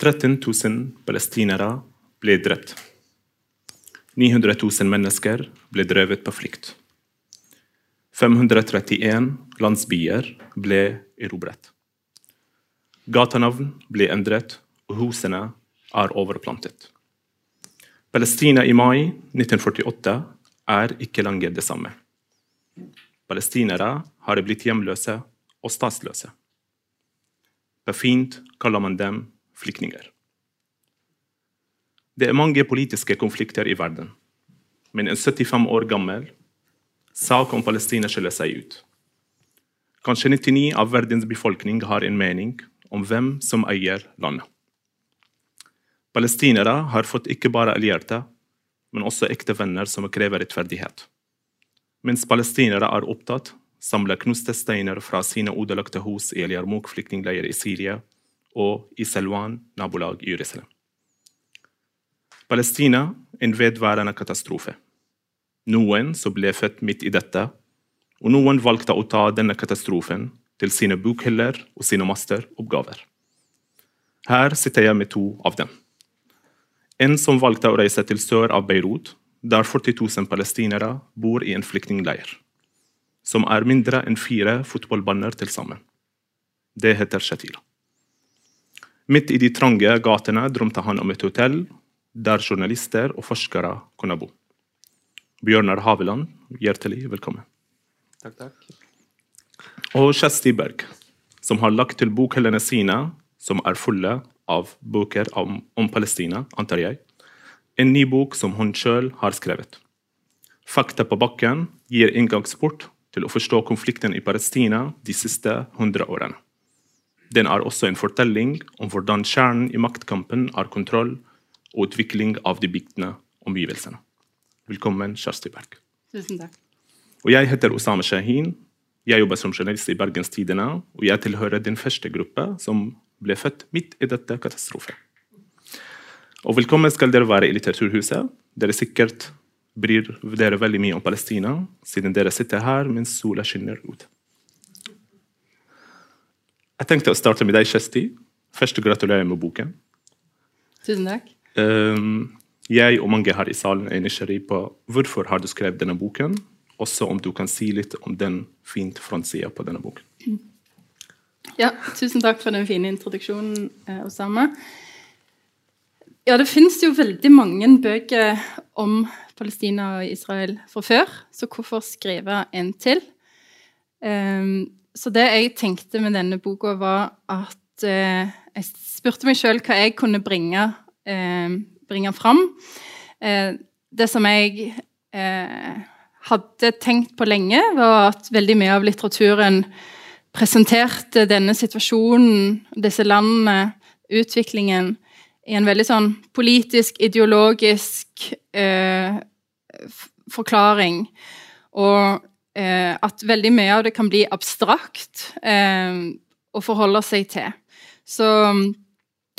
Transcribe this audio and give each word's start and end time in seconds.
13 0.00 0.38
000 0.64 1.04
palestinere 1.04 1.66
ble 2.24 2.38
drept. 2.40 2.70
900 4.16 4.54
000 4.62 4.88
mennesker 4.88 5.42
ble 5.68 5.84
drevet 5.84 6.22
på 6.24 6.32
flukt. 6.32 6.70
531 8.16 9.26
landsbyer 9.60 10.30
ble 10.56 10.78
erobret. 11.20 11.68
Gatenavn 13.12 13.74
ble 13.92 14.08
endret, 14.14 14.54
og 14.88 15.02
husene 15.02 15.40
er 15.92 16.14
overplantet. 16.16 16.88
Palestina 18.10 18.64
i 18.64 18.72
mai 18.72 19.02
1948 19.36 20.14
er 20.76 20.94
ikke 20.96 21.26
lenger 21.26 21.52
det 21.52 21.66
samme. 21.66 21.92
Palestinere 23.28 23.90
har 24.00 24.42
blitt 24.48 24.64
hjemløse 24.64 25.18
og 25.60 25.74
statsløse. 25.76 26.32
På 27.84 27.92
fint 27.92 28.40
kaller 28.56 28.80
man 28.80 28.96
dem 28.96 29.20
flyktninger. 29.60 30.08
Det 32.20 32.28
er 32.28 32.36
mange 32.36 32.64
politiske 32.68 33.16
konflikter 33.16 33.68
i 33.68 33.76
verden, 33.78 34.10
men 34.92 35.08
en 35.08 35.16
75 35.16 35.68
år 35.70 35.86
gammel 35.88 36.28
sak 37.14 37.52
om 37.54 37.62
Palestina 37.62 38.08
skiller 38.10 38.34
seg 38.34 38.56
ut. 38.60 38.80
Kanskje 40.04 40.32
99 40.32 40.72
av 40.80 40.90
verdens 40.92 41.26
befolkning 41.28 41.82
har 41.84 42.04
en 42.04 42.16
mening 42.16 42.56
om 42.90 43.04
hvem 43.04 43.34
som 43.44 43.66
eier 43.68 44.06
landet. 44.20 44.46
Palestinere 46.12 46.72
har 46.90 47.06
fått 47.06 47.28
ikke 47.30 47.52
bare 47.54 47.76
allierte, 47.76 48.24
men 48.90 49.06
også 49.06 49.28
ekte 49.30 49.54
venner 49.54 49.86
som 49.86 50.08
krever 50.10 50.42
rettferdighet. 50.42 51.04
Mens 52.02 52.24
palestinere 52.26 52.88
er 52.88 53.06
opptatt, 53.06 53.52
samler 53.80 54.18
knuste 54.20 54.54
steiner 54.56 54.98
fra 55.04 55.20
sine 55.22 55.52
ødelagte 55.54 56.02
hus 56.02 56.32
i 56.34 56.42
El 56.44 56.56
Yarmouk 56.56 56.90
flyktningleir 56.90 57.46
i 57.46 57.54
Syria 57.54 58.00
og 58.56 58.88
i 58.98 59.06
Selwan 59.06 59.58
nabolag 59.78 60.22
i 60.24 60.32
Jerusalem. 60.34 60.66
Palestina 62.50 63.14
en 63.40 63.54
vedværende 63.56 64.12
katastrofe. 64.16 64.74
Noen 65.70 66.14
som 66.18 66.34
ble 66.34 66.52
født 66.56 66.80
midt 66.82 67.04
i 67.06 67.12
dette, 67.14 67.46
og 68.20 68.34
noen 68.34 68.60
valgte 68.60 68.96
å 68.96 69.04
ta 69.08 69.28
denne 69.32 69.54
katastrofen 69.56 70.28
til 70.60 70.72
sine 70.74 70.98
bokhyller 71.00 71.56
og 71.78 71.86
sine 71.86 72.04
masteroppgaver. 72.08 72.98
Her 74.28 74.56
sitter 74.58 74.90
jeg 74.90 74.98
med 74.98 75.08
to 75.14 75.24
av 75.46 75.56
dem. 75.56 75.70
En 77.00 77.16
som 77.16 77.40
valgte 77.40 77.70
å 77.70 77.78
reise 77.80 78.04
til 78.04 78.20
sør 78.20 78.52
av 78.52 78.66
Beirut, 78.68 79.14
der 79.40 79.64
40 79.64 79.96
000 80.02 80.28
palestinere 80.28 80.98
bor 81.16 81.46
i 81.46 81.54
en 81.56 81.64
flyktningleir, 81.64 82.28
som 83.24 83.46
er 83.48 83.64
mindre 83.64 84.02
enn 84.04 84.20
fire 84.20 84.58
fotballbaner 84.68 85.38
til 85.40 85.48
sammen. 85.48 85.80
Det 86.76 86.92
heter 86.98 87.24
Shatila. 87.24 87.62
Midt 89.10 89.30
i 89.34 89.40
de 89.42 89.48
trange 89.50 89.90
gatene 90.04 90.44
drømte 90.54 90.84
han 90.86 91.00
om 91.02 91.10
et 91.10 91.22
hotell 91.26 91.64
der 92.14 92.42
journalister 92.44 93.10
og 93.16 93.24
forskere 93.26 93.72
kunne 93.98 94.14
bo. 94.20 94.28
Bjørnar 95.42 95.80
Haveland, 95.82 96.28
hjertelig 96.62 97.08
velkommen. 97.10 97.42
Takk, 98.22 98.36
takk. 98.38 98.68
Og 99.98 100.12
Kjersti 100.14 100.52
Berg, 100.54 100.84
som 101.42 101.58
har 101.58 101.74
lagt 101.74 101.98
til 101.98 102.12
bokhyllene 102.14 102.60
sine, 102.62 102.98
som 103.40 103.58
er 103.66 103.78
fulle 103.80 104.12
av 104.46 104.76
bøker 104.78 105.32
om, 105.34 105.58
om, 105.74 105.88
Palestina, 105.90 106.44
antar 106.60 106.82
jeg, 106.82 107.00
en 107.82 107.90
ny 107.90 108.04
bok 108.06 108.36
som 108.38 108.54
hun 108.60 108.70
sjøl 108.78 109.10
har 109.24 109.34
skrevet. 109.34 109.80
Fakta 110.70 111.02
på 111.08 111.18
bakken 111.18 111.66
gir 111.90 112.14
inngangsport 112.14 112.86
til 113.10 113.26
å 113.26 113.32
forstå 113.32 113.64
konflikten 113.66 114.14
i 114.14 114.22
Palestina 114.22 114.84
de 115.02 115.16
siste 115.16 115.56
100 115.80 116.06
årene. 116.06 116.38
Den 117.30 117.46
er 117.46 117.62
også 117.62 117.86
en 117.86 117.98
fortelling 117.98 118.56
om 118.82 118.90
hvordan 118.90 119.22
kjernen 119.26 119.68
i 119.70 119.78
maktkampen 119.78 120.48
er 120.58 120.70
kontroll 120.72 121.14
og 121.76 121.86
utvikling 121.86 122.34
av 122.42 122.58
de 122.62 122.70
biktende 122.70 123.12
omgivelsene. 123.46 124.00
Velkommen, 124.70 125.14
Kjersti 125.18 125.52
Berg. 125.54 125.78
Tusen 126.10 126.40
takk. 126.40 126.56
Og 127.22 127.30
jeg 127.34 127.46
heter 127.50 127.74
Osama 127.74 128.02
Shahin. 128.06 128.54
Jeg 129.06 129.22
jobber 129.22 129.38
som 129.38 129.54
journalist 129.54 129.88
i 129.92 129.96
Bergens 129.98 130.30
Tidende, 130.32 130.82
og 130.82 131.06
jeg 131.06 131.22
tilhører 131.22 131.62
den 131.62 131.78
første 131.78 132.10
gruppa 132.12 132.54
som 132.62 132.90
ble 133.22 133.36
født 133.38 133.66
midt 133.74 133.96
i 134.00 134.08
dette 134.10 134.36
katastrofen. 134.40 134.96
Og 136.48 136.56
velkommen 136.56 136.90
skal 136.92 137.12
dere 137.12 137.28
være 137.28 137.50
i 137.50 137.54
Litteraturhuset. 137.54 138.30
Dere 138.58 138.74
sikkert 138.74 139.28
bryr 139.78 140.08
dere 140.36 140.58
veldig 140.60 140.80
mye 140.82 140.96
om 140.96 141.04
Palestina, 141.04 141.58
siden 141.86 142.14
dere 142.16 142.32
sitter 142.34 142.64
her 142.64 142.88
mens 142.90 143.12
sola 143.20 143.44
skinner 143.46 143.78
ut. 143.84 144.06
Jeg 146.80 146.88
tenkte 146.88 147.12
å 147.12 147.18
starte 147.18 147.44
med 147.44 147.52
deg, 147.52 147.68
Kjersti. 147.68 148.06
Først 148.56 148.78
gratulerer 148.80 149.26
med 149.28 149.36
boken. 149.42 149.74
Tusen 150.86 151.04
takk. 151.10 151.26
Um, 151.60 152.38
jeg 152.72 153.00
og 153.02 153.10
mange 153.12 153.34
her 153.36 153.50
i 153.50 153.56
salen 153.56 153.90
er 153.92 154.00
nysgjerrig 154.00 154.46
på 154.48 154.62
hvorfor 154.88 155.28
har 155.28 155.42
du 155.42 155.48
skrevet 155.50 155.80
denne 155.80 155.98
boken, 155.98 156.38
også 156.80 157.10
om 157.10 157.20
du 157.20 157.34
kan 157.36 157.50
si 157.50 157.68
litt 157.76 157.98
om 158.00 158.16
den 158.16 158.44
fint 158.64 158.96
frontsida 159.02 159.50
på 159.52 159.66
denne 159.66 159.82
boken. 159.82 160.38
Ja, 161.60 161.74
tusen 161.98 162.24
takk 162.24 162.40
for 162.40 162.54
den 162.56 162.64
fine 162.68 162.88
introduksjonen, 162.94 163.68
eh, 163.84 164.00
Osama. 164.06 164.48
Ja, 166.28 166.38
det 166.40 166.48
finnes 166.48 166.80
jo 166.80 166.94
veldig 166.96 167.30
mange 167.34 167.68
bøker 167.82 168.40
om 168.78 169.02
Palestina 169.36 169.98
og 169.98 170.08
Israel 170.08 170.56
fra 170.70 170.80
før, 170.84 171.16
så 171.32 171.48
hvorfor 171.50 171.84
skrive 171.84 172.46
en 172.56 172.72
til? 172.72 173.02
Um, 174.00 174.70
så 174.96 175.12
det 175.14 175.26
jeg 175.26 175.54
tenkte 175.58 176.00
med 176.02 176.16
denne 176.18 176.40
boka, 176.42 176.74
var 176.78 177.12
at 177.30 177.86
eh, 177.86 178.30
jeg 178.56 178.66
spurte 178.74 179.28
meg 179.28 179.38
sjøl 179.38 179.60
hva 179.64 179.78
jeg 179.78 179.94
kunne 179.98 180.22
bringe 180.24 180.68
eh, 181.08 181.60
bringe 181.90 182.12
fram. 182.14 182.42
Eh, 183.20 183.54
det 183.90 184.08
som 184.10 184.26
jeg 184.28 184.70
eh, 185.12 185.80
hadde 186.30 186.72
tenkt 186.82 187.16
på 187.18 187.26
lenge, 187.26 187.60
var 187.76 188.12
at 188.12 188.30
veldig 188.32 188.56
mye 188.60 188.76
av 188.76 188.86
litteraturen 188.86 189.64
presenterte 190.36 191.26
denne 191.26 191.56
situasjonen, 191.58 192.60
disse 192.78 193.06
landene, 193.06 193.72
utviklingen, 194.10 194.94
i 195.50 195.56
en 195.58 195.66
veldig 195.66 195.86
sånn 195.86 196.08
politisk, 196.36 197.00
ideologisk 197.02 198.28
eh, 198.54 199.16
forklaring. 200.30 201.02
Og 201.74 202.20
eh, 202.60 202.92
at 203.00 203.24
veldig 203.26 203.52
mye 203.56 203.78
av 203.78 203.86
det 203.86 203.94
kan 203.96 204.10
bli 204.12 204.26
abstrakt 204.28 205.30
eh, 205.42 205.96
å 206.52 206.62
forholde 206.64 207.02
seg 207.06 207.28
til. 207.32 207.50
Så 208.04 208.28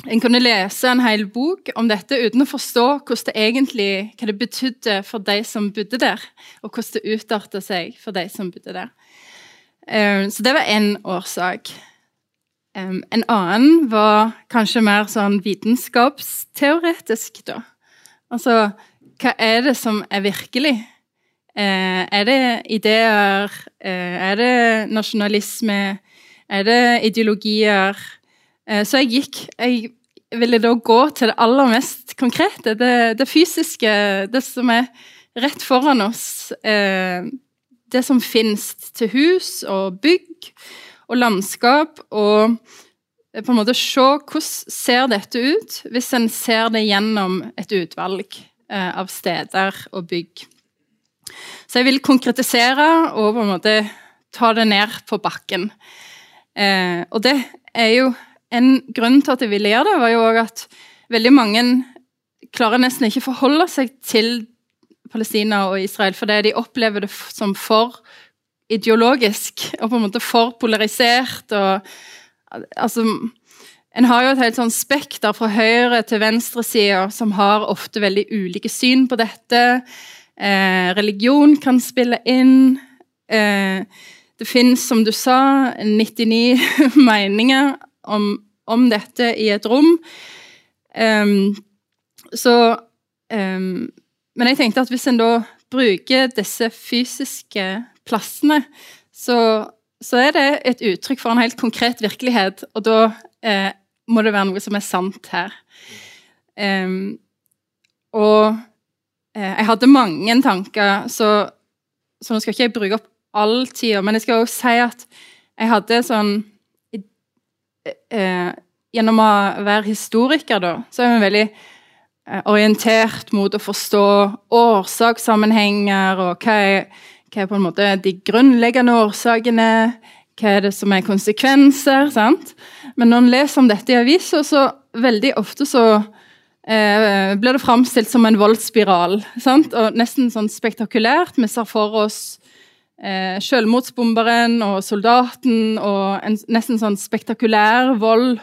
en 0.02 0.22
kunne 0.22 0.40
lese 0.42 0.88
en 0.90 1.02
hel 1.04 1.26
bok 1.30 1.70
om 1.78 1.86
dette 1.90 2.18
uten 2.18 2.42
å 2.42 2.48
forstå 2.48 2.86
det 3.28 3.36
egentlig, 3.38 4.10
hva 4.18 4.26
det 4.26 4.38
betydde 4.40 4.96
for 5.06 5.22
de 5.22 5.38
som 5.46 5.70
bodde 5.74 6.00
der, 6.02 6.20
og 6.62 6.72
hvordan 6.72 6.92
det 6.96 7.14
utarta 7.14 7.60
seg 7.62 7.96
for 8.02 8.16
de 8.16 8.26
som 8.32 8.50
bodde 8.50 8.74
der. 8.74 8.90
Eh, 9.86 10.26
så 10.28 10.42
det 10.42 10.54
var 10.56 10.66
én 10.66 10.96
årsak. 11.04 11.70
En 12.74 13.24
annen 13.28 13.90
var 13.92 14.32
kanskje 14.48 14.80
mer 14.80 15.04
sånn 15.12 15.42
vitenskapsteoretisk, 15.44 17.42
da. 17.44 17.60
Altså, 18.32 18.72
hva 19.20 19.34
er 19.36 19.60
det 19.66 19.76
som 19.76 20.00
er 20.08 20.24
virkelig? 20.24 20.78
Eh, 21.52 22.04
er 22.08 22.24
det 22.24 22.42
ideer? 22.72 23.52
Eh, 23.84 24.30
er 24.30 24.36
det 24.36 24.92
nasjonalisme? 24.92 25.98
Er 26.48 26.62
det 26.64 27.04
ideologier? 27.04 27.96
Eh, 28.66 28.84
så 28.84 29.02
jeg 29.02 29.10
gikk 29.10 29.48
Jeg 29.58 29.92
ville 30.40 30.58
da 30.58 30.72
gå 30.72 31.10
til 31.10 31.28
det 31.28 31.36
aller 31.36 31.68
mest 31.68 32.16
konkrete, 32.16 32.72
det, 32.74 33.18
det 33.18 33.28
fysiske, 33.28 34.28
det 34.32 34.40
som 34.40 34.70
er 34.70 34.86
rett 35.36 35.60
foran 35.60 36.00
oss. 36.00 36.54
Det 36.62 38.00
som 38.00 38.16
finnes 38.18 38.72
til 38.96 39.10
hus 39.12 39.62
og 39.68 40.00
bygg 40.00 40.48
og 41.08 41.18
landskap, 41.18 42.00
og 42.08 42.56
på 43.36 43.52
en 43.52 43.58
måte 43.58 43.76
se 43.76 44.00
hvordan 44.00 44.72
ser 44.72 45.04
dette 45.12 45.36
ut 45.36 45.82
hvis 45.92 46.12
en 46.16 46.30
ser 46.32 46.72
det 46.72 46.86
gjennom 46.86 47.42
et 47.52 47.76
utvalg 47.76 48.40
av 48.72 49.12
steder 49.12 49.84
og 49.92 50.08
bygg. 50.08 50.46
Så 51.66 51.80
jeg 51.80 51.88
vil 51.88 52.02
konkretisere 52.04 52.88
og 53.12 53.34
på 53.36 53.44
en 53.44 53.52
måte 53.54 53.76
ta 54.32 54.52
det 54.56 54.66
ned 54.68 55.00
på 55.08 55.18
bakken. 55.22 55.70
og 57.10 57.22
det 57.24 57.36
er 57.74 57.90
jo 57.96 58.12
en 58.52 58.82
grunn 58.92 59.20
til 59.22 59.32
at 59.32 59.42
jeg 59.44 59.52
ville 59.52 59.72
gjøre 59.72 59.88
det, 59.88 60.00
var 60.00 60.12
jo 60.12 60.24
òg 60.26 60.40
at 60.42 60.66
veldig 61.12 61.32
mange 61.32 61.62
klarer 62.52 62.80
nesten 62.80 63.08
ikke 63.08 63.24
forholde 63.24 63.66
seg 63.70 63.94
til 64.04 64.46
Palestina 65.12 65.66
og 65.70 65.80
Israel, 65.80 66.16
fordi 66.16 66.48
de 66.48 66.56
opplever 66.56 67.04
det 67.04 67.12
som 67.12 67.54
for 67.56 68.00
ideologisk 68.72 69.66
og 69.80 69.90
på 69.90 69.98
en 69.98 70.04
måte 70.06 70.22
for 70.24 70.54
polarisert. 70.60 71.52
og 71.52 71.80
altså 72.76 73.04
en 73.92 74.08
har 74.08 74.24
jo 74.24 74.32
et 74.32 74.40
helt 74.40 74.56
sånn 74.56 74.72
spekter 74.72 75.34
fra 75.36 75.50
høyre 75.52 76.00
til 76.08 76.22
venstresida 76.22 77.06
som 77.12 77.34
har 77.36 77.66
ofte 77.68 78.00
veldig 78.00 78.24
ulike 78.32 78.70
syn 78.72 79.04
på 79.08 79.18
dette. 79.20 79.82
Eh, 80.42 80.88
religion 80.98 81.54
kan 81.62 81.78
spille 81.80 82.18
inn. 82.26 82.80
Eh, 83.30 83.84
det 84.38 84.48
fins, 84.48 84.82
som 84.88 85.04
du 85.06 85.12
sa, 85.14 85.70
99 85.78 86.58
meninger 87.10 87.76
om, 88.02 88.32
om 88.66 88.88
dette 88.90 89.28
i 89.38 89.52
et 89.54 89.66
rom. 89.70 89.94
Um, 90.92 91.54
så 92.36 92.76
um, 93.32 93.88
Men 94.36 94.48
jeg 94.50 94.58
tenkte 94.58 94.82
at 94.84 94.90
hvis 94.92 95.06
en 95.08 95.20
da 95.20 95.30
bruker 95.72 96.32
disse 96.36 96.68
fysiske 96.72 97.64
plassene, 98.08 98.62
så, 99.12 99.38
så, 100.02 100.18
er 100.20 100.34
det 100.36 100.48
et 100.68 100.84
uttrykk 100.90 101.20
for 101.20 101.32
en 101.32 101.40
helt 101.40 101.56
konkret 101.60 102.02
virkelighet, 102.04 102.64
og 102.74 102.84
da 102.84 102.98
eh, 103.44 103.70
må 104.08 104.24
det 104.24 104.32
være 104.34 104.50
noe 104.50 104.60
som 104.64 104.76
er 104.76 104.84
sant 104.84 105.28
her. 105.32 105.54
Um, 106.56 107.20
og 108.16 108.56
jeg 109.34 109.66
hadde 109.68 109.88
mange 109.88 110.34
tanker, 110.44 111.06
så, 111.08 111.28
så, 112.20 112.34
nå 112.34 112.40
skal 112.42 112.52
ikke 112.52 112.66
jeg 112.66 112.74
bruke 112.74 112.98
opp 112.98 113.08
all 113.32 113.62
tida, 113.72 114.02
men 114.04 114.18
jeg 114.18 114.26
skal 114.26 114.42
også 114.42 114.58
si 114.60 114.80
at 114.82 115.06
jeg 115.56 115.70
hadde 115.70 116.02
sånn 116.04 116.32
eh, 118.12 118.50
Gjennom 118.92 119.22
å 119.24 119.26
være 119.64 119.86
historiker, 119.86 120.58
da, 120.60 120.72
så 120.92 121.06
er 121.06 121.14
vi 121.14 121.20
veldig 121.22 121.44
eh, 121.46 122.42
orientert 122.44 123.30
mot 123.32 123.54
å 123.56 123.60
forstå 123.62 124.02
årsakssammenhenger, 124.52 126.20
og 126.20 126.44
hva 126.44 126.56
er, 126.60 127.06
hva 127.32 127.40
er, 127.40 127.48
på 127.48 127.56
en 127.56 127.64
måte 127.64 127.86
de 128.04 128.12
grunnleggende 128.20 128.98
årsakene, 129.00 129.70
hva 130.36 130.52
er 130.58 130.66
det 130.66 130.74
som 130.76 130.92
er 130.92 131.06
konsekvenser, 131.06 132.12
sant? 132.12 132.52
Men 133.00 133.14
når 133.14 133.24
en 133.24 133.32
leser 133.32 133.62
om 133.62 133.72
dette 133.72 133.94
i 133.94 133.96
aviser, 133.96 134.44
så 134.44 134.66
veldig 134.92 135.32
ofte 135.40 135.64
så 135.64 135.86
eh, 136.66 137.34
blir 137.38 137.56
det 137.56 137.62
framstilt 137.62 138.10
som 138.10 138.26
en 138.26 138.38
voldsspiral, 138.38 139.20
sant? 139.42 139.74
Og 139.74 139.98
nesten 139.98 140.30
sånn 140.32 140.50
spektakulært. 140.52 141.38
Vi 141.40 141.50
ser 141.50 141.66
for 141.68 141.96
oss 142.04 142.20
eh, 143.02 143.38
selvmordsbomberen 143.42 144.60
og 144.66 144.80
soldaten 144.86 145.78
og 145.82 146.22
en 146.22 146.38
nesten 146.52 146.80
sånn 146.80 146.98
spektakulær 147.00 147.96
vold. 148.02 148.40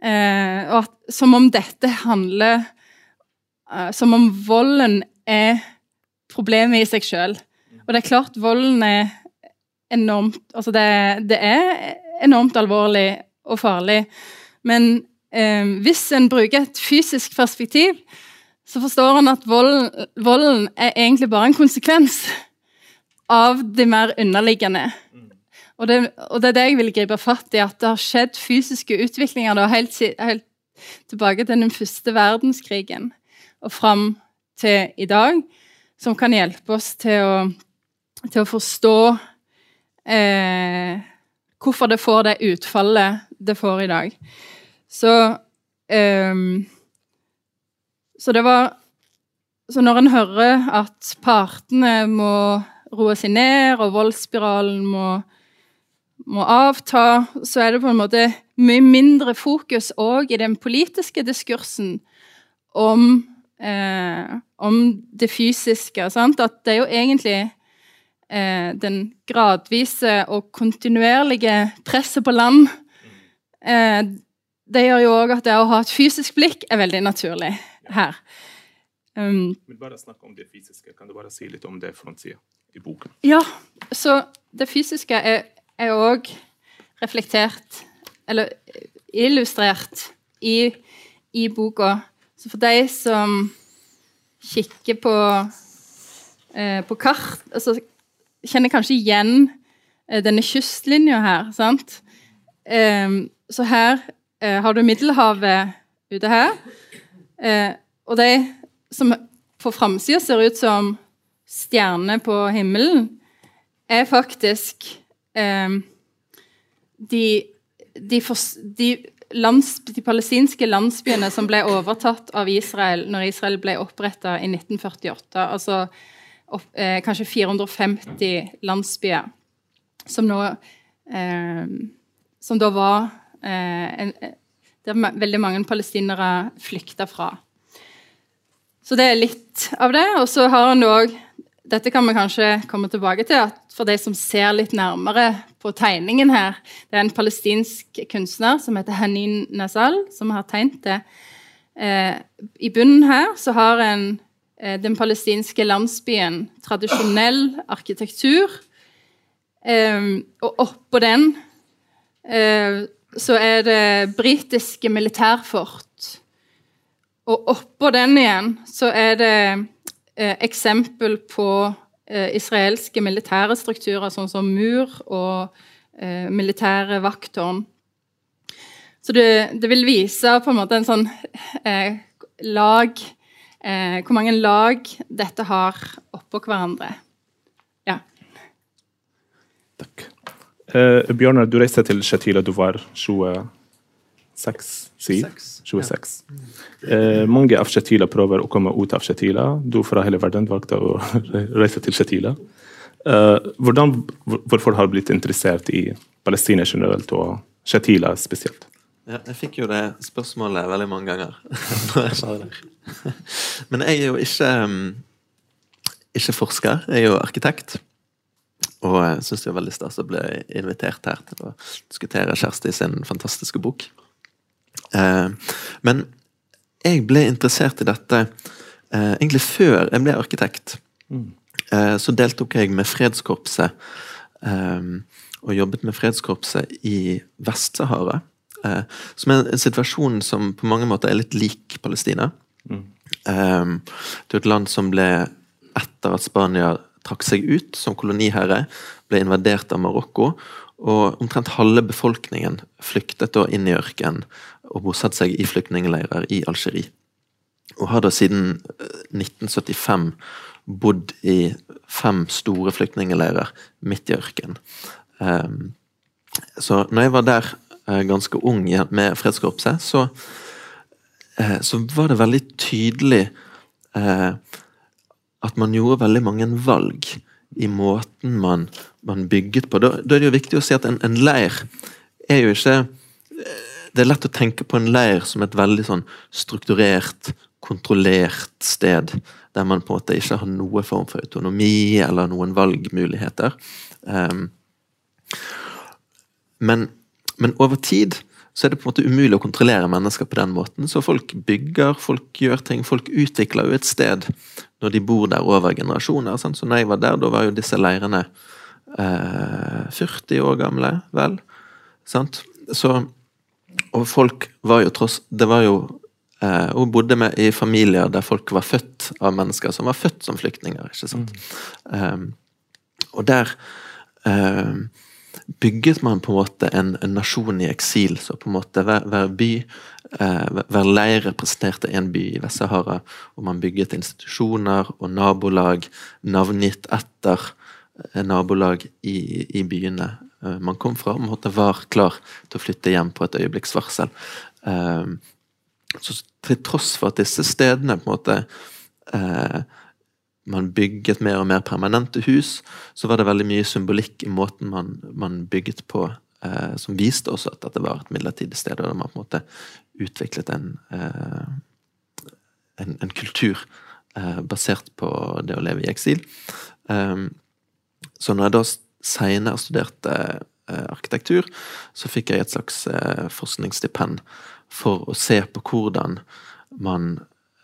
Eh, 0.00 0.70
og 0.70 0.84
at, 0.84 0.92
som 1.12 1.34
om 1.36 1.50
dette 1.52 1.90
handler 2.06 2.62
eh, 3.68 3.90
Som 3.92 4.14
om 4.16 4.30
volden 4.46 5.02
er 5.28 5.58
problemet 6.32 6.80
i 6.80 6.88
seg 6.88 7.04
sjøl. 7.04 7.34
Og 7.84 7.92
det 7.92 8.00
er 8.00 8.06
klart 8.06 8.38
volden 8.40 8.80
er 8.86 9.10
enormt 9.92 10.40
Altså 10.54 10.72
det, 10.72 10.86
det 11.28 11.36
er 11.36 11.98
enormt 12.24 12.56
alvorlig 12.56 13.20
og 13.44 13.60
farlig. 13.60 14.04
Men 14.64 15.02
eh, 15.32 15.66
hvis 15.84 16.04
en 16.16 16.28
bruker 16.28 16.66
et 16.66 16.80
fysisk 16.80 17.36
perspektiv, 17.36 17.98
så 18.66 18.80
forstår 18.82 19.18
en 19.18 19.32
at 19.32 19.46
volden, 19.50 19.90
volden 20.16 20.68
er 20.76 20.92
egentlig 20.94 21.30
bare 21.30 21.50
en 21.50 21.56
konsekvens 21.58 22.22
av 23.30 23.62
det 23.76 23.86
mer 23.88 24.14
underliggende. 24.18 24.90
Og 25.80 25.88
det, 25.88 25.98
og 26.28 26.42
det, 26.42 26.50
er 26.50 26.56
det 26.56 26.66
jeg 26.68 26.78
vil 26.78 26.92
gripe 26.92 27.16
fatt 27.18 27.54
i, 27.56 27.62
at 27.62 27.78
det 27.80 27.88
har 27.88 28.00
skjedd 28.00 28.36
fysiske 28.36 28.98
utviklinger 29.06 29.56
da, 29.56 29.66
helt, 29.72 29.96
helt, 30.20 30.44
tilbake 31.10 31.44
til 31.44 31.60
den 31.60 31.72
første 31.72 32.14
verdenskrigen 32.16 33.10
og 33.60 33.72
fram 33.72 34.04
til 34.60 34.94
i 34.96 35.04
dag, 35.08 35.40
som 36.00 36.16
kan 36.16 36.32
hjelpe 36.32 36.72
oss 36.72 36.94
til 37.00 37.20
å, 37.20 37.34
til 38.30 38.42
å 38.42 38.48
forstå 38.48 38.94
eh, 40.08 41.02
hvorfor 41.60 41.92
det 41.92 42.00
får 42.00 42.22
det 42.28 42.36
utfallet 42.52 43.28
det 43.36 43.56
får 43.60 43.84
i 43.84 43.90
dag. 43.90 44.16
Så 44.90 45.38
um, 46.32 46.66
Så 48.18 48.32
det 48.32 48.44
var 48.44 48.76
Så 49.70 49.80
når 49.80 49.98
en 50.00 50.10
hører 50.10 50.64
at 50.82 51.14
partene 51.22 52.08
må 52.10 52.34
roe 52.90 53.14
seg 53.14 53.30
ned, 53.30 53.78
og 53.78 53.92
voldsspiralen 53.94 54.80
må, 54.82 55.20
må, 56.26 56.42
avta, 56.42 57.22
så 57.46 57.60
er 57.62 57.76
det 57.76 57.82
på 57.84 57.92
en 57.92 58.00
måte 58.00 58.24
mye 58.58 58.82
mindre 58.82 59.30
fokus 59.38 59.92
òg 59.94 60.32
i 60.34 60.40
den 60.42 60.56
politiske 60.58 61.22
diskursen 61.22 62.00
om, 62.74 63.22
eh, 63.62 64.32
om 64.58 64.80
det 65.22 65.30
fysiske. 65.30 66.08
Sant? 66.10 66.42
At 66.42 66.64
det 66.66 66.74
er 66.74 66.80
jo 66.80 66.88
egentlig 66.90 67.38
eh, 68.26 68.74
den 68.74 68.98
gradvise 69.30 70.24
og 70.26 70.50
kontinuerlige 70.50 71.70
presset 71.86 72.26
på 72.26 72.34
land 72.34 72.66
eh, 73.62 74.02
Det 74.70 74.84
gjør 74.86 75.02
jo 75.02 75.16
òg 75.16 75.34
at 75.34 75.44
det 75.46 75.56
å 75.58 75.66
ha 75.70 75.80
et 75.82 75.90
fysisk 75.90 76.36
blikk 76.38 76.64
er 76.70 76.78
veldig 76.78 77.02
naturlig 77.02 77.50
her. 77.90 78.20
Um, 79.18 79.50
vil 79.66 79.80
bare 79.80 79.98
snakke 79.98 80.22
om 80.28 80.36
det 80.36 80.46
fysiske. 80.46 80.94
Kan 80.94 81.10
du 81.10 81.14
bare 81.16 81.32
si 81.34 81.48
litt 81.50 81.66
om 81.66 81.80
det 81.82 81.90
frontsida? 81.98 82.38
i 82.74 82.80
boken. 82.80 83.10
Ja, 83.26 83.40
så 83.92 84.22
det 84.50 84.68
fysiske 84.70 85.16
er 85.16 85.94
òg 85.94 86.28
reflektert, 87.02 87.82
eller 88.28 88.52
illustrert, 89.12 90.10
i, 90.40 90.70
i, 91.36 91.48
boka. 91.52 91.98
Så 92.38 92.48
for 92.48 92.60
de 92.60 92.86
som 92.88 93.50
kikker 94.40 94.96
på, 95.02 95.16
eh, 96.54 96.80
på 96.88 96.96
kart, 96.96 97.42
altså 97.52 97.74
kjenner 98.40 98.72
kanskje 98.72 98.96
igjen 98.96 99.50
eh, 100.08 100.22
denne 100.24 100.40
kystlinja 100.44 101.20
her, 101.20 101.50
sant? 101.52 101.98
Um, 102.64 103.26
så 103.52 103.66
her 103.68 104.00
eh, 104.40 104.58
har 104.62 104.74
du 104.74 104.82
Middelhavet 104.82 105.76
ute 106.10 106.30
her. 106.30 106.56
Eh, 107.40 107.72
og 108.06 108.18
de 108.18 108.30
som 108.92 109.14
på 109.60 109.72
framsida 109.72 110.20
ser 110.20 110.42
ut 110.42 110.58
som 110.58 110.94
stjerne 111.50 112.18
på 112.22 112.34
himmelen, 112.54 113.08
er 113.90 114.06
faktisk 114.06 114.86
eh, 115.34 115.80
de, 116.96 117.24
de, 117.94 118.20
for, 118.22 118.38
de, 118.78 118.92
lands, 119.34 119.74
de, 119.88 120.02
palestinske 120.04 120.68
landsbyene 120.68 121.30
som 121.34 121.48
ble 121.50 121.62
overtatt 121.66 122.30
av 122.36 122.48
Israel 122.50 123.06
når 123.10 123.30
Israel 123.32 123.58
ble 123.62 123.76
oppretta 123.82 124.36
i 124.38 124.50
1948. 124.52 125.46
Altså 125.46 125.84
opp, 126.50 126.66
eh, 126.74 126.98
kanskje 127.04 127.28
450 127.28 128.60
landsbyer 128.66 129.30
som 130.06 130.28
nå 130.28 130.42
eh, 130.46 131.66
Som 132.40 132.56
da 132.56 132.70
var 132.72 133.10
der 133.40 134.96
veldig 134.96 135.40
mange 135.40 135.64
palestinere 135.64 136.50
flykta 136.60 137.06
fra. 137.08 137.30
Så 138.84 138.96
det 138.98 139.06
er 139.06 139.18
litt 139.18 139.68
av 139.78 139.92
det. 139.94 140.06
Og 140.20 140.26
så 140.28 140.48
har 140.50 140.72
han 140.72 140.84
òg 140.86 141.16
dette 141.70 141.92
kan 141.94 142.06
vi 142.06 142.16
kanskje 142.16 142.46
komme 142.70 142.88
tilbake 142.90 143.24
til. 143.28 143.46
at 143.46 143.58
For 143.70 143.86
de 143.86 143.96
som 143.98 144.14
ser 144.14 144.52
litt 144.56 144.72
nærmere 144.74 145.44
på 145.62 145.70
tegningen 145.76 146.30
her 146.30 146.58
Det 146.90 146.98
er 146.98 147.04
en 147.04 147.14
palestinsk 147.14 148.00
kunstner 148.10 148.58
som 148.58 148.76
heter 148.76 148.92
Hanin 148.98 149.46
Nazal, 149.50 149.94
som 150.10 150.30
har 150.30 150.42
tegnet 150.42 150.82
det. 150.82 151.00
Eh, 151.76 152.18
I 152.60 152.70
bunnen 152.70 153.04
her 153.04 153.36
så 153.36 153.52
har 153.52 153.78
en 153.78 154.20
eh, 154.60 154.80
den 154.80 154.96
palestinske 154.96 155.64
landsbyen 155.64 156.50
tradisjonell 156.62 157.60
arkitektur. 157.68 158.50
Eh, 159.64 160.24
og 160.42 160.54
oppå 160.58 160.98
den 160.98 161.36
eh, 162.26 162.88
så 163.18 163.36
er 163.40 163.62
det 163.66 164.16
britiske 164.18 164.90
militærfort. 164.92 166.10
Og 167.30 167.50
oppå 167.52 167.90
den 167.94 168.18
igjen 168.18 168.52
så 168.70 168.90
er 168.94 169.18
det 169.18 169.36
eh, 170.16 170.36
eksempel 170.42 171.18
på 171.30 171.48
eh, 172.10 172.30
israelske 172.38 173.02
militære 173.02 173.56
strukturer, 173.58 174.10
sånn 174.12 174.30
som 174.30 174.46
mur 174.46 174.94
og 175.06 175.60
eh, 175.98 176.30
militære 176.30 177.00
vakttårn. 177.04 177.64
Så 179.00 179.14
det, 179.16 179.56
det, 179.62 179.70
vil 179.70 179.86
vise 179.88 180.36
på 180.44 180.52
en 180.52 180.60
måte 180.60 180.76
en 180.76 180.86
sånn 180.86 181.06
eh, 181.64 181.96
lag 182.44 182.92
eh, 183.64 183.96
Hvor 184.04 184.16
mange 184.16 184.34
lag 184.36 184.84
dette 185.08 185.46
har 185.48 185.78
oppå 186.16 186.42
hverandre. 186.44 186.92
Ja. 187.88 188.00
Takk. 189.80 190.10
Eh, 190.74 191.12
Bjørnar, 191.16 191.46
du 191.50 191.58
reiste 191.60 191.82
til 191.86 192.02
Shatila, 192.06 192.42
du 192.46 192.52
var 192.54 192.78
26? 192.94 194.90
26. 195.66 196.22
Eh, 196.86 197.26
mange 197.26 197.58
av 197.58 197.68
Shatila 197.70 198.06
prøver 198.10 198.40
å 198.40 198.48
komme 198.50 198.70
ut 198.76 198.92
av 198.94 199.02
Shatila. 199.04 199.60
Du 199.64 199.82
fra 199.86 200.04
hele 200.06 200.20
verden 200.22 200.48
valgte 200.50 200.78
å 200.78 200.98
reise 201.60 201.80
til 201.82 201.94
Shatila. 201.96 202.34
Uh, 203.00 203.40
hvordan, 203.56 203.94
hvorfor 204.28 204.74
har 204.76 204.84
du 204.84 204.92
blitt 204.92 205.08
interessert 205.08 205.70
i 205.72 205.86
Palestina 206.20 206.66
generelt 206.68 207.08
og 207.16 207.38
Shatila 207.64 208.12
spesielt? 208.20 208.66
Ja, 209.08 209.22
jeg 209.24 209.38
fikk 209.38 209.56
jo 209.62 209.68
det 209.70 209.94
spørsmålet 210.04 210.68
veldig 210.68 210.88
mange 210.90 211.08
ganger 211.08 211.32
når 211.94 212.10
jeg 212.10 212.18
sa 212.18 212.34
det. 212.36 212.50
Men 213.72 213.86
jeg 213.86 214.02
er 214.02 214.10
jo 214.10 214.16
ikke, 214.20 214.50
mm, 214.68 214.90
ikke 216.20 216.36
forsker, 216.36 216.84
jeg 216.92 217.00
er 217.00 217.08
jo 217.08 217.16
arkitekt. 217.16 217.78
Og 218.86 218.96
jeg 218.96 219.24
syns 219.24 219.42
det 219.44 219.50
var 219.50 219.58
veldig 219.60 219.74
stas 219.74 219.98
å 220.00 220.06
bli 220.08 220.20
invitert 220.56 221.08
her 221.08 221.20
til 221.28 221.50
å 221.50 221.54
diskutere 221.90 222.36
Kjersti 222.38 222.72
sin 222.72 223.02
fantastiske 223.08 223.60
bok. 223.62 223.84
Eh, 224.96 225.52
men 225.86 226.04
jeg 226.84 227.04
ble 227.08 227.26
interessert 227.28 227.82
i 227.82 227.88
dette 227.88 228.22
eh, 228.24 229.14
egentlig 229.18 229.42
før 229.44 229.90
jeg 229.90 230.04
ble 230.06 230.16
arkitekt. 230.16 230.78
Mm. 231.12 231.28
Eh, 231.70 231.96
så 232.00 232.14
deltok 232.16 232.56
jeg 232.56 232.72
med 232.74 232.88
Fredskorpset 232.88 233.76
og 234.40 235.52
jobbet 235.52 235.82
med 235.84 235.92
Fredskorpset 235.92 236.70
i 236.88 237.18
Vest-Sahara. 237.44 238.22
Som 239.20 239.32
er 239.34 239.50
en 239.52 239.60
situasjon 239.60 240.22
som 240.24 240.54
på 240.56 240.68
mange 240.68 240.88
måter 240.88 241.10
er 241.10 241.18
litt 241.18 241.36
lik 241.36 241.76
Palestina. 241.84 242.30
Mm. 242.64 242.86
Det 243.20 243.34
er 243.36 244.38
et 244.38 244.48
land 244.48 244.70
som 244.72 244.88
ble, 244.92 245.04
etter 245.76 246.16
at 246.16 246.24
Spania 246.24 246.70
trakk 247.06 247.24
seg 247.26 247.46
ut 247.48 247.78
som 247.78 247.96
koloniherre, 247.98 248.64
ble 249.10 249.22
invadert 249.24 249.72
av 249.72 249.82
Marokko. 249.82 250.32
Og 250.80 251.20
omtrent 251.20 251.52
halve 251.58 251.82
befolkningen 251.90 252.62
flyktet 252.80 253.34
da 253.36 253.44
inn 253.52 253.68
i 253.68 253.76
ørkenen 253.76 254.24
og 254.70 254.86
bosatte 254.86 255.20
seg 255.20 255.34
i 255.36 255.44
flyktningleirer 255.48 256.28
i 256.32 256.40
Algerie. 256.48 256.88
Og 257.78 257.90
har 257.92 258.04
da 258.04 258.10
siden 258.12 258.60
1975 259.12 260.12
bodd 260.64 261.12
i 261.26 261.52
fem 261.90 262.24
store 262.30 262.72
flyktningleirer 262.74 263.50
midt 263.86 264.10
i 264.10 264.16
ørkenen. 264.16 264.58
Um, 265.18 265.74
så 266.58 266.84
når 266.90 267.06
jeg 267.06 267.14
var 267.16 267.26
der 267.26 267.50
uh, 267.90 268.02
ganske 268.08 268.40
ung 268.46 268.62
med 268.64 269.18
Fredskorpset, 269.18 269.82
så, 269.82 270.06
uh, 271.40 271.58
så 271.60 271.82
var 271.96 272.08
det 272.08 272.20
veldig 272.20 272.42
tydelig 272.56 273.24
at 275.46 275.56
man 275.60 275.74
gjorde 275.74 276.02
veldig 276.04 276.22
mange 276.26 276.48
valg 276.66 277.06
i 277.56 277.66
måten 277.66 278.36
man, 278.38 278.68
man 279.06 279.26
bygget 279.30 279.70
på. 279.70 279.80
Da, 279.82 279.96
da, 280.04 280.16
er 280.16 280.22
det 280.22 280.28
jo 280.28 280.36
viktig 280.36 280.58
å 280.60 280.64
si 280.64 280.76
at 280.76 280.86
en, 280.86 281.00
en 281.06 281.16
leir 281.18 281.54
er 282.30 282.44
jo 282.44 282.54
ikke 282.54 282.76
det 283.90 284.04
er 284.04 284.08
lett 284.10 284.26
å 284.26 284.32
tenke 284.32 284.66
på 284.66 284.78
en 284.78 284.90
leir 284.94 285.24
som 285.26 285.42
et 285.42 285.56
veldig 285.58 285.84
sånn 285.86 286.04
strukturert, 286.30 287.32
kontrollert 287.64 288.52
sted. 288.62 289.16
Der 289.54 289.66
man 289.66 289.82
på 289.82 289.94
en 289.94 290.00
måte 290.00 290.16
ikke 290.18 290.38
har 290.40 290.50
noe 290.50 290.84
form 290.86 291.08
for 291.10 291.22
autonomi 291.24 291.98
eller 292.04 292.30
noen 292.30 292.54
valgmuligheter. 292.54 293.56
Um, 294.06 294.48
men, 296.62 296.86
men, 297.40 297.56
over 297.58 297.80
tid 297.82 298.20
så 298.54 298.66
er 298.66 298.72
det 298.72 298.80
på 298.80 298.88
en 298.88 298.90
måte 298.90 299.06
umulig 299.06 299.38
å 299.38 299.42
kontrollere 299.42 299.88
mennesker 299.90 300.26
på 300.28 300.38
den 300.40 300.54
måten. 300.56 300.88
Så 300.90 301.02
folk 301.04 301.32
bygger, 301.46 301.94
folk 302.02 302.40
gjør 302.42 302.62
ting. 302.66 302.82
Folk 302.86 303.08
utvikler 303.08 303.68
jo 303.68 303.76
et 303.76 303.86
sted 303.88 304.26
når 304.82 304.94
de 304.94 305.02
bor 305.04 305.30
der 305.30 305.46
over 305.46 305.76
generasjoner. 305.76 306.36
Sant? 306.40 306.58
Så 306.58 306.66
når 306.68 306.82
jeg 306.82 306.90
var 306.90 307.00
der, 307.04 307.20
da 307.20 307.30
var 307.32 307.46
jo 307.46 307.54
disse 307.54 307.78
leirene 307.78 308.24
eh, 308.98 309.86
40 309.94 310.42
år 310.50 310.58
gamle, 310.60 310.92
vel. 311.16 311.38
Sant? 312.08 312.42
Så 312.74 312.98
og 313.96 314.06
folk 314.08 314.48
var 314.66 314.84
jo 314.84 314.92
tross 314.94 315.20
Det 315.28 315.46
var 315.48 315.62
jo 315.64 315.74
eh, 316.42 316.70
Hun 316.74 316.92
bodde 316.92 317.16
med, 317.18 317.38
i 317.38 317.50
familier 317.54 318.10
der 318.12 318.24
folk 318.26 318.52
var 318.54 318.66
født 318.66 319.12
av 319.20 319.34
mennesker 319.36 319.74
som 319.74 319.88
var 319.90 319.98
født 319.98 320.24
som 320.26 320.38
flyktninger. 320.38 320.90
ikke 320.90 321.10
sant? 321.10 321.32
Mm. 321.90 322.02
Um, 322.02 322.26
og 323.12 323.26
der 323.26 323.50
um, 324.24 324.88
bygget 325.60 326.02
man 326.06 326.22
på 326.24 326.32
en 326.32 326.40
måte 326.40 326.70
en, 326.76 326.94
en, 327.02 327.14
nasjon 327.14 327.60
i 327.60 327.68
eksil. 327.70 328.16
Så 328.18 328.36
på 328.40 328.50
en 328.50 328.56
måte 328.58 328.84
hver, 328.86 329.06
hver 329.10 329.30
by, 329.40 329.50
eh, 330.18 330.62
hver 330.70 330.88
leir 330.88 331.26
representerte 331.28 331.90
en 331.92 332.10
by 332.14 332.24
i 332.36 332.40
Vest-Sahara. 332.42 333.00
Og 333.36 333.46
man 333.46 333.60
bygget 333.62 333.96
institusjoner 333.98 334.90
og 334.98 335.10
nabolag 335.12 335.88
navngitt 336.22 336.90
etter 336.94 337.52
eh, 338.14 338.24
nabolag 338.26 338.88
i, 339.02 339.18
i 339.50 339.64
byene 339.68 340.12
Eh, 340.42 340.58
man 340.58 340.78
kom 340.80 340.96
fra, 340.96 341.14
og 341.14 341.26
måtte 341.26 341.52
var 341.52 341.84
klar 341.92 342.16
til 342.48 342.58
å 342.58 342.62
flytte 342.62 342.92
hjem 342.94 343.12
på 343.16 343.26
et 343.26 343.36
øyeblikks 343.42 343.74
varsel. 343.76 344.12
Eh, 344.68 345.12
så 346.00 346.16
til 346.46 346.60
tross 346.64 346.94
for 346.96 347.10
at 347.10 347.20
disse 347.20 347.44
stedene 347.44 347.98
på 348.00 348.08
en 348.08 348.14
måte 348.14 348.36
eh, 349.16 349.60
man 350.48 350.70
bygget 350.72 351.20
mer 351.20 351.40
og 351.40 351.48
mer 351.50 351.62
permanente 351.66 352.22
hus, 352.24 352.60
så 352.94 353.08
var 353.10 353.20
det 353.20 353.28
veldig 353.28 353.46
mye 353.48 353.66
symbolikk 353.66 354.24
i 354.24 354.32
måten 354.32 354.70
man, 354.72 354.96
man 355.12 355.44
bygget 355.52 355.84
på, 355.90 356.06
eh, 356.44 356.76
som 356.80 356.98
viste 356.98 357.32
også 357.32 357.52
at 357.54 357.62
dette 357.66 357.82
var 357.84 358.00
et 358.00 358.12
midlertidig 358.14 358.58
sted, 358.58 358.80
og 358.80 358.88
da 358.88 358.94
man 358.96 359.12
på 359.12 359.18
en 359.18 359.24
måte 359.24 359.42
utviklet 360.00 360.50
en, 360.54 360.72
eh, 360.96 362.32
en, 362.80 362.96
en 362.96 363.12
kultur 363.12 363.60
eh, 364.16 364.40
basert 364.40 364.90
på 365.00 365.10
det 365.44 365.58
å 365.58 365.64
leve 365.64 365.84
i 365.84 365.90
eksil. 365.92 366.24
så 368.18 368.34
når 368.34 368.48
jeg 368.48 368.52
da 368.56 368.62
seinere 369.06 369.58
studerte 369.60 370.14
eh, 370.70 370.86
arkitektur, 370.90 371.46
så 371.94 372.10
fikk 372.10 372.32
jeg 372.32 372.44
et 372.44 372.54
slags 372.54 372.86
eh, 372.90 373.28
forskningsstipend 373.30 374.24
for 374.70 375.04
å 375.06 375.14
se 375.14 375.40
på 375.46 375.62
hvordan 375.70 376.20
man 376.78 377.12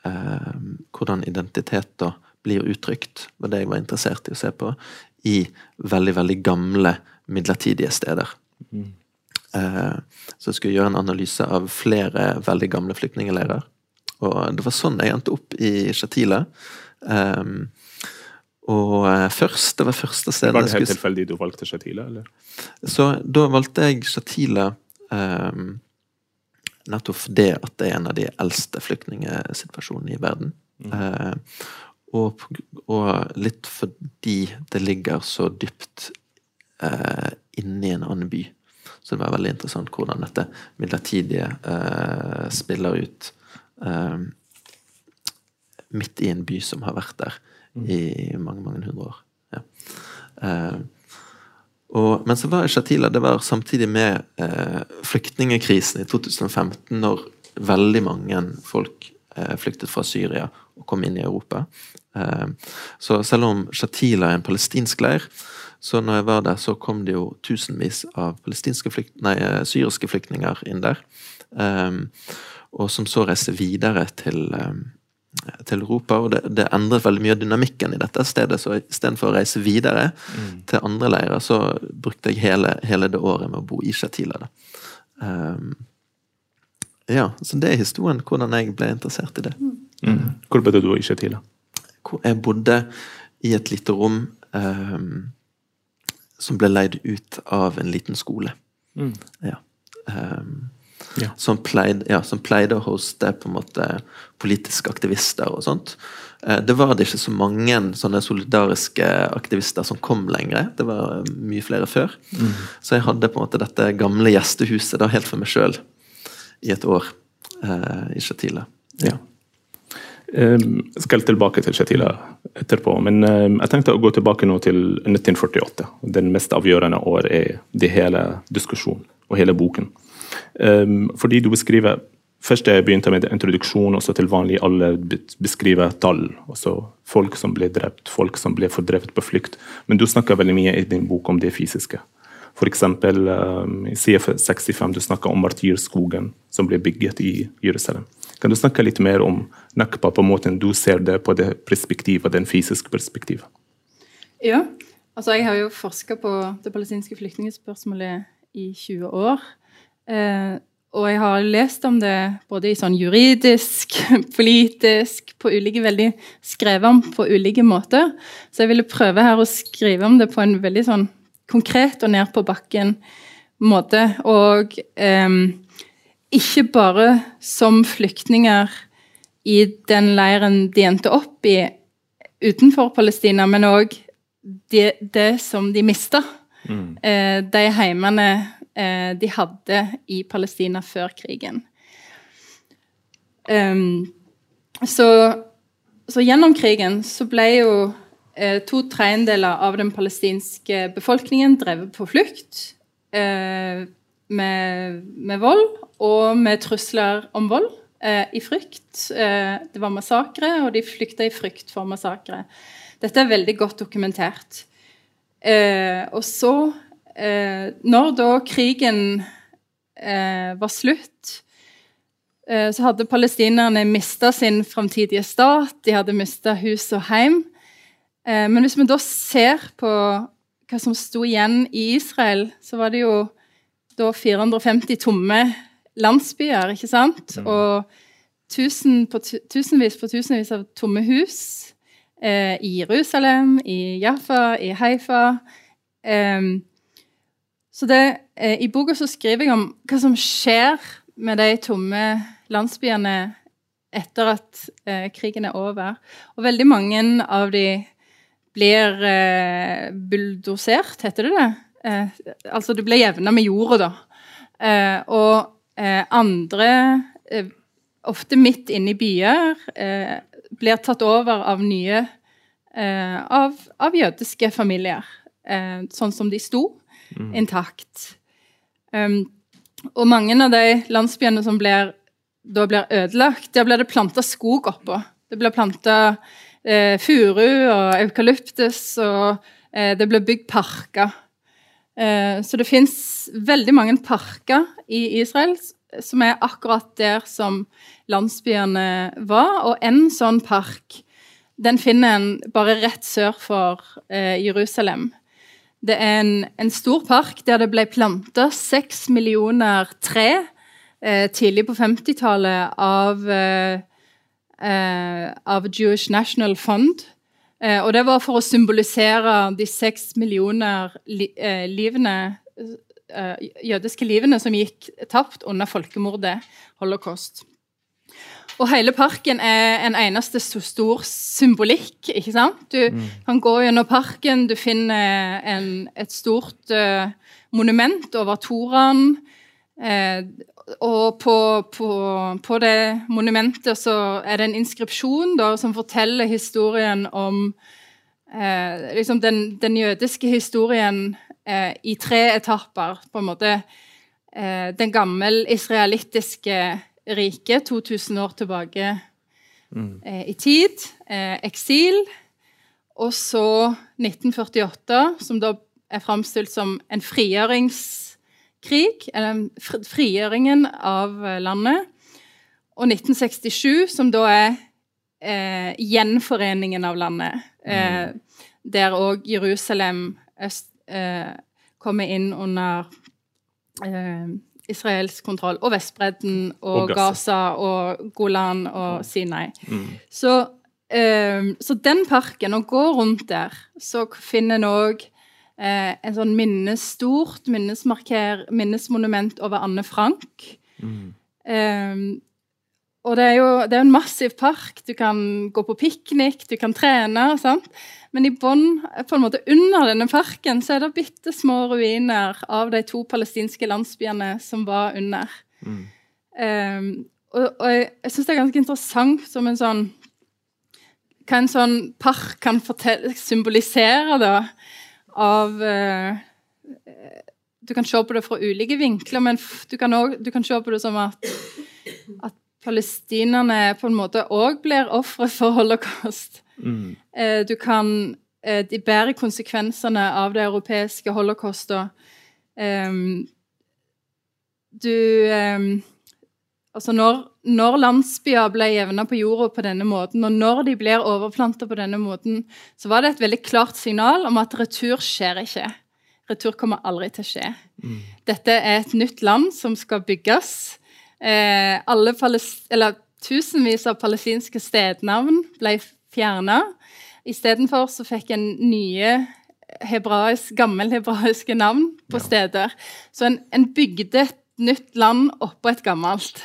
eh, 0.07 0.53
Hvordan 0.97 1.25
identiteter 1.27 2.15
blir 2.47 2.67
uttrykt, 2.71 3.27
var 3.43 3.53
det 3.53 3.65
jeg 3.65 3.71
var 3.73 3.83
interessert 3.83 4.31
i 4.31 4.35
å 4.35 4.39
se 4.39 4.53
på, 4.55 4.73
i 5.27 5.41
veldig, 5.83 6.15
veldig 6.21 6.39
gamle, 6.47 6.97
midlertidige 7.27 7.91
steder. 7.91 8.31
Mm. 8.73 8.93
så 10.37 10.51
jeg 10.51 10.57
skulle 10.57 10.75
gjøre 10.75 10.91
en 10.93 10.99
analyse 11.01 11.45
av 11.45 11.67
flere 11.73 12.37
veldig 12.45 12.69
gamle 12.73 12.95
flyktningleirer. 12.97 13.65
Og 14.25 14.37
det 14.57 14.65
var 14.65 14.75
sånn 14.75 14.99
jeg 15.03 15.13
endte 15.13 15.35
opp 15.35 15.57
i 15.61 15.93
Shatila. 15.97 16.45
Um, 17.01 17.69
og 18.73 19.07
uh, 19.07 19.27
først, 19.31 19.77
det 19.79 19.87
var 19.87 19.97
første 19.97 20.33
stedet 20.35 20.57
Var 20.57 20.67
det 20.67 20.75
helt 20.75 20.91
tilfeldig 20.91 21.27
du 21.31 21.35
valgte 21.39 21.69
Shatila, 21.69 22.07
eller? 22.11 22.29
Så 22.83 23.13
da 23.23 23.47
valgte 23.53 23.91
jeg 23.91 24.07
Shatila 24.09 24.71
um, 25.13 25.77
nettopp 26.91 27.19
fordi 27.27 27.51
at 27.55 27.75
det 27.79 27.91
er 27.91 27.99
en 27.99 28.09
av 28.11 28.17
de 28.17 28.27
eldste 28.43 28.83
flyktningsituasjonene 28.83 30.17
i 30.17 30.23
verden. 30.23 30.55
Mm. 30.83 30.93
Uh, 30.93 31.69
og, 32.15 32.45
og, 32.87 33.09
litt 33.39 33.67
fordi 33.67 34.47
det 34.71 34.83
ligger 34.83 35.25
så 35.27 35.49
dypt 35.51 36.11
eh, 36.83 37.33
inni 37.59 37.91
en 37.95 38.07
annen 38.07 38.31
by. 38.31 38.45
Så 39.03 39.15
det 39.15 39.23
var 39.25 39.35
veldig 39.35 39.57
interessant 39.57 39.91
hvordan 39.93 40.23
dette 40.23 40.47
midlertidige 40.83 41.51
eh, 41.63 42.47
spiller 42.55 43.03
ut 43.03 43.33
midt 45.97 46.21
i 46.25 46.31
en 46.33 46.45
by 46.49 46.61
som 46.65 46.85
har 46.87 46.97
vært 46.97 47.19
der 47.21 47.35
i 47.77 48.37
mange, 48.41 48.63
mange 48.65 48.87
hundre 48.87 49.11
år. 49.11 49.19
Ja. 49.55 49.63
Eh, 50.43 50.79
og, 51.97 52.27
men 52.27 52.39
så 52.39 52.51
var 52.51 52.69
Shatila 52.69 53.11
det 53.13 53.23
var 53.23 53.39
samtidig 53.45 53.89
med 53.89 54.25
eh, 54.43 54.83
flyktningekrisen 55.07 56.03
i 56.03 56.09
2015, 56.09 56.97
når 57.01 57.27
veldig 57.57 58.03
mange 58.05 58.43
folk 58.67 59.11
eh, 59.11 59.16
flyktet 59.61 59.91
fra 59.93 60.05
Syria 60.07 60.47
og 60.77 60.87
kom 60.89 61.05
inn 61.05 61.19
i 61.19 61.25
Europa. 61.25 61.65
Eh, 62.17 62.47
så 62.99 63.23
selv 63.25 63.45
om 63.45 63.63
Shatila 63.73 64.31
er 64.31 64.41
en 64.41 64.47
palestinsk 64.47 65.05
leir, 65.05 65.25
så 65.81 66.01
når 66.01 66.21
jeg 66.21 66.27
var 66.27 66.45
der, 66.47 66.61
så 66.61 66.75
kom 66.81 67.05
det 67.07 67.15
jo 67.15 67.29
tusenvis 67.47 68.05
av 68.17 68.39
flykt, 68.43 69.15
nei, 69.23 69.37
eh, 69.37 69.63
syriske 69.65 70.09
flyktninger 70.09 70.63
inn 70.67 70.83
der. 70.85 71.03
Eh, 71.57 72.03
og 72.77 72.91
som 72.91 73.07
så 73.09 73.27
reiste 73.29 73.57
videre 73.57 74.07
til 74.17 74.53
til 75.69 75.83
Europa, 75.85 76.17
og 76.17 76.31
det, 76.33 76.41
det, 76.57 76.65
endret 76.73 77.05
veldig 77.05 77.21
mye 77.21 77.35
av 77.35 77.41
dynamikken 77.43 77.93
i 77.93 77.99
dette 78.01 78.23
stedet. 78.25 78.57
Så 78.57 78.79
istedenfor 78.79 79.29
å 79.29 79.35
reise 79.37 79.61
videre 79.61 80.07
mm. 80.17 80.63
til 80.71 80.87
andre 80.89 81.11
leirer, 81.13 81.43
så 81.45 81.59
brukte 81.93 82.33
jeg 82.33 82.41
hele, 82.41 82.71
hele, 82.89 83.11
det 83.13 83.21
året 83.21 83.51
med 83.53 83.61
å 83.61 83.67
bo 83.69 83.83
i 83.85 83.93
Shatila. 83.93 84.49
Um, 85.21 85.75
ja, 87.07 87.31
så 87.43 87.59
det 87.63 87.71
er 87.71 87.81
historien 87.81 88.21
hvordan 88.27 88.55
jeg 88.59 88.75
ble 88.77 88.91
interessert 88.97 89.39
i 89.39 89.47
det. 89.47 89.55
Mm. 90.03 90.43
Hvor 90.51 90.63
bodde 90.67 90.83
du 90.83 90.91
i 90.97 91.05
Shatila? 91.05 91.41
Jeg 92.23 92.39
bodde 92.43 92.81
i 93.47 93.53
et 93.55 93.71
lite 93.71 93.95
rom 93.95 94.25
um, 94.53 95.11
som 96.39 96.59
ble 96.59 96.71
leid 96.71 96.99
ut 97.05 97.39
av 97.55 97.79
en 97.79 97.91
liten 97.91 98.19
skole. 98.19 98.53
Mm. 98.99 99.15
Ja. 99.47 99.61
Um, 100.11 100.69
ja. 101.21 101.31
Som, 101.41 101.63
pleide, 101.65 102.05
ja, 102.11 102.21
som, 102.27 102.43
pleide, 102.43 102.77
å 102.77 102.85
hoste 102.85 103.31
på 103.39 103.49
en 103.49 103.57
måte 103.57 103.87
politiske 104.43 104.91
aktivister 104.91 105.49
og 105.49 105.63
sånt. 105.65 105.95
Eh, 106.43 106.59
det 106.65 106.77
var 106.77 106.95
det 106.97 107.07
ikke 107.07 107.21
så 107.23 107.33
mange 107.33 107.79
sånne 107.97 108.21
solidariske 108.25 109.07
aktivister 109.37 109.87
som 109.87 110.01
kom 110.03 110.27
lenger. 110.33 110.73
Det 110.77 110.85
var 110.89 111.25
mye 111.31 111.65
flere 111.65 111.89
før. 111.89 112.13
Mm. 112.37 112.53
Så 112.81 112.99
jeg 112.99 113.07
hadde 113.07 113.31
på 113.31 113.41
en 113.41 113.47
måte 113.47 113.63
dette 113.63 113.93
gamle 113.97 114.35
gjestehuset 114.35 115.01
da 115.01 115.09
helt 115.13 115.29
for 115.29 115.41
meg 115.41 115.53
sjøl 115.53 115.79
i 116.61 116.73
et 116.75 116.85
år 116.85 117.09
eh, 117.63 118.17
i 118.17 118.23
Shatila. 118.23 118.67
Ja. 119.05 119.17
Um, 120.33 120.81
jeg 120.95 121.05
skal 121.05 121.23
tilbake 121.23 121.63
til 121.63 121.75
Shatila 121.77 122.09
etterpå, 122.59 122.97
men 123.05 123.23
um, 123.23 123.61
jeg 123.61 123.71
tenkte 123.71 123.95
å 123.95 124.01
gå 124.03 124.11
tilbake 124.17 124.49
nå 124.49 124.59
til 124.65 124.99
1948. 125.05 125.87
Den 126.17 126.33
mest 126.35 126.57
avgjørende 126.57 126.99
år 127.07 127.29
i 127.31 127.45
det 127.79 127.93
hele 127.95 128.25
diskusjonen 128.51 129.05
og 129.31 129.39
hele 129.39 129.55
boken. 129.57 129.89
Um, 130.59 131.07
fordi 131.19 131.45
du 131.45 131.51
beskriver 131.55 132.03
Først 132.47 132.69
jeg 132.69 132.85
begynte 132.85 133.11
med 133.11 133.25
introduksjon 133.33 133.97
også 133.99 134.13
til 134.15 134.29
vanlig 134.31 134.61
alle 134.63 134.93
beskriver 135.43 135.91
tall. 136.03 136.29
også 136.47 136.77
Folk 137.09 137.35
som 137.41 137.55
ble 137.57 137.67
drept, 137.73 138.07
folk 138.13 138.37
som 138.39 138.55
ble 138.55 138.69
fordrevet 138.71 139.11
på 139.17 139.25
flukt. 139.25 139.57
Men 139.87 139.99
du 139.99 140.05
snakker 140.07 140.39
veldig 140.39 140.55
mye 140.55 140.75
i 140.77 140.85
din 140.87 141.09
bok 141.09 141.29
om 141.33 141.41
det 141.43 141.55
fysiske. 141.57 141.99
F.eks. 142.57 142.83
Um, 142.83 143.87
i 143.87 143.95
CF65 143.95 144.95
du 144.97 145.01
snakker 145.01 145.31
om 145.31 145.43
martyrskogen 145.45 146.31
som 146.51 146.69
ble 146.69 146.79
bygget 146.81 147.21
i 147.21 147.35
Jerusalem. 147.65 148.07
Kan 148.41 148.53
du 148.53 148.57
snakke 148.57 148.85
litt 148.85 149.01
mer 149.01 149.25
om 149.25 149.45
Nakba 149.77 150.11
på 150.13 150.25
måten 150.25 150.59
du 150.61 150.73
ser 150.77 151.01
det 151.05 151.19
på 151.25 151.37
det 151.37 151.67
perspektivet, 151.69 152.33
den 152.33 152.49
fysiske 152.49 152.93
perspektivet? 152.93 153.45
Ja, 154.45 154.65
altså 155.17 155.37
jeg 155.37 155.47
har 155.49 155.59
jo 155.61 155.73
forska 155.73 156.17
på 156.21 156.33
det 156.65 156.73
palestinske 156.73 157.17
flyktningspørsmålet 157.17 158.27
i 158.57 158.71
20 158.73 159.13
år. 159.13 159.45
Eh, 160.09 160.57
og 160.97 161.09
jeg 161.11 161.21
har 161.21 161.45
lest 161.45 161.85
om 161.85 161.99
det 162.01 162.17
både 162.49 162.71
i 162.71 162.79
sånn 162.79 162.97
juridisk, 162.97 163.99
politisk, 164.39 165.35
på 165.43 165.53
ulike 165.53 165.83
veldig 165.85 166.09
skrevet 166.45 166.89
om 166.89 167.03
på 167.13 167.27
ulike 167.29 167.65
måter. 167.67 168.15
Så 168.49 168.65
jeg 168.65 168.73
ville 168.73 168.89
prøve 168.89 169.25
her 169.25 169.37
å 169.37 169.49
skrive 169.49 170.09
om 170.09 170.17
det 170.21 170.31
på 170.33 170.41
en 170.45 170.57
veldig 170.63 170.85
sånn 170.87 171.07
konkret 171.51 172.03
og 172.03 172.13
ned 172.15 172.33
på 172.35 172.45
bakken 172.47 172.97
måte. 173.63 174.03
Og 174.27 174.77
eh, 174.97 175.39
ikke 176.35 176.67
bare 176.75 177.09
som 177.41 177.83
flyktninger 177.87 178.73
i 179.47 179.61
den 179.89 180.15
leiren 180.19 180.67
de 180.75 180.87
endte 180.89 181.13
opp 181.15 181.47
i 181.47 181.61
utenfor 182.43 182.91
Palestina, 182.97 183.47
men 183.49 183.65
òg 183.69 183.95
det, 184.71 184.99
det, 185.01 185.39
som 185.43 185.71
de 185.73 185.83
mista. 185.87 186.23
Mm. 186.67 186.99
Eh, 187.03 187.39
de 187.47 187.65
heimene 187.79 188.29
eh, 188.75 189.13
de 189.19 189.31
hadde 189.31 189.83
i 190.11 190.23
Palestina 190.29 190.83
før 190.83 191.15
krigen. 191.17 191.63
Um, 193.47 194.09
så, 194.83 195.07
så, 196.11 196.23
gjennom 196.23 196.55
krigen 196.59 196.99
så 197.07 197.29
ble 197.31 197.45
jo 197.61 197.71
to 198.69 198.83
tredjedeler 198.93 199.63
av 199.65 199.79
den 199.81 199.89
palestinske 199.97 200.91
befolkningen 200.93 201.55
drevet 201.57 201.95
på 201.97 202.05
flukt 202.11 202.59
eh, 203.17 203.87
med, 204.29 205.03
med, 205.17 205.41
vold 205.41 205.67
og 206.03 206.39
med 206.39 206.63
trusler 206.65 207.27
om 207.37 207.49
vold. 207.51 207.69
Eh, 208.03 208.27
I 208.37 208.43
frykt. 208.45 209.11
Eh, 209.11 209.57
det 209.73 209.81
var 209.81 209.95
massakre, 209.95 210.51
og 210.67 210.73
de 210.75 210.85
flykta 210.85 211.27
i 211.27 211.33
frykt 211.33 211.73
for 211.73 211.89
massakre. 211.89 212.45
Dette 213.03 213.23
er 213.23 213.31
veldig 213.31 213.57
godt 213.59 213.81
dokumentert. 213.85 214.65
Eh, 215.41 216.05
og 216.13 216.25
så 216.27 216.53
eh, 217.17 217.73
når 217.85 218.15
da 218.19 218.31
krigen 218.47 219.01
eh, 219.97 220.53
var 220.61 220.73
slutt, 220.73 221.41
eh, 222.49 222.69
så 222.73 222.89
hadde 222.89 223.09
palestinerne 223.09 223.85
mista 223.89 224.33
sin 224.33 224.63
framtidige 224.65 225.25
stat, 225.25 225.77
de 225.85 225.97
hadde 225.97 226.17
mista 226.17 226.57
hus 226.61 226.91
og 226.97 227.07
heim. 227.11 227.45
Eh, 228.27 228.49
men 228.51 228.65
hvis 228.65 228.77
vi 228.79 228.87
da 228.89 228.99
ser 229.03 229.63
på 229.79 229.91
hva 230.67 230.81
som 230.83 230.95
sto 230.99 231.23
igjen 231.27 231.65
i 231.71 231.95
Israel, 231.95 232.49
så 232.61 232.79
var 232.81 232.91
det 232.91 233.05
jo 233.05 233.27
da 233.97 234.11
450 234.13 234.99
tomme 235.01 235.41
landsbyer, 235.97 236.75
ikke 236.75 236.91
sant? 236.91 237.37
Mm. 237.39 237.47
Og 237.47 237.85
tusen 238.53 239.07
på 239.11 239.21
tusenvis 239.23 239.97
på 240.01 240.11
tusenvis 240.11 240.53
av 240.55 240.67
tomme 240.79 241.03
hus 241.07 241.39
eh, 242.23 242.59
i 242.61 242.81
Jerusalem, 242.81 243.57
i 243.65 243.99
Jaffa, 244.03 244.57
i 244.61 244.75
Haifa. 244.77 245.39
Eh, 246.05 246.43
så 247.73 247.87
det, 247.87 248.05
eh, 248.37 248.59
I 248.63 248.69
boka 248.73 248.95
så 248.95 249.09
skriver 249.11 249.47
jeg 249.47 249.55
om 249.55 249.67
hva 249.89 249.99
som 250.01 250.15
skjer 250.19 250.79
med 251.17 251.39
de 251.41 251.51
tomme 251.63 252.05
landsbyene 252.53 253.17
etter 253.97 254.31
at 254.35 254.63
eh, 254.89 255.09
krigen 255.15 255.47
er 255.49 255.57
over. 255.57 255.97
Og 256.37 256.45
veldig 256.45 256.67
mange 256.69 257.03
av 257.23 257.53
de 257.55 257.85
blir 258.57 259.05
eh, 259.05 259.93
bulldosert, 259.93 261.03
heter 261.05 261.29
det 261.29 261.37
det? 261.37 261.49
Eh, 261.87 262.09
altså 262.57 262.75
det 262.77 262.85
blir 262.87 263.03
jevna 263.03 263.35
med 263.35 263.47
jorda, 263.47 263.79
da. 263.87 263.91
Eh, 264.57 265.01
og 265.13 265.37
eh, 265.77 266.03
andre, 266.11 266.71
eh, 267.31 267.51
ofte 268.09 268.39
midt 268.41 268.71
inne 268.73 268.95
i 268.95 268.99
byer, 268.99 269.57
blir 270.57 270.79
tatt 270.79 271.03
over 271.03 271.43
av 271.51 271.63
nye 271.65 272.05
av, 272.77 273.57
av, 273.83 273.95
jødiske 273.99 274.51
familier, 274.55 275.03
sånn 275.91 276.13
som 276.15 276.29
de 276.31 276.39
sto 276.39 276.61
mm. 277.17 277.33
intakt. 277.41 278.05
Um, 278.95 279.25
og 279.99 280.07
mange 280.07 280.37
av 280.39 280.53
de 280.55 280.85
landsbyene 280.93 281.43
som 281.43 281.59
blir, 281.59 281.91
da 282.47 282.67
blir 282.71 282.87
ødelagt, 282.87 283.51
der 283.59 283.67
blir 283.67 283.83
det 283.83 283.89
planta 283.91 284.23
skog 284.23 284.71
oppå. 284.71 285.01
Det 285.27 285.41
blir 285.41 285.55
planta 285.57 285.97
eh, 286.67 286.97
furu 287.01 287.47
og 287.71 287.95
eukalyptus, 288.01 288.99
og 289.03 289.39
eh, 289.73 289.95
det 289.99 290.09
blir 290.11 290.25
bygd 290.27 290.47
parker. 290.51 291.15
Eh, 291.97 292.43
så 292.45 292.61
det 292.61 292.69
fins 292.69 292.97
veldig 293.33 293.75
mange 293.75 293.97
parker 294.05 294.67
i 294.87 295.21
Israel 295.23 295.57
som 296.03 296.23
er 296.27 296.37
akkurat 296.45 296.89
der 296.99 297.25
som 297.29 297.63
landsbyene 298.11 298.89
var. 299.29 299.63
Og 299.71 299.85
en 299.85 300.09
sånn 300.13 300.43
park 300.45 301.03
den 301.57 301.79
finner 301.81 302.19
en 302.19 302.27
bare 302.53 302.77
rett 302.83 303.05
sør 303.07 303.37
for 303.41 303.85
eh, 304.13 304.37
Jerusalem. 304.45 305.09
Det 305.87 305.97
er 305.97 306.21
en, 306.21 306.35
en 306.61 306.73
stor 306.73 307.05
park 307.07 307.43
der 307.47 307.63
det 307.63 307.71
ble 307.73 307.87
planta 307.89 308.49
seks 308.53 309.07
millioner 309.13 309.89
tre 310.05 310.31
eh, 311.01 311.27
tidlig 311.33 311.67
på 311.69 311.77
50-tallet 311.79 312.77
av, 312.83 313.25
eh, 313.31 313.81
av 314.59 315.67
Jewish 315.69 316.11
National 316.11 316.57
Fund. 316.57 317.05
Eh, 317.63 317.81
og 317.81 317.95
det 317.97 318.05
var 318.05 318.21
for 318.21 318.39
å 318.39 318.45
symbolisere 318.45 319.35
de 319.57 319.67
seks 319.69 320.13
millioner 320.21 320.93
li, 321.09 321.31
eh, 321.37 321.65
livene 321.71 322.37
eh, 322.57 323.49
jødiske 323.65 324.05
livene 324.05 324.39
som 324.43 324.55
gikk 324.57 324.91
tapt 325.09 325.47
under 325.49 325.69
folkemordet 325.69 326.37
holocaust. 326.83 327.47
Og 328.61 328.69
hele 328.71 328.93
parken 328.97 329.41
er 329.41 329.85
en 329.85 329.97
eneste 329.97 330.41
så 330.41 330.61
stor 330.65 331.03
symbolikk. 331.05 332.09
ikke 332.09 332.33
sant? 332.33 332.61
Du 332.73 332.89
mm. 332.93 333.09
kan 333.27 333.41
gå 333.41 333.55
gjennom 333.65 333.89
parken, 333.89 334.47
du 334.49 334.57
finner 334.57 335.43
en, 335.45 335.67
et 335.93 336.13
stort 336.13 336.73
uh, 336.73 337.11
monument 337.53 338.17
over 338.17 338.41
Toraen. 338.41 339.19
Uh, 339.77 340.25
og 340.81 341.19
på, 341.23 341.37
på, 341.73 341.89
på, 342.43 342.59
det 342.59 343.03
monumentet 343.09 343.79
så 343.79 344.23
er 344.27 344.41
det 344.41 344.49
en 344.49 344.57
inskripsjon 344.59 345.37
da, 345.39 345.53
som 345.61 345.75
forteller 345.77 346.27
historien 346.27 347.07
om 347.15 347.53
eh, 348.35 348.95
liksom 348.97 349.21
den, 349.23 349.61
den, 349.63 349.77
jødiske 349.79 350.31
historien 350.33 351.17
i 351.87 351.93
tre 351.95 352.35
etapper. 352.35 352.99
På 353.13 353.21
en 353.23 353.29
måte 353.29 353.51
den 354.35 354.91
gammel 354.91 355.45
israelittiske 355.49 356.57
riket, 357.07 357.67
2000 357.71 358.19
år 358.19 358.29
tilbake 358.29 358.99
mm. 359.71 360.03
eh, 360.07 360.29
i 360.29 360.33
tid. 360.33 360.83
Eh, 361.11 361.39
eksil. 361.43 361.95
Og 362.97 363.15
så 363.15 363.75
1948, 364.01 365.17
som 365.21 365.41
da 365.41 365.55
er 365.91 366.03
framstilt 366.03 366.51
som 366.51 366.79
en 366.91 367.03
frigjøringskrig. 368.67 369.11
Eller 369.15 369.85
frigjøringen 369.87 370.67
av 370.67 371.25
eh, 371.25 371.41
landet. 371.43 371.87
Og 372.77 372.91
1967, 372.91 373.89
som 373.89 374.11
da 374.13 374.27
er 374.29 374.49
eh, 375.21 375.73
gjenforeningen 375.81 376.85
av 376.85 376.99
landet. 377.01 377.47
Eh, 377.65 378.13
mm. 378.13 378.47
Der 378.77 378.97
òg 378.97 379.25
Jerusalem 379.25 380.17
øst, 380.43 380.69
eh, 380.89 381.33
kommer 381.79 382.05
inn 382.05 382.33
under 382.35 382.91
israelsk 384.69 385.25
kontroll. 385.25 385.59
Og 385.63 385.73
Vestbredden 385.75 386.53
og, 386.61 386.83
og 386.83 386.95
Gaza 386.97 387.41
og 387.61 388.13
Golan 388.17 388.67
og 388.67 389.05
Sinai. 389.07 389.51
Mm. 389.69 389.85
Så, 390.11 390.39
um, 390.97 391.51
så, 391.61 391.77
den 391.85 392.05
parken, 392.09 392.57
å 392.57 392.65
gå 392.67 392.85
rundt 392.97 393.29
der, 393.29 393.55
så 393.79 394.07
finner 394.17 394.59
en 394.59 394.69
òg 394.69 395.05
eh, 395.05 395.16
en 395.57 396.17
sånn 396.17 396.35
minnestort 396.37 397.49
minnesmonument 397.49 399.41
over 399.41 399.63
Anne 399.65 399.85
Frank. 399.87 400.59
Mm. 400.83 401.15
Um, 401.47 402.07
og 403.07 403.15
det 403.15 403.25
er 403.25 403.37
jo 403.39 403.49
det 403.71 403.77
er 403.79 403.85
en 403.85 403.95
massiv 403.95 404.35
park. 404.39 404.81
Du 404.87 404.93
kan 404.99 405.19
gå 405.55 405.63
på 405.69 405.77
piknik, 405.79 406.43
du 406.51 406.57
kan 406.59 406.75
trene. 406.75 407.29
Sant? 407.39 407.69
Men 408.11 408.27
i 408.27 408.33
bånn, 408.35 408.81
på 409.07 409.17
en 409.17 409.23
måte 409.23 409.45
under 409.47 409.87
denne 409.93 410.09
parken, 410.11 410.63
så 410.65 410.77
er 410.77 410.83
det 410.83 410.97
bitte 410.97 411.35
små 411.35 411.67
ruiner 411.71 412.39
av 412.51 412.73
de 412.75 412.83
to 412.87 413.05
palestinske 413.07 413.69
landsbyene 413.71 414.37
som 414.43 414.65
var 414.67 414.99
under. 414.99 415.31
Mm. 415.63 415.85
Um, 416.37 416.89
og, 417.37 417.47
og, 417.61 417.69
jeg, 417.71 417.87
jeg 418.03 418.13
syns 418.13 418.27
det 418.27 418.35
er 418.35 418.41
ganske 418.43 418.61
interessant 418.61 419.23
som 419.31 419.47
en 419.49 419.57
sånn 419.57 419.87
Hva 421.27 421.39
en 421.41 421.49
sånn 421.51 421.73
park 421.99 422.37
kan 422.45 422.61
fortelle, 422.63 423.11
symbolisere, 423.19 424.19
da, 424.23 424.35
av 425.17 425.63
uh, 425.63 426.17
Du 427.61 427.75
kan 427.75 427.85
se 427.85 428.03
på 428.05 428.15
det 428.15 428.23
fra 428.23 428.39
ulike 428.39 428.77
vinkler, 428.79 429.21
men 429.21 429.39
du 429.71 429.77
kan, 429.77 429.93
også, 429.93 430.19
du 430.23 430.31
kan 430.31 430.45
se 430.45 430.61
på 430.63 430.71
det 430.71 430.81
som 430.83 430.97
at, 431.03 431.31
at 432.23 432.35
palestinerne 432.63 433.75
på 433.81 433.89
en 433.89 433.97
måte 433.97 434.23
òg 434.31 434.61
blir 434.63 434.87
ofre 434.95 435.27
for 435.31 435.57
holocaust. 435.57 436.43
Mm. 436.63 436.95
Eh, 437.17 437.41
du 437.47 437.57
kan 437.59 438.17
eh, 438.43 438.63
De 438.71 438.79
bærer 438.79 439.13
konsekvensene 439.19 440.05
av 440.23 440.33
det 440.35 440.47
europeiske 440.47 441.13
holocaustet. 441.13 441.91
Du 444.73 444.97
Altså, 446.77 446.93
når, 446.93 447.23
når 447.49 447.79
landsbyer 447.81 448.51
ble 448.53 448.67
jevna 448.75 449.07
på 449.09 449.17
jorda 449.17 449.49
på 449.55 449.65
denne 449.65 449.87
måten, 449.89 450.27
og 450.29 450.35
når 450.35 450.67
de 450.67 450.75
blir 450.77 451.01
overplanta 451.01 451.65
på 451.69 451.79
denne 451.79 451.97
måten, 451.97 452.43
så 452.77 452.91
var 452.93 453.01
det 453.01 453.15
et 453.15 453.23
veldig 453.25 453.39
klart 453.47 453.81
signal 453.81 454.29
om 454.29 454.37
at 454.43 454.53
retur 454.61 455.01
skjer 455.01 455.41
ikke. 455.41 455.71
Retur 456.29 456.59
kommer 456.59 456.85
aldri 456.85 457.09
til 457.15 457.25
å 457.25 457.31
skje. 457.31 457.49
Mm. 457.81 457.97
Dette 458.29 458.59
er 458.59 458.83
et 458.83 458.93
nytt 458.99 459.25
land 459.25 459.49
som 459.57 459.77
skal 459.79 460.05
bygges. 460.05 460.53
Eh, 461.17 461.81
alle 461.89 462.13
eller 462.69 463.01
tusenvis 463.25 463.87
av 463.89 463.97
palestinske 464.03 464.61
stednavn 464.61 465.47
ble 465.57 465.79
fjerna. 466.13 466.61
Istedenfor 467.25 467.89
så 467.89 468.05
fikk 468.05 468.35
en 468.37 468.51
nye 468.61 469.17
hebraisk, 469.81 470.53
gammelhebraiske 470.59 471.57
navn 471.57 471.95
på 472.11 472.21
steder. 472.23 472.75
Så 473.17 473.31
en, 473.31 473.41
en 473.55 473.71
bygde 473.75 474.27
et 474.27 474.43
nytt 474.63 474.95
land 474.97 475.31
oppå 475.45 475.73
et 475.73 475.83
gammelt. 475.85 476.45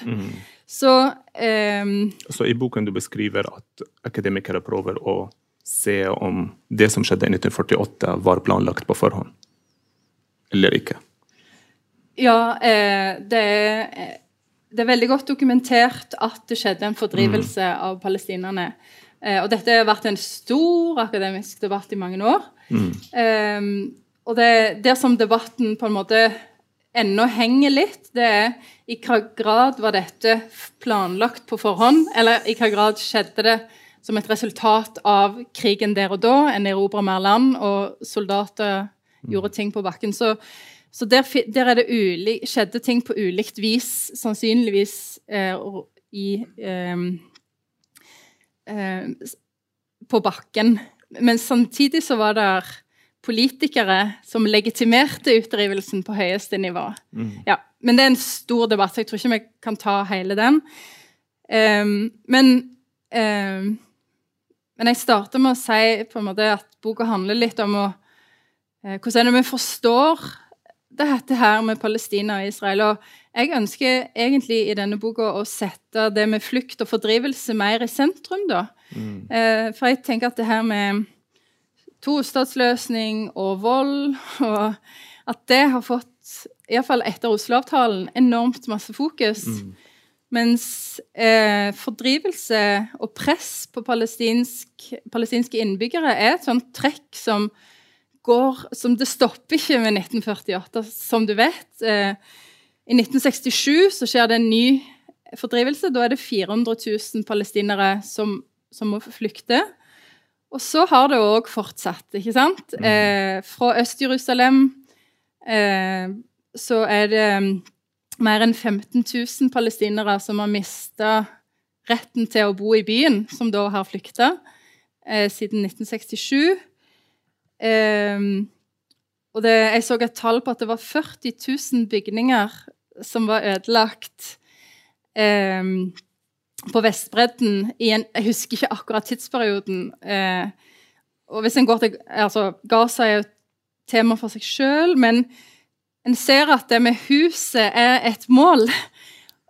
Så 0.72 0.92
um, 1.12 2.12
Så 2.30 2.48
i 2.48 2.56
boken 2.56 2.88
du 2.88 2.94
beskriver 2.96 3.48
at 3.50 3.84
akademikere 4.08 4.62
prøver 4.64 5.00
å 5.04 5.30
se 5.68 6.04
om 6.08 6.46
det 6.70 6.90
som 6.92 7.04
skjedde 7.06 7.28
i 7.28 7.36
1948, 7.36 8.16
var 8.26 8.42
planlagt 8.46 8.88
på 8.88 8.98
forhånd. 8.98 9.32
Eller 10.52 10.74
ikke. 10.76 10.98
Ja, 12.20 12.58
eh, 12.58 13.22
det, 13.22 13.40
er, 13.40 13.84
eh, 13.92 14.18
det 14.72 14.84
er 14.84 14.90
veldig 14.90 15.10
godt 15.14 15.30
dokumentert 15.32 16.18
at 16.20 16.42
det 16.50 16.58
skjedde 16.60 16.90
en 16.90 16.98
fordrivelse 16.98 17.70
av 17.78 18.02
palestinerne. 18.04 18.72
Eh, 19.22 19.40
og 19.44 19.52
dette 19.54 19.78
har 19.80 19.88
vært 19.88 20.10
en 20.10 20.20
stor 20.20 21.04
akademisk 21.06 21.62
debatt 21.64 21.94
i 21.94 22.00
mange 22.00 22.20
år. 22.20 22.44
Eh, 22.72 23.72
og 24.28 24.38
det, 24.38 24.52
der 24.84 24.98
som 25.00 25.18
debatten 25.18 25.78
på 25.80 25.88
en 25.88 25.96
måte 25.96 26.26
ennå 26.98 27.26
henger 27.32 27.72
litt, 27.72 28.10
det 28.16 28.26
er 28.28 28.50
i 28.92 28.98
hva 29.00 29.22
grad 29.38 29.80
var 29.80 29.96
dette 29.96 30.42
planlagt 30.84 31.46
på 31.50 31.60
forhånd, 31.60 32.10
eller 32.18 32.44
i 32.50 32.56
hva 32.60 32.72
grad 32.74 33.00
skjedde 33.00 33.46
det 33.48 33.58
som 34.02 34.18
et 34.18 34.30
resultat 34.30 35.00
av 35.08 35.38
krigen 35.56 35.94
der 35.96 36.12
og 36.14 36.22
da. 36.24 36.36
En 36.52 36.68
erobra 36.68 37.04
mer 37.06 37.22
land, 37.24 37.56
og 37.56 38.02
soldater 38.06 38.90
gjorde 39.30 39.54
ting 39.56 39.72
på 39.74 39.84
bakken. 39.86 40.14
Så, 40.14 40.34
så 40.92 41.06
der, 41.06 41.26
der 41.54 41.72
er 41.72 41.80
det 41.80 41.88
uli, 41.90 42.40
skjedde 42.48 42.82
ting 42.84 43.04
på 43.06 43.16
ulikt 43.18 43.62
vis, 43.62 44.12
sannsynligvis 44.20 44.96
eh, 45.30 45.56
i 46.12 46.30
eh, 46.58 47.06
eh, 48.68 49.36
På 50.10 50.20
bakken. 50.20 50.80
Men 51.22 51.38
samtidig 51.38 52.02
så 52.04 52.18
var 52.20 52.34
det 52.36 52.48
politikere 53.22 54.00
som 54.26 54.48
legitimerte 54.50 55.36
utdrivelsen 55.38 56.02
på 56.06 56.16
høyeste 56.18 56.58
nivå. 56.58 56.88
Ja, 57.48 57.60
men 57.82 57.98
det 57.98 58.04
er 58.04 58.12
en 58.14 58.20
stor 58.20 58.68
debatt, 58.72 58.94
så 58.94 59.02
jeg 59.02 59.10
tror 59.10 59.22
ikke 59.22 59.34
vi 59.36 59.42
kan 59.64 59.78
ta 59.78 60.02
hele 60.10 60.38
den. 60.38 60.62
Um, 61.52 62.12
men 62.32 62.52
um, 63.14 63.72
men 64.82 64.90
jeg 64.90 65.02
starter 65.04 65.42
med 65.42 65.54
å 65.54 65.60
si 65.60 66.06
på 66.10 66.18
en 66.18 66.30
måte 66.32 66.46
at 66.56 66.66
boka 66.82 67.06
handler 67.06 67.38
litt 67.38 67.60
om 67.62 67.76
å, 67.78 67.88
uh, 67.92 68.96
hvordan 68.96 69.28
er 69.28 69.30
det 69.30 69.42
vi 69.42 69.50
forstår 69.52 70.24
dette 70.98 71.38
her 71.38 71.62
med 71.66 71.80
Palestina 71.82 72.40
og 72.42 72.50
Israel. 72.50 72.84
Og 72.90 73.38
jeg 73.38 73.54
ønsker 73.56 74.08
egentlig 74.16 74.60
i 74.70 74.78
denne 74.78 75.00
boka 75.02 75.32
å 75.38 75.46
sette 75.48 76.10
det 76.14 76.28
med 76.30 76.44
flukt 76.44 76.82
og 76.84 76.90
fordrivelse 76.92 77.56
mer 77.58 77.84
i 77.86 77.90
sentrum. 77.92 78.48
da. 78.50 78.66
Eh, 78.92 79.72
for 79.78 79.88
jeg 79.88 80.02
tenker 80.04 80.28
at 80.28 80.38
det 80.38 80.50
her 80.50 80.64
med 80.68 81.06
tostatsløsning 82.02 83.30
og 83.38 83.62
vold 83.64 84.16
og 84.48 84.76
At 85.30 85.38
det 85.48 85.62
har 85.70 85.84
fått, 85.86 86.08
iallfall 86.66 87.04
etter 87.06 87.30
Oslo-avtalen, 87.32 88.08
enormt 88.18 88.66
masse 88.68 88.92
fokus. 88.96 89.46
Mens 90.34 90.66
eh, 91.14 91.70
fordrivelse 91.78 92.62
og 92.98 93.12
press 93.16 93.68
på 93.72 93.84
palestinsk, 93.86 94.88
palestinske 95.14 95.62
innbyggere 95.62 96.16
er 96.16 96.38
et 96.38 96.48
sånt 96.48 96.72
trekk 96.76 97.10
som 97.16 97.50
går 98.26 98.66
som 98.78 98.96
Det 98.98 99.08
stopper 99.10 99.58
ikke 99.58 99.80
med 99.82 99.98
1948, 99.98 100.84
som 100.90 101.26
du 101.30 101.34
vet. 101.38 101.70
Eh, 101.86 102.14
I 102.88 102.98
1967 102.98 103.98
så 103.98 104.10
skjer 104.10 104.30
det 104.30 104.40
en 104.42 104.50
ny 104.50 104.82
fordrivelse. 105.38 105.94
Da 105.94 106.06
er 106.06 106.14
det 106.14 106.22
400 106.22 106.76
000 106.86 107.26
palestinere 107.28 107.94
som, 108.06 108.40
som 108.74 108.94
må 108.94 109.02
flykte. 109.04 109.62
Og 110.52 110.60
så 110.60 110.84
har 110.90 111.08
det 111.12 111.20
òg 111.24 111.48
fortsatt, 111.48 112.10
ikke 112.20 112.34
sant? 112.36 112.74
Eh, 112.76 113.40
fra 113.48 113.72
Øst-Jerusalem 113.80 114.64
eh, 115.48 116.12
så 116.56 116.82
er 116.84 117.06
det 117.08 117.28
mm, 117.44 117.52
mer 118.20 118.44
enn 118.44 118.54
15 118.54 119.06
000 119.06 119.52
palestinere 119.54 120.18
som 120.20 120.42
har 120.44 120.52
mista 120.52 121.14
retten 121.90 122.28
til 122.30 122.50
å 122.50 122.58
bo 122.58 122.76
i 122.76 122.84
byen, 122.86 123.24
som 123.32 123.52
da 123.54 123.64
har 123.72 123.88
flykta 123.88 124.34
eh, 125.08 125.30
siden 125.32 125.64
1967. 125.66 126.60
Ehm, 127.62 128.50
og 129.32 129.46
det, 129.46 129.56
jeg 129.78 129.88
så 129.88 129.98
et 130.02 130.18
tall 130.18 130.42
på 130.44 130.52
at 130.52 130.62
det 130.62 130.70
var 130.70 130.82
40 130.82 131.36
000 131.48 131.88
bygninger 131.92 132.56
som 133.08 133.28
var 133.30 133.46
ødelagt 133.54 134.36
ehm, 135.16 135.94
på 136.70 136.82
Vestbredden 136.84 137.72
i 137.82 137.92
en 137.96 138.06
Jeg 138.16 138.28
husker 138.28 138.58
ikke 138.58 138.74
akkurat 138.76 139.08
tidsperioden. 139.10 139.92
Eh, 140.04 140.52
og 141.32 141.46
hvis 141.46 141.58
en 141.58 141.66
går 141.66 141.78
til 141.82 141.98
altså, 142.08 142.52
Gaza 142.70 143.06
er 143.06 143.14
jo 143.14 143.24
et 143.26 143.34
tema 143.90 144.18
for 144.20 144.32
seg 144.32 144.44
sjøl, 144.46 144.98
men 145.00 145.26
en 146.08 146.18
ser 146.18 146.50
at 146.54 146.70
det 146.70 146.82
med 146.82 146.98
huset 147.08 147.72
er 147.74 148.02
et 148.10 148.28
mål. 148.30 148.68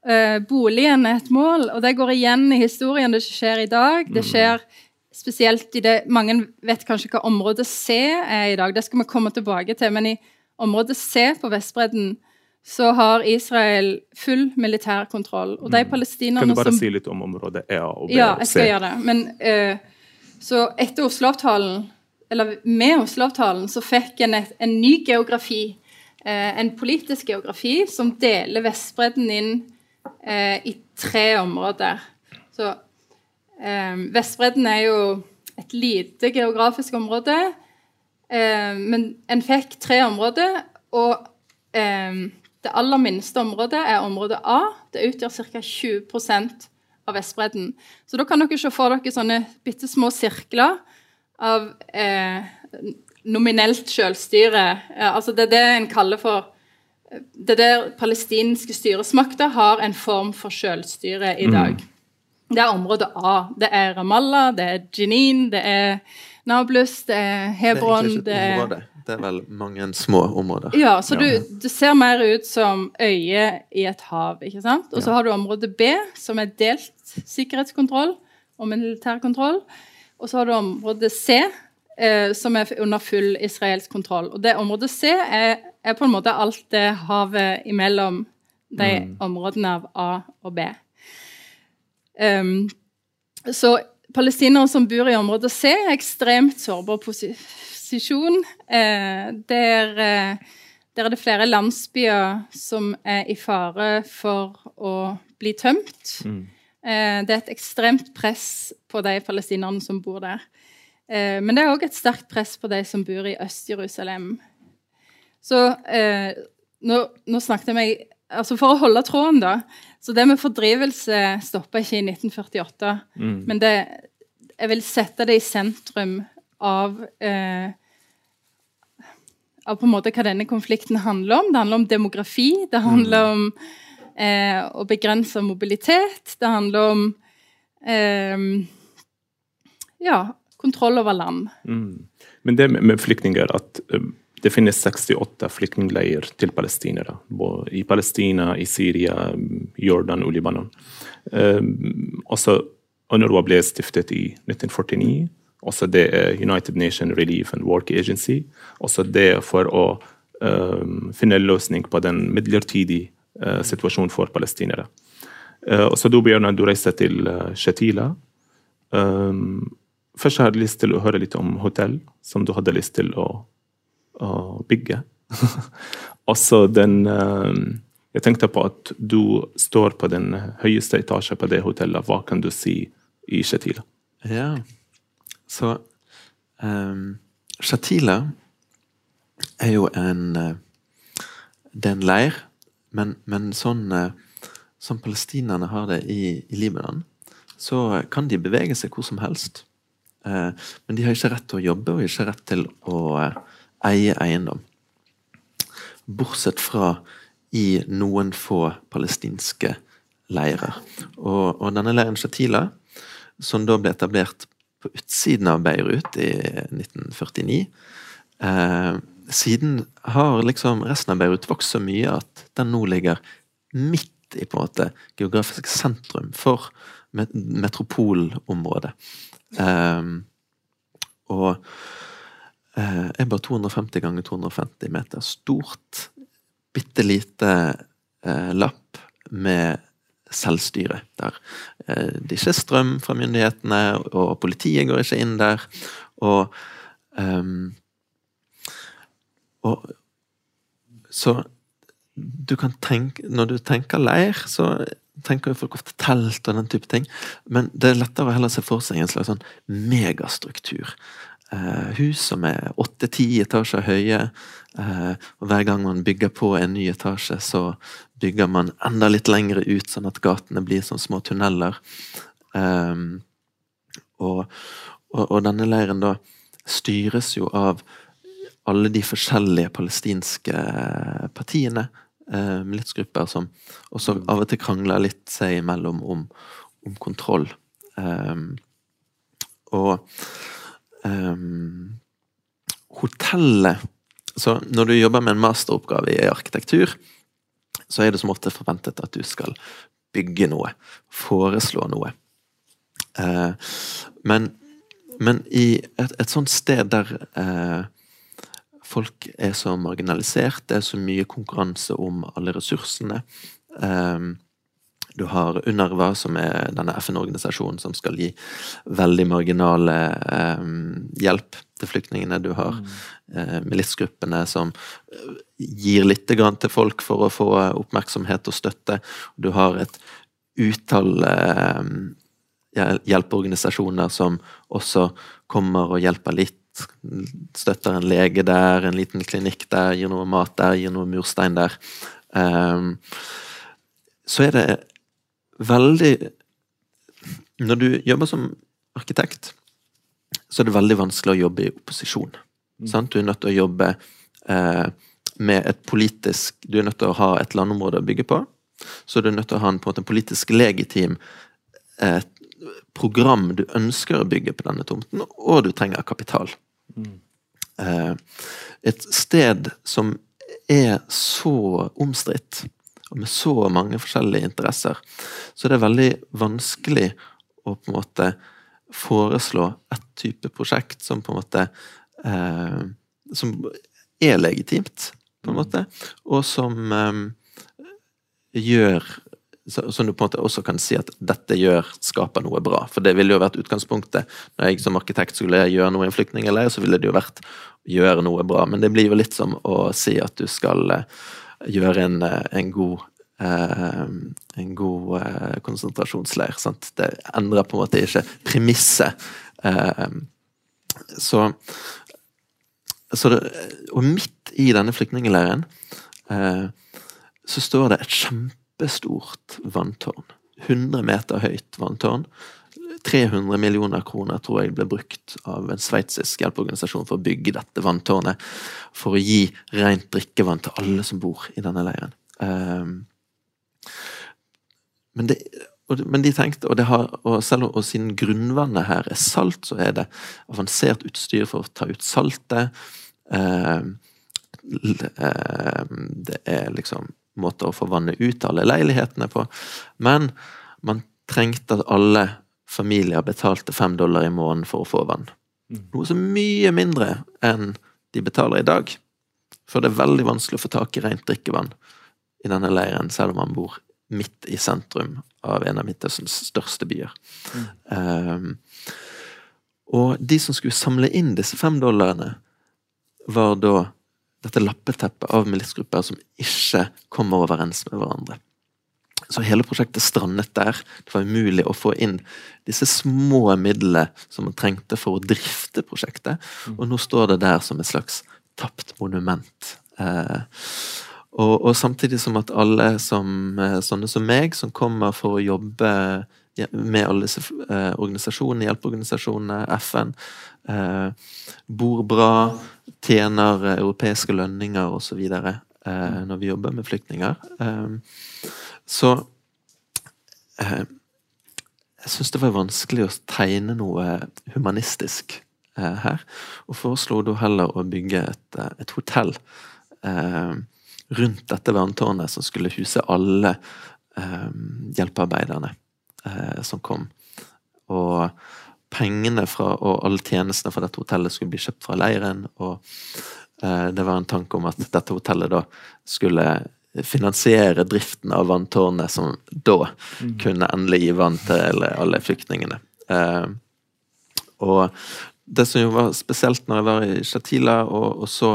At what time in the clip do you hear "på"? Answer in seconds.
11.41-11.52, 85.98-86.06, 108.88-109.01, 112.58-112.69, 129.78-129.88, 161.86-162.02, 178.52-178.65, 179.95-180.10, 181.39-181.47, 214.82-214.91, 224.46-224.58, 266.32-266.54, 358.28-358.41, 359.80-359.93, 364.58-364.65, 377.76-377.91, 381.24-381.34, 385.41-385.52, 390.13-390.24, 407.65-407.78, 449.32-449.46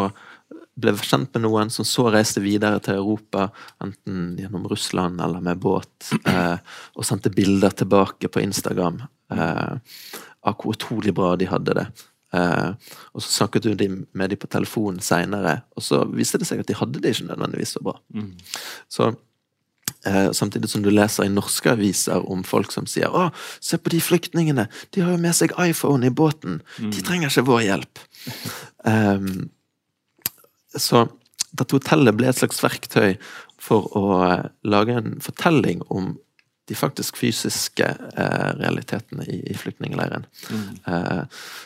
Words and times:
ble 0.76 0.92
kjent 1.00 1.32
med 1.34 1.46
noen 1.46 1.72
som 1.72 1.86
så 1.88 2.10
reiste 2.12 2.42
videre 2.44 2.80
til 2.84 2.98
Europa, 3.00 3.48
enten 3.82 4.34
gjennom 4.40 4.66
Russland 4.68 5.22
eller 5.24 5.40
med 5.44 5.60
båt, 5.62 6.10
eh, 6.28 6.58
og 6.94 7.08
sendte 7.08 7.32
bilder 7.32 7.72
tilbake 7.72 8.28
på 8.28 8.42
Instagram 8.44 9.00
eh, 9.32 10.02
av 10.46 10.58
hvor 10.60 10.76
utrolig 10.76 11.14
bra 11.16 11.32
de 11.40 11.48
hadde 11.48 11.78
det. 11.80 11.86
Eh, 12.34 12.70
og 13.14 13.22
så 13.22 13.28
snakket 13.30 13.68
du 13.68 13.86
med 14.12 14.30
dem 14.30 14.40
på 14.40 14.50
telefon 14.50 14.98
seinere, 15.04 15.60
og 15.76 15.84
så 15.84 16.02
viste 16.10 16.40
det 16.42 16.48
seg 16.48 16.62
at 16.62 16.68
de 16.70 16.78
hadde 16.78 17.02
det 17.02 17.14
ikke 17.14 17.30
nødvendigvis 17.30 17.76
så 17.76 17.82
bra. 17.86 17.96
Mm. 18.14 18.32
Så 18.92 19.08
eh, 20.06 20.30
Samtidig 20.34 20.70
som 20.72 20.82
du 20.82 20.90
leser 20.90 21.26
i 21.26 21.32
norske 21.32 21.70
aviser 21.70 22.26
om 22.30 22.44
folk 22.44 22.72
som 22.74 22.86
sier 22.90 23.08
'Å, 23.08 23.30
se 23.60 23.78
på 23.78 23.92
de 23.94 24.00
flyktningene! 24.00 24.68
De 24.90 25.04
har 25.04 25.14
jo 25.14 25.22
med 25.22 25.34
seg 25.34 25.54
iPhone 25.58 26.06
i 26.06 26.10
båten! 26.10 26.62
De 26.78 26.90
mm. 26.90 27.02
trenger 27.02 27.30
ikke 27.30 27.48
vår 27.50 27.62
hjelp!' 27.70 28.04
um, 28.84 29.50
Så 30.76 31.06
dette 31.56 31.72
hotellet 31.72 32.16
ble 32.18 32.28
et 32.28 32.36
slags 32.36 32.58
verktøy 32.60 33.16
for 33.56 33.88
å 33.96 34.06
eh, 34.26 34.48
lage 34.66 34.98
en 34.98 35.16
fortelling 35.24 35.80
om 35.88 36.16
de 36.66 36.74
faktisk 36.74 37.16
fysiske 37.20 37.86
eh, 38.16 38.50
realitetene 38.58 39.24
i, 39.24 39.40
i 39.50 39.54
flyktningleiren. 39.54 40.26
Mm. 40.50 40.66
Eh, 40.94 41.22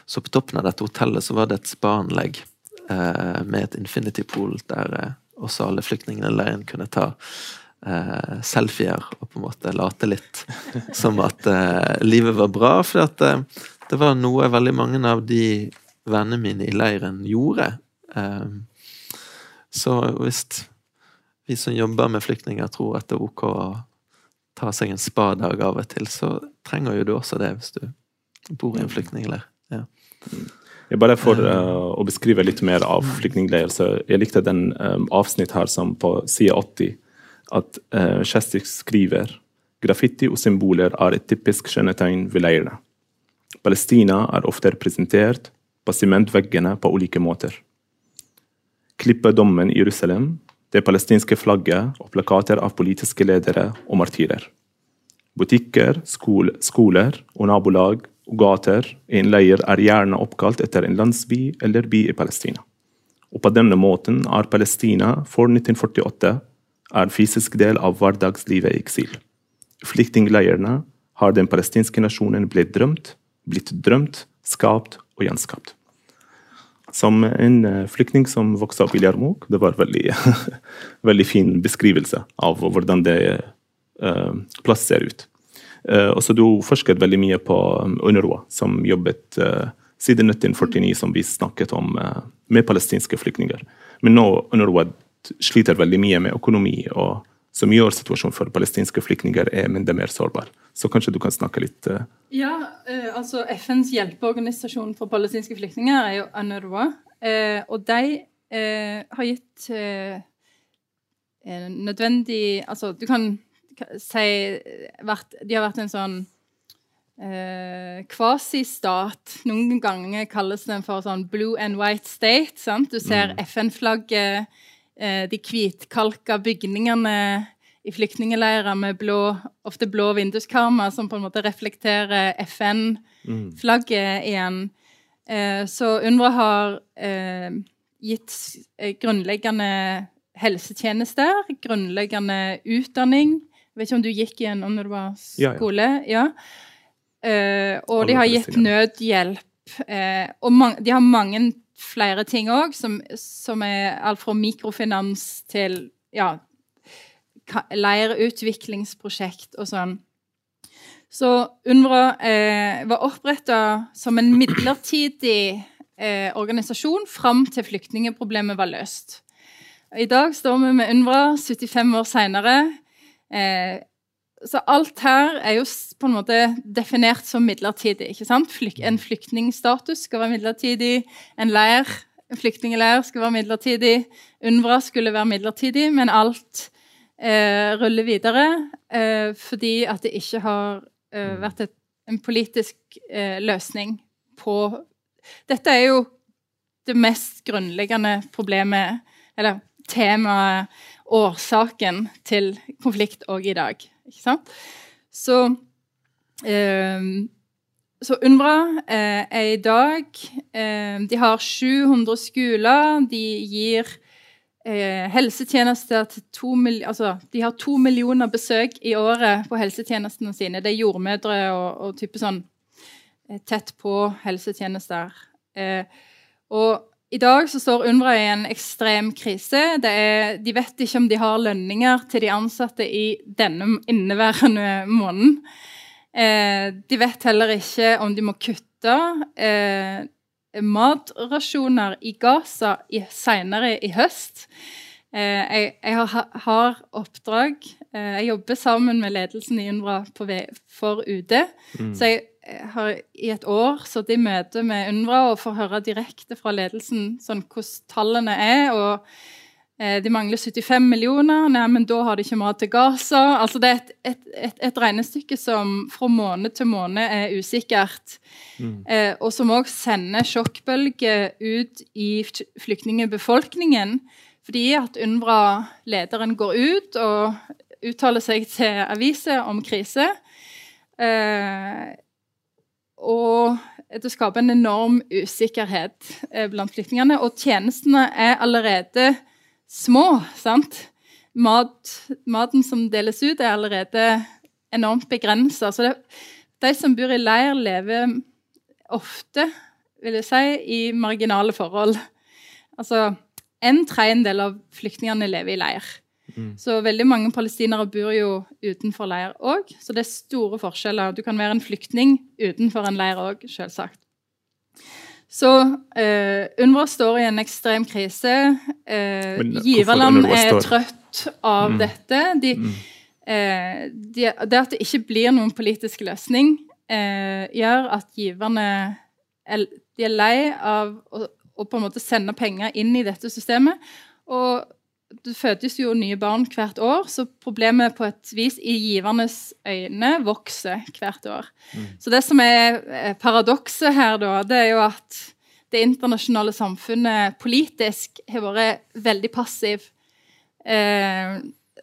så 0.06 0.20
på 0.20 0.32
toppen 0.32 0.60
av 0.60 0.68
dette 0.68 0.84
hotellet 0.84 1.24
så 1.24 1.36
var 1.38 1.50
det 1.50 1.60
et 1.60 1.72
spaanlegg 1.72 2.42
eh, 2.90 3.40
med 3.44 3.64
et 3.64 3.78
infinity 3.80 4.24
pool 4.28 4.58
der 4.72 4.96
eh, 5.00 5.16
også 5.40 5.70
alle 5.70 5.84
flyktningene 5.84 6.28
i 6.28 6.36
leiren 6.36 6.66
kunne 6.68 6.88
ta 6.92 7.10
eh, 7.86 8.40
selfier 8.44 9.06
og 9.18 9.28
på 9.28 9.40
en 9.40 9.46
måte 9.48 9.72
late 9.72 10.10
litt 10.10 10.44
som 11.02 11.20
at 11.24 11.48
livet 12.04 12.36
var 12.36 12.52
bra. 12.52 12.74
For 12.84 13.08
at 13.08 13.24
det 13.90 13.98
var 13.98 14.18
noe 14.18 14.52
veldig 14.52 14.74
mange 14.76 15.00
av 15.08 15.24
de 15.26 15.70
vennene 16.10 16.38
mine 16.42 16.66
i 16.68 16.74
leiren 16.74 17.22
gjorde. 17.26 17.72
Eh, 18.14 18.50
så 19.70 20.00
hvis 20.18 20.46
vi 21.46 21.56
som 21.56 21.74
jobber 21.74 22.08
med 22.08 22.22
flyktninger 22.22 22.68
tror 22.70 22.98
at 22.98 23.08
det 23.10 23.18
er 23.18 23.24
ok 23.26 23.44
å 23.46 23.64
ta 24.60 24.72
seg 24.76 24.92
en 24.92 25.00
spadag 25.00 25.60
av 25.64 25.80
og 25.80 25.88
til, 25.90 26.08
så 26.10 26.36
trenger 26.66 27.00
jo 27.00 27.06
du 27.08 27.14
også 27.16 27.40
det 27.40 27.54
hvis 27.56 27.74
du 27.78 27.84
bor 28.60 28.76
i 28.76 28.82
en 28.84 28.90
flyktningleir. 28.92 29.46
Ja. 29.72 29.84
Jeg 30.90 30.98
bare 31.00 31.16
For 31.18 31.38
uh, 31.38 31.94
å 31.94 32.04
beskrive 32.06 32.44
litt 32.44 32.60
mer 32.66 32.84
av 32.86 33.06
flyktningleir, 33.20 33.70
så 33.72 33.92
jeg 34.10 34.20
likte 34.20 34.42
den 34.44 34.70
um, 34.76 35.06
avsnitt 35.14 35.54
her 35.54 35.70
som 35.70 35.94
på 35.98 36.16
side 36.30 36.56
80, 36.56 36.98
at 37.56 37.80
uh, 37.94 38.20
Kjestik 38.26 38.68
skriver 38.68 39.32
graffiti 39.80 40.28
og 40.28 40.38
symboler 40.38 40.92
er 41.00 41.16
et 41.16 41.26
typisk 41.30 41.70
kjennetegn 41.72 42.26
ved 42.34 42.44
leirene. 42.44 42.76
Palestina 43.64 44.24
er 44.34 44.46
ofte 44.46 44.74
representert 44.74 45.50
på 45.86 45.94
sementveggene 45.96 46.76
på 46.78 46.92
ulike 46.92 47.22
måter 47.22 47.54
klippedommen 49.00 49.72
i 49.72 49.78
Jerusalem, 49.80 50.38
det 50.70 50.82
palestinske 50.86 51.36
flagget 51.38 51.98
og 52.00 52.10
plakater 52.14 52.60
av 52.62 52.74
politiske 52.78 53.26
ledere 53.26 53.70
og 53.88 54.00
martyrer. 54.02 54.44
Butikker, 55.38 56.00
skole, 56.06 56.56
skoler 56.62 57.16
og 57.36 57.50
nabolag 57.50 58.04
og 58.30 58.36
gater 58.38 58.86
i 59.10 59.20
en 59.20 59.30
leir 59.32 59.62
er 59.66 59.82
gjerne 59.82 60.18
oppkalt 60.18 60.62
etter 60.62 60.86
en 60.86 60.98
landsby 60.98 61.56
eller 61.62 61.88
by 61.90 62.04
i 62.10 62.16
Palestina. 62.16 62.62
Og 63.30 63.42
på 63.42 63.52
denne 63.54 63.78
måten 63.78 64.22
er 64.26 64.50
Palestina 64.50 65.20
for 65.26 65.50
1948 65.50 66.36
en 67.00 67.12
fysisk 67.14 67.58
del 67.58 67.78
av 67.78 67.98
hverdagslivet 68.00 68.74
i 68.74 68.82
eksil. 68.82 69.10
I 69.80 69.86
flyktningleirene 69.86 70.80
har 71.22 71.34
den 71.36 71.50
palestinske 71.50 72.02
nasjonen 72.02 72.48
blitt 72.50 72.74
drømt, 72.74 73.14
blitt 73.46 73.70
drømt, 73.86 74.24
skapt 74.46 74.98
og 75.18 75.26
gjenskapt 75.26 75.76
som 76.92 77.24
en 77.24 77.64
eh, 77.64 77.86
flyktning 77.86 78.26
som 78.26 78.54
vokste 78.60 78.84
opp 78.84 78.94
i 78.94 79.02
Jarmuk. 79.02 79.46
Det 79.48 79.60
var 79.62 79.78
veldig, 79.78 80.10
veldig 81.08 81.26
fin 81.26 81.52
beskrivelse 81.62 82.22
av 82.36 82.60
hvordan 82.60 83.04
det 83.06 83.18
uh, 84.02 84.32
plass 84.66 84.86
ser 84.88 85.06
ut. 85.06 85.26
Uh, 85.88 86.10
og 86.10 86.22
så 86.24 86.36
Du 86.36 86.44
forsket 86.66 87.00
veldig 87.00 87.20
mye 87.20 87.38
på 87.38 87.56
UNRWA, 88.02 88.42
som 88.48 88.80
jobbet 88.86 89.38
siden 90.00 90.32
1949, 90.32 90.94
som 90.96 91.12
vi 91.12 91.22
snakket 91.22 91.72
om, 91.76 91.98
med 92.48 92.66
palestinske 92.66 93.18
flyktninger. 93.20 93.60
Men 94.00 94.16
nå 94.16 94.26
UNRWA 94.52 94.86
sliter 95.44 95.76
veldig 95.76 95.98
mye 96.00 96.20
med 96.24 96.36
økonomi 96.38 96.86
og 96.90 97.20
som 97.54 97.72
gjør 97.74 97.94
situasjonen 97.94 98.34
for 98.34 98.50
palestinske 98.54 99.02
flyktninger 99.02 99.50
er 99.52 99.70
mindre 99.72 99.94
mer 99.96 100.12
sårbar. 100.12 100.50
Så 100.76 100.88
kanskje 100.92 101.12
du 101.14 101.20
kan 101.22 101.34
snakke 101.34 101.62
litt 101.64 101.88
uh... 101.90 102.06
Ja, 102.34 102.54
uh, 102.86 103.10
altså 103.18 103.42
FNs 103.50 103.90
hjelpeorganisasjon 103.94 104.94
for 104.98 105.10
palestinske 105.10 105.56
flyktninger 105.58 105.98
er 105.98 106.18
jo 106.20 106.26
UNRWA. 106.30 106.90
Uh, 107.20 107.60
og 107.68 107.86
de 107.88 108.26
har 108.50 109.26
gitt 109.28 109.68
nødvendig 111.46 112.64
Altså, 112.66 112.90
du 112.98 113.04
kan 113.06 113.28
si 113.94 114.24
vært, 115.06 115.36
De 115.46 115.54
har 115.54 115.62
vært 115.62 115.78
en 115.84 115.92
sånn 115.92 116.16
kvasistat. 118.10 119.36
Noen 119.46 119.78
ganger 119.78 120.26
kalles 120.26 120.66
den 120.66 120.82
for 120.82 121.06
sånn 121.06 121.28
blue 121.30 121.54
and 121.62 121.78
white 121.78 122.10
state. 122.10 122.58
sant? 122.58 122.90
Du 122.90 122.98
ser 122.98 123.36
mm. 123.36 123.44
FN-flagget 123.46 124.26
Eh, 124.40 124.46
de 125.00 125.38
hvitkalka 125.40 126.36
bygningene 126.44 127.14
i 127.82 127.92
flyktningleirer 127.92 128.76
med 128.76 128.98
blå, 129.00 129.36
ofte 129.64 129.88
blå 129.88 130.10
vinduskarmer, 130.18 130.90
som 130.92 131.08
på 131.08 131.16
en 131.16 131.24
måte 131.24 131.42
reflekterer 131.44 132.34
FN-flagget 132.44 134.26
igjen. 134.28 134.62
Eh, 135.28 135.64
så 135.70 135.96
UNRWA 136.04 136.30
har 136.36 136.80
eh, 137.00 137.56
gitt 138.00 138.36
grunnleggende 139.00 139.70
helsetjenester, 140.40 141.46
grunnleggende 141.62 142.60
utdanning, 142.64 143.40
Jeg 143.70 143.78
vet 143.78 143.86
ikke 143.86 143.96
om 143.96 144.02
du 144.02 144.10
gikk 144.10 144.40
i 144.42 144.46
en 144.50 144.60
du 144.60 144.66
var 144.66 145.12
UNRWA-skole? 145.14 145.84
Ja. 146.10 146.24
Eh, 147.22 147.78
og 147.86 148.08
de 148.08 148.16
har 148.18 148.26
gitt 148.26 148.56
nødhjelp. 148.58 149.46
Eh, 149.86 150.26
og 150.42 150.82
de 150.82 150.90
har 150.90 151.00
mange 151.00 151.52
flere 151.80 152.26
ting 152.28 152.50
òg, 152.52 152.74
som, 152.76 152.98
som 153.16 153.64
er 153.64 153.96
alt 154.04 154.20
fra 154.20 154.34
mikrofinans 154.36 155.42
til 155.50 155.88
ja, 156.14 156.34
leirutviklingsprosjekt 157.74 159.58
og 159.58 159.68
sånn. 159.70 159.96
Så 161.10 161.30
UNRWA 161.66 162.04
eh, 162.22 162.84
var 162.86 163.02
oppretta 163.02 163.60
som 163.98 164.20
en 164.20 164.30
midlertidig 164.38 165.58
eh, 165.98 166.30
organisasjon 166.38 167.08
fram 167.10 167.42
til 167.50 167.66
flyktningeproblemet 167.66 168.58
var 168.60 168.70
løst. 168.70 169.24
I 169.98 170.06
dag 170.06 170.36
står 170.38 170.60
vi 170.62 170.74
med 170.78 170.92
UNRWA 170.92 171.34
75 171.34 171.96
år 171.98 172.06
seinere. 172.06 172.56
Eh, 173.26 173.82
så 174.46 174.62
alt 174.70 175.02
her 175.04 175.36
er 175.44 175.58
jo 175.58 175.64
på 176.00 176.08
en 176.08 176.14
måte 176.16 176.36
definert 176.64 177.26
som 177.28 177.44
midlertidig. 177.44 178.08
ikke 178.12 178.24
sant? 178.24 178.52
En 178.80 178.98
flyktningstatus 178.98 180.06
skal 180.06 180.22
være 180.22 180.36
midlertidig. 180.36 181.04
En 181.38 181.52
leir, 181.52 181.88
en 182.30 182.40
flyktningleir 182.40 183.02
skal 183.04 183.20
være 183.20 183.36
midlertidig. 183.36 184.06
UNRWA 184.40 184.80
skulle 184.80 185.12
være 185.12 185.26
midlertidig, 185.26 185.90
men 185.92 186.08
alt 186.08 186.70
eh, 187.20 187.76
ruller 187.80 188.06
videre 188.06 188.46
eh, 188.92 189.36
fordi 189.36 189.84
at 189.84 190.02
det 190.02 190.14
ikke 190.16 190.40
har 190.40 190.80
eh, 191.12 191.36
vært 191.42 191.66
et, 191.66 191.74
en 192.08 192.18
politisk 192.18 192.76
eh, 193.10 193.38
løsning 193.44 193.98
på 194.40 194.56
Dette 195.48 195.68
er 195.68 195.90
jo 195.90 196.04
det 196.88 196.96
mest 196.96 197.44
grunnleggende 197.44 198.22
problemet, 198.32 199.02
eller 199.36 199.60
temaet, 199.88 200.72
årsaken 201.06 202.06
til 202.24 202.54
konflikt 202.82 203.26
òg 203.28 203.50
i 203.50 203.54
dag. 203.58 203.89
Ikke 204.10 204.24
sant? 204.24 204.50
Så 205.14 205.42
eh, 206.44 207.06
så 208.00 208.16
UNRWA 208.24 208.82
eh, 208.88 209.26
er 209.28 209.46
i 209.52 209.56
dag 209.60 210.06
eh, 210.56 211.00
De 211.04 211.16
har 211.20 211.36
700 211.36 212.16
skoler. 212.16 213.02
De 213.10 213.24
gir 213.44 213.88
eh, 214.64 215.04
helsetjenester 215.12 216.06
til 216.08 216.24
to 216.32 216.54
mil, 216.56 216.80
altså, 216.86 217.18
De 217.32 217.42
har 217.44 217.52
to 217.60 217.76
millioner 217.76 218.30
besøk 218.32 218.78
i 218.80 218.94
året 218.96 219.48
på 219.48 219.60
helsetjenestene 219.60 220.32
sine. 220.32 220.62
Det 220.64 220.72
er 220.72 220.80
jordmødre 220.80 221.40
og, 221.52 221.68
og 221.84 221.98
type 222.00 222.20
sånn 222.20 222.40
eh, 223.28 223.42
tett 223.44 223.74
på 223.76 224.08
helsetjenester. 224.24 225.12
Eh, 225.56 225.84
og 226.50 226.89
i 227.10 227.18
dag 227.18 227.48
så 227.50 227.58
står 227.60 227.88
UNRWA 227.90 228.12
i 228.14 228.26
en 228.30 228.44
ekstrem 228.46 229.10
krise. 229.18 229.60
Er, 229.82 230.36
de 230.38 230.54
vet 230.54 230.84
ikke 230.84 231.00
om 231.00 231.08
de 231.10 231.18
har 231.18 231.42
lønninger 231.42 232.04
til 232.10 232.22
de 232.22 232.30
ansatte 232.30 232.86
i 232.86 233.18
denne 233.24 233.80
inneværende 233.90 234.84
måneden. 234.86 235.40
Eh, 236.14 236.70
de 236.86 237.00
vet 237.00 237.26
heller 237.26 237.54
ikke 237.56 237.96
om 238.02 238.14
de 238.14 238.26
må 238.26 238.36
kutte 238.38 238.96
eh, 239.34 240.06
matrasjoner 240.62 241.98
i 242.00 242.14
Gaza 242.18 242.76
i, 242.90 243.02
senere 243.10 243.76
i 243.82 243.90
høst. 243.94 244.46
Eh, 245.10 245.42
jeg, 245.50 245.70
jeg 245.82 245.98
har, 246.14 246.26
har 246.46 246.76
oppdrag 246.94 247.56
eh, 247.90 248.20
Jeg 248.20 248.28
jobber 248.28 248.58
sammen 248.58 249.00
med 249.02 249.16
ledelsen 249.16 249.58
i 249.58 249.66
UNRWA 249.72 250.04
på, 250.14 250.28
for 250.70 251.02
UD. 251.02 251.34
Så 251.90 252.12
jeg 252.12 252.22
har 252.74 252.94
i 253.14 253.30
et 253.32 253.44
år 253.48 253.84
sittet 253.88 254.16
i 254.16 254.22
møte 254.22 254.62
med 254.66 254.88
UNRWA 254.92 255.20
og 255.32 255.42
får 255.42 255.58
høre 255.58 255.84
direkte 255.84 256.38
fra 256.38 256.54
ledelsen 256.54 257.14
sånn 257.22 257.44
hvordan 257.46 257.90
tallene 257.90 258.34
er. 258.34 258.72
og 258.74 259.06
eh, 259.80 259.98
de 260.04 260.12
mangler 260.12 260.40
75 260.40 260.88
millioner. 260.90 261.48
Nei, 261.52 261.66
men 261.72 261.86
da 261.88 262.00
har 262.06 262.18
de 262.18 262.26
ikke 262.26 262.40
mat 262.40 262.60
til 262.62 262.72
Gaza. 262.72 263.22
Altså, 263.40 263.62
det 263.62 263.70
er 263.70 263.80
et, 263.80 263.92
et, 264.12 264.22
et, 264.50 264.64
et 264.70 264.80
regnestykke 264.84 265.38
som 265.40 265.86
fra 265.92 266.10
måned 266.10 266.56
til 266.58 266.70
måned 266.70 267.04
er 267.04 267.36
usikkert. 267.38 268.18
Eh, 268.60 269.14
og 269.20 269.32
som 269.34 269.52
òg 269.56 269.70
sender 269.70 270.26
sjokkbølger 270.26 271.32
ut 271.40 271.84
i 271.94 272.12
flyktningbefolkningen. 272.60 274.00
Fordi 274.46 274.66
at 274.74 274.96
UNRWA-lederen 274.98 276.36
går 276.38 276.56
ut 276.58 276.96
og 277.00 277.34
uttaler 277.86 278.24
seg 278.24 278.46
til 278.50 278.82
aviser 278.84 279.44
om 279.46 279.60
krise. 279.64 280.08
Eh, 281.00 281.90
og 283.00 283.58
det 283.90 284.12
skaper 284.12 284.42
en 284.42 284.52
enorm 284.52 285.00
usikkerhet 285.10 286.12
eh, 286.30 286.46
blant 286.52 286.72
flyktningene. 286.74 287.18
Og 287.24 287.38
tjenestene 287.40 288.06
er 288.14 288.38
allerede 288.42 289.14
små. 289.70 290.20
sant? 290.38 290.86
Mat, 291.34 291.94
maten 292.26 292.64
som 292.66 292.88
deles 292.92 293.22
ut, 293.22 293.40
er 293.40 293.54
allerede 293.54 294.20
enormt 294.74 295.08
begrensa. 295.10 295.72
Så 295.72 295.88
det, 295.88 295.94
de 296.62 296.74
som 296.76 296.94
bor 296.96 297.10
i 297.10 297.18
leir, 297.18 297.56
lever 297.58 298.20
ofte, 298.90 299.48
vil 300.02 300.18
jeg 300.18 300.26
si, 300.26 300.44
i 300.64 300.80
marginale 300.96 301.54
forhold. 301.54 301.96
Altså, 302.78 303.14
en 303.60 303.82
tredjedel 303.88 304.46
av 304.46 304.54
flyktningene 304.74 305.28
lever 305.30 305.54
i 305.56 305.60
leir. 305.60 305.90
Så 306.58 306.80
veldig 306.84 307.06
mange 307.06 307.32
palestinere 307.32 307.86
bor 307.90 308.12
jo 308.14 308.44
utenfor 308.62 309.08
leir 309.10 309.34
òg. 309.40 309.72
Så 309.80 309.94
det 309.96 310.04
er 310.04 310.10
store 310.10 310.58
forskjeller. 310.58 311.14
Du 311.16 311.22
kan 311.22 311.38
være 311.38 311.56
en 311.56 311.64
flyktning 311.64 312.18
utenfor 312.40 312.86
en 312.88 312.98
leir 313.00 313.20
òg, 313.20 313.46
selvsagt. 313.48 313.98
Så 315.30 315.50
eh, 315.96 316.48
UNRWA 316.58 316.86
står 316.90 317.20
i 317.20 317.26
en 317.28 317.38
ekstrem 317.38 317.84
krise. 317.86 318.32
Eh, 318.82 319.36
Men 319.38 319.60
giverland 319.62 320.26
er 320.26 320.56
trøtt 320.58 321.28
av 321.46 321.76
dette. 321.78 322.22
De, 322.42 322.56
eh, 323.26 323.84
de, 323.94 324.26
det 324.26 324.58
at 324.58 324.74
det 324.74 324.80
ikke 324.82 325.04
blir 325.12 325.30
noen 325.36 325.52
politisk 325.54 326.02
løsning, 326.06 326.56
eh, 326.90 327.46
gjør 327.54 327.92
at 328.00 328.08
giverne 328.18 328.66
er, 329.46 329.66
de 329.96 330.06
er 330.06 330.16
lei 330.16 330.50
av 330.50 330.96
å, 331.14 331.28
å 331.30 331.66
på 331.68 331.78
en 331.78 331.86
måte 331.86 332.02
sende 332.02 332.34
penger 332.34 332.74
inn 332.74 332.90
i 332.98 333.06
dette 333.06 333.30
systemet. 333.30 333.78
Og 334.30 334.66
det 335.10 335.34
fødes 335.34 335.74
jo 335.80 335.92
nye 335.96 336.16
barn 336.20 336.44
hvert 336.48 336.78
år, 336.82 337.08
så 337.10 337.26
problemet 337.42 337.96
på 337.98 338.06
et 338.06 338.32
vis 338.36 338.56
i 338.62 338.76
givernes 338.78 339.52
øyne 339.66 340.12
vokser 340.24 340.84
hvert 340.96 341.26
år. 341.26 341.48
Så 341.98 342.12
det 342.14 342.22
som 342.24 342.40
er 342.42 342.80
eh, 342.86 343.16
paradokset 343.18 343.94
her, 343.96 344.20
da, 344.22 344.40
det 344.46 344.56
er 344.56 344.68
jo 344.70 344.82
at 344.84 345.20
det 345.70 345.82
internasjonale 345.86 346.54
samfunnet 346.54 347.38
politisk 347.42 348.22
har 348.30 348.46
vært 348.46 348.86
veldig 348.94 349.30
passiv. 349.34 349.90
Eh, 350.64 351.38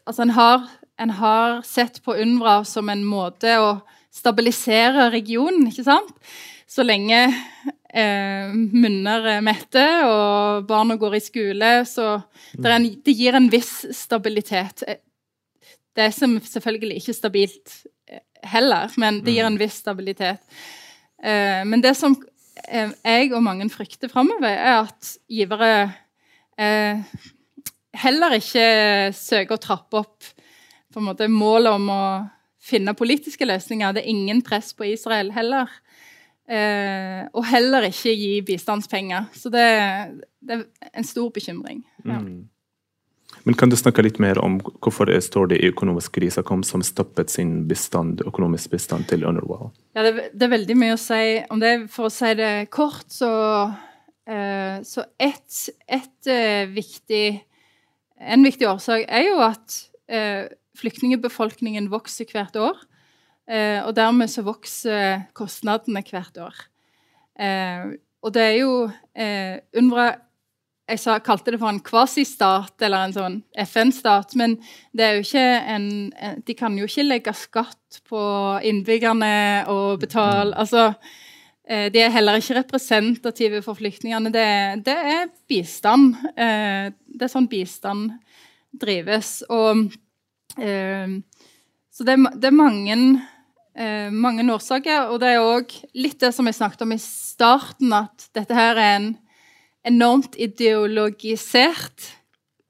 altså 0.06 0.26
en 0.26 0.36
har, 0.36 0.68
en 1.00 1.14
har 1.20 1.62
sett 1.68 2.02
på 2.04 2.16
UNRWA 2.16 2.62
som 2.68 2.90
en 2.92 3.06
måte 3.08 3.58
å 3.60 3.78
stabilisere 4.14 5.12
regionen, 5.14 5.68
ikke 5.70 5.86
sant? 5.88 6.16
Så 6.68 6.84
lenge 6.84 7.28
eh, 7.98 8.54
munner 8.54 9.26
er 9.38 9.44
mette 9.46 9.84
og 10.06 10.68
barna 10.70 10.98
går 11.02 11.18
i 11.18 11.24
skole, 11.26 11.74
så 11.90 12.20
det, 12.54 12.66
er 12.68 12.76
en, 12.78 12.88
det 13.06 13.16
gir 13.18 13.38
en 13.38 13.50
viss 13.52 13.74
stabilitet. 13.98 14.86
Eh, 14.88 15.02
Det 15.98 16.04
er 16.06 16.12
som 16.14 16.36
selvfølgelig 16.38 17.00
ikke 17.02 17.14
stabilt 17.18 17.72
eh, 18.06 18.22
heller, 18.46 18.92
men 19.02 19.24
det 19.26 19.34
gir 19.34 19.48
en 19.48 19.58
viss 19.58 19.80
stabilitet. 19.82 20.44
Eh, 21.24 21.64
men 21.66 21.82
det 21.82 21.96
som 21.98 22.14
eh, 22.70 22.92
jeg 23.02 23.34
og 23.34 23.42
mange 23.42 23.66
frykter 23.74 24.12
framover, 24.12 24.52
er 24.52 24.84
at 24.84 25.16
givere 25.26 25.72
eh, 26.60 27.02
heller 27.98 28.38
ikke 28.38 28.68
søker 29.18 29.58
å 29.58 29.64
trappe 29.64 30.04
opp 30.04 30.34
på 30.94 31.02
en 31.02 31.08
måte 31.10 31.28
målet 31.30 31.74
om 31.74 31.90
å 31.90 32.04
finne 32.62 32.94
politiske 32.98 33.48
løsninger. 33.48 33.96
Det 33.96 34.04
er 34.04 34.14
ingen 34.14 34.44
press 34.46 34.74
på 34.78 34.86
Israel 34.92 35.32
heller. 35.34 35.72
Eh, 36.48 37.24
og 37.36 37.44
heller 37.50 37.90
ikke 37.90 38.14
gi 38.16 38.36
bistandspenger. 38.48 39.28
Så 39.36 39.52
det, 39.52 39.66
det 40.40 40.62
er 40.62 40.94
en 40.94 41.08
stor 41.08 41.32
bekymring. 41.36 41.82
Ja. 42.08 42.22
Men 43.44 43.56
kan 43.60 43.72
du 43.72 43.76
snakke 43.80 44.04
litt 44.04 44.20
mer 44.24 44.40
om 44.44 44.58
hvorfor 44.64 45.10
det 45.10 45.20
står 45.26 45.52
det 45.52 45.60
i 45.60 45.70
økonomisk 45.72 46.16
krise 46.18 46.44
kom 46.48 46.64
som 46.68 46.84
stoppet 46.84 47.32
sin 47.32 47.62
bistand, 47.68 48.24
økonomisk 48.28 48.74
bistand 48.74 49.10
til 49.12 49.26
UNRWA? 49.28 49.70
Ja, 49.96 50.06
det, 50.08 50.30
det 50.34 50.48
er 50.48 50.54
veldig 50.56 50.78
mye 50.80 50.96
å 50.96 51.02
si 51.02 51.22
om 51.52 51.62
det. 51.64 51.74
For 51.94 52.08
å 52.08 52.14
si 52.14 52.32
det 52.40 52.52
kort, 52.76 53.08
så, 53.12 53.32
eh, 54.28 54.80
så 54.88 55.06
et, 55.20 55.60
et, 55.88 56.32
eh, 56.32 56.64
viktig 56.72 57.26
En 58.18 58.42
viktig 58.42 58.66
årsak 58.66 59.04
er 59.14 59.28
jo 59.28 59.36
at 59.46 59.76
eh, 60.10 60.48
flyktningebefolkningen 60.80 61.92
vokser 61.92 62.26
hvert 62.32 62.56
år. 62.58 62.80
Eh, 63.48 63.80
og 63.86 63.96
dermed 63.96 64.28
så 64.32 64.44
vokser 64.44 65.28
kostnadene 65.38 66.04
hvert 66.04 66.40
år. 66.44 66.64
Eh, 67.40 67.94
og 68.26 68.34
det 68.36 68.44
er 68.44 68.56
jo 68.60 68.72
eh, 69.16 69.60
UNRWA 69.78 70.16
jeg 70.88 71.02
sa, 71.04 71.18
kalte 71.20 71.52
det 71.52 71.58
for 71.60 71.68
en 71.68 71.82
kvasistat 71.84 72.84
eller 72.88 73.10
en 73.10 73.14
sånn 73.16 73.34
FN-stat, 73.60 74.38
men 74.40 74.54
det 74.96 75.04
er 75.04 75.18
jo 75.18 75.26
ikke 75.26 75.48
en, 75.74 75.88
De 76.48 76.56
kan 76.56 76.78
jo 76.80 76.88
ikke 76.88 77.04
legge 77.04 77.34
skatt 77.36 77.98
på 78.08 78.22
innbyggerne 78.64 79.68
og 79.68 80.00
betale 80.00 80.56
Altså, 80.56 80.94
eh, 81.68 81.90
de 81.92 82.06
er 82.06 82.16
heller 82.16 82.40
ikke 82.40 82.62
representative 82.62 83.60
for 83.68 83.76
flyktningene. 83.76 84.32
Det, 84.32 84.48
det 84.88 84.96
er 84.96 85.28
bistand. 85.52 86.16
Det 86.38 87.28
er 87.28 87.36
sånn 87.36 87.52
bistand 87.52 88.16
drives. 88.72 89.42
Og 89.52 89.92
Så 90.56 92.06
det, 92.08 92.16
det 92.40 92.48
er 92.48 92.56
mange, 92.56 92.96
eh, 93.78 94.10
mange 94.12 94.46
årsaker, 94.54 95.12
og 95.12 95.22
det 95.22 95.34
er 95.34 95.46
òg 95.46 95.74
litt 95.98 96.20
det 96.22 96.34
som 96.36 96.50
jeg 96.50 96.58
snakket 96.58 96.84
om 96.86 96.94
i 96.96 97.02
starten, 97.02 97.94
at 97.94 98.30
dette 98.38 98.58
her 98.58 98.76
er 98.76 98.94
en 98.98 99.12
enormt 99.88 100.36
ideologisert 100.42 102.10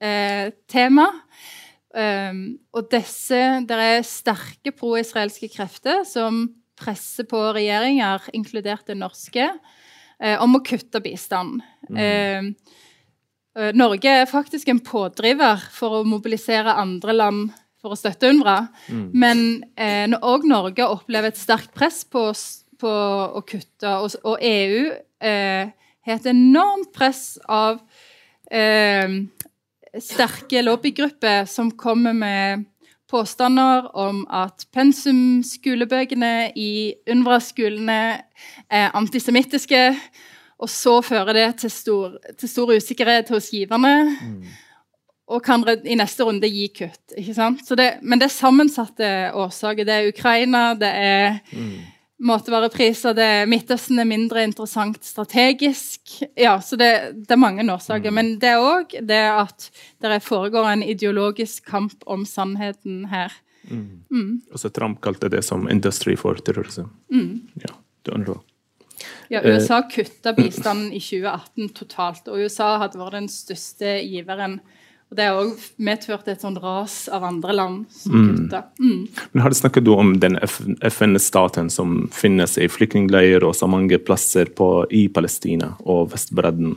eh, 0.03 0.53
tema. 0.69 1.09
Um, 1.97 2.59
og 2.77 2.91
disse, 2.91 3.39
det 3.65 3.77
er 3.81 4.03
sterke 4.05 4.73
pro-israelske 4.75 5.47
krefter 5.49 6.03
som 6.05 6.43
presser 6.77 7.25
på 7.25 7.39
regjeringer, 7.55 8.27
inkludert 8.37 8.91
den 8.91 9.01
norske, 9.01 9.47
eh, 10.21 10.35
om 10.43 10.59
å 10.59 10.61
kutte 10.65 11.01
bistand. 11.01 11.63
Mm. 11.89 12.53
eh, 13.57 13.71
Norge 13.73 14.11
er 14.21 14.29
faktisk 14.29 14.69
en 14.69 14.83
pådriver 14.85 15.63
for 15.73 15.97
å 15.97 16.05
mobilisere 16.05 16.75
andre 16.77 17.15
land 17.15 17.55
for 17.87 17.95
å 17.95 17.99
støtte 17.99 18.29
UNRWA. 18.33 18.59
Men 19.15 19.63
eh, 19.79 20.11
og 20.19 20.47
Norge 20.47 20.87
opplever 20.87 21.31
et 21.31 21.39
sterkt 21.39 21.73
press 21.77 22.03
på, 22.03 22.29
på 22.81 22.93
å 23.39 23.43
kutte, 23.47 23.95
og, 23.95 24.19
og 24.27 24.43
EU 24.43 24.91
eh, 25.23 25.73
har 26.07 26.19
et 26.19 26.31
enormt 26.31 26.91
press 26.95 27.37
av 27.47 27.79
eh, 28.51 29.19
sterke 30.03 30.63
lobbygrupper 30.65 31.47
som 31.49 31.71
kommer 31.79 32.15
med 32.15 32.67
påstander 33.07 33.87
om 33.95 34.25
at 34.33 34.65
pensumskolebøkene 34.75 36.51
i 36.59 36.71
UNRWA-skolene 37.07 37.99
er 38.67 38.95
antisemittiske, 38.99 39.83
og 40.57 40.71
så 40.73 40.97
fører 41.05 41.37
det 41.37 41.47
til 41.63 41.71
stor, 41.71 42.17
til 42.35 42.51
stor 42.51 42.73
usikkerhet 42.75 43.29
hos 43.31 43.51
giverne. 43.53 43.93
Og 45.27 45.43
kan 45.43 45.65
i 45.83 45.97
neste 45.99 46.23
runde 46.23 46.47
gi 46.47 46.69
kutt. 46.71 47.13
ikke 47.17 47.33
sant? 47.35 47.65
Så 47.67 47.75
det, 47.75 47.97
men 48.01 48.19
det 48.19 48.29
er 48.29 48.35
sammensatte 48.37 49.09
årsaker. 49.35 49.83
Det 49.83 49.95
er 49.95 50.09
Ukraina, 50.13 50.71
det 50.79 50.87
er 50.87 51.39
matvarepriser, 52.17 53.13
det 53.13 53.25
er 53.41 53.49
Midtøsten 53.49 53.99
er 53.99 54.07
mindre 54.09 54.45
interessant 54.47 55.03
strategisk. 55.05 56.15
Ja, 56.39 56.55
så 56.63 56.79
det, 56.79 56.91
det 57.27 57.35
er 57.35 57.41
mange 57.41 57.65
årsaker. 57.73 58.13
Men 58.15 58.37
det 58.41 58.53
er 58.55 58.63
òg 58.63 58.95
det 59.03 59.21
at 59.29 59.67
det 60.01 60.23
foregår 60.25 60.71
en 60.71 60.85
ideologisk 60.85 61.67
kamp 61.69 62.07
om 62.07 62.25
sannheten 62.25 63.05
her. 63.11 63.35
Altså, 64.51 64.69
Trump 64.71 65.01
kalte 65.03 65.29
det 65.29 65.43
som 65.43 65.67
'industry 65.67 66.15
for 66.15 66.33
terrorism'. 66.39 66.87
Ja, 67.61 67.73
det. 68.05 68.37
Ja, 69.29 69.41
USA 69.43 69.81
kutta 69.91 70.33
bistanden 70.33 70.93
i 70.93 70.99
2018 70.99 71.69
totalt, 71.75 72.27
og 72.27 72.39
USA 72.39 72.77
hadde 72.77 72.99
vært 72.99 73.17
den 73.17 73.29
største 73.29 73.99
giveren. 74.07 74.61
Og 75.07 75.15
Det 75.15 75.23
har 75.23 75.37
òg 75.39 75.53
medført 75.79 76.27
et 76.27 76.41
sånt 76.43 76.59
ras 76.59 76.95
av 77.13 77.23
andre 77.23 77.53
land 77.55 77.85
som 77.95 78.25
kutta. 78.27 78.63
Mm. 78.79 79.05
Men 79.31 79.43
har 79.43 79.53
du 79.53 79.55
snakket 79.55 79.87
om 79.87 80.11
den 80.19 80.35
FN-staten 80.83 81.69
som 81.71 82.09
finnes 82.11 82.57
i 82.59 82.67
flyktningleirer 82.67 83.45
og 83.47 83.55
så 83.55 83.69
mange 83.71 83.99
plasser 84.03 84.51
på, 84.51 84.83
i 84.91 85.07
Palestina 85.07 85.75
og 85.85 86.11
Vestbredden? 86.11 86.75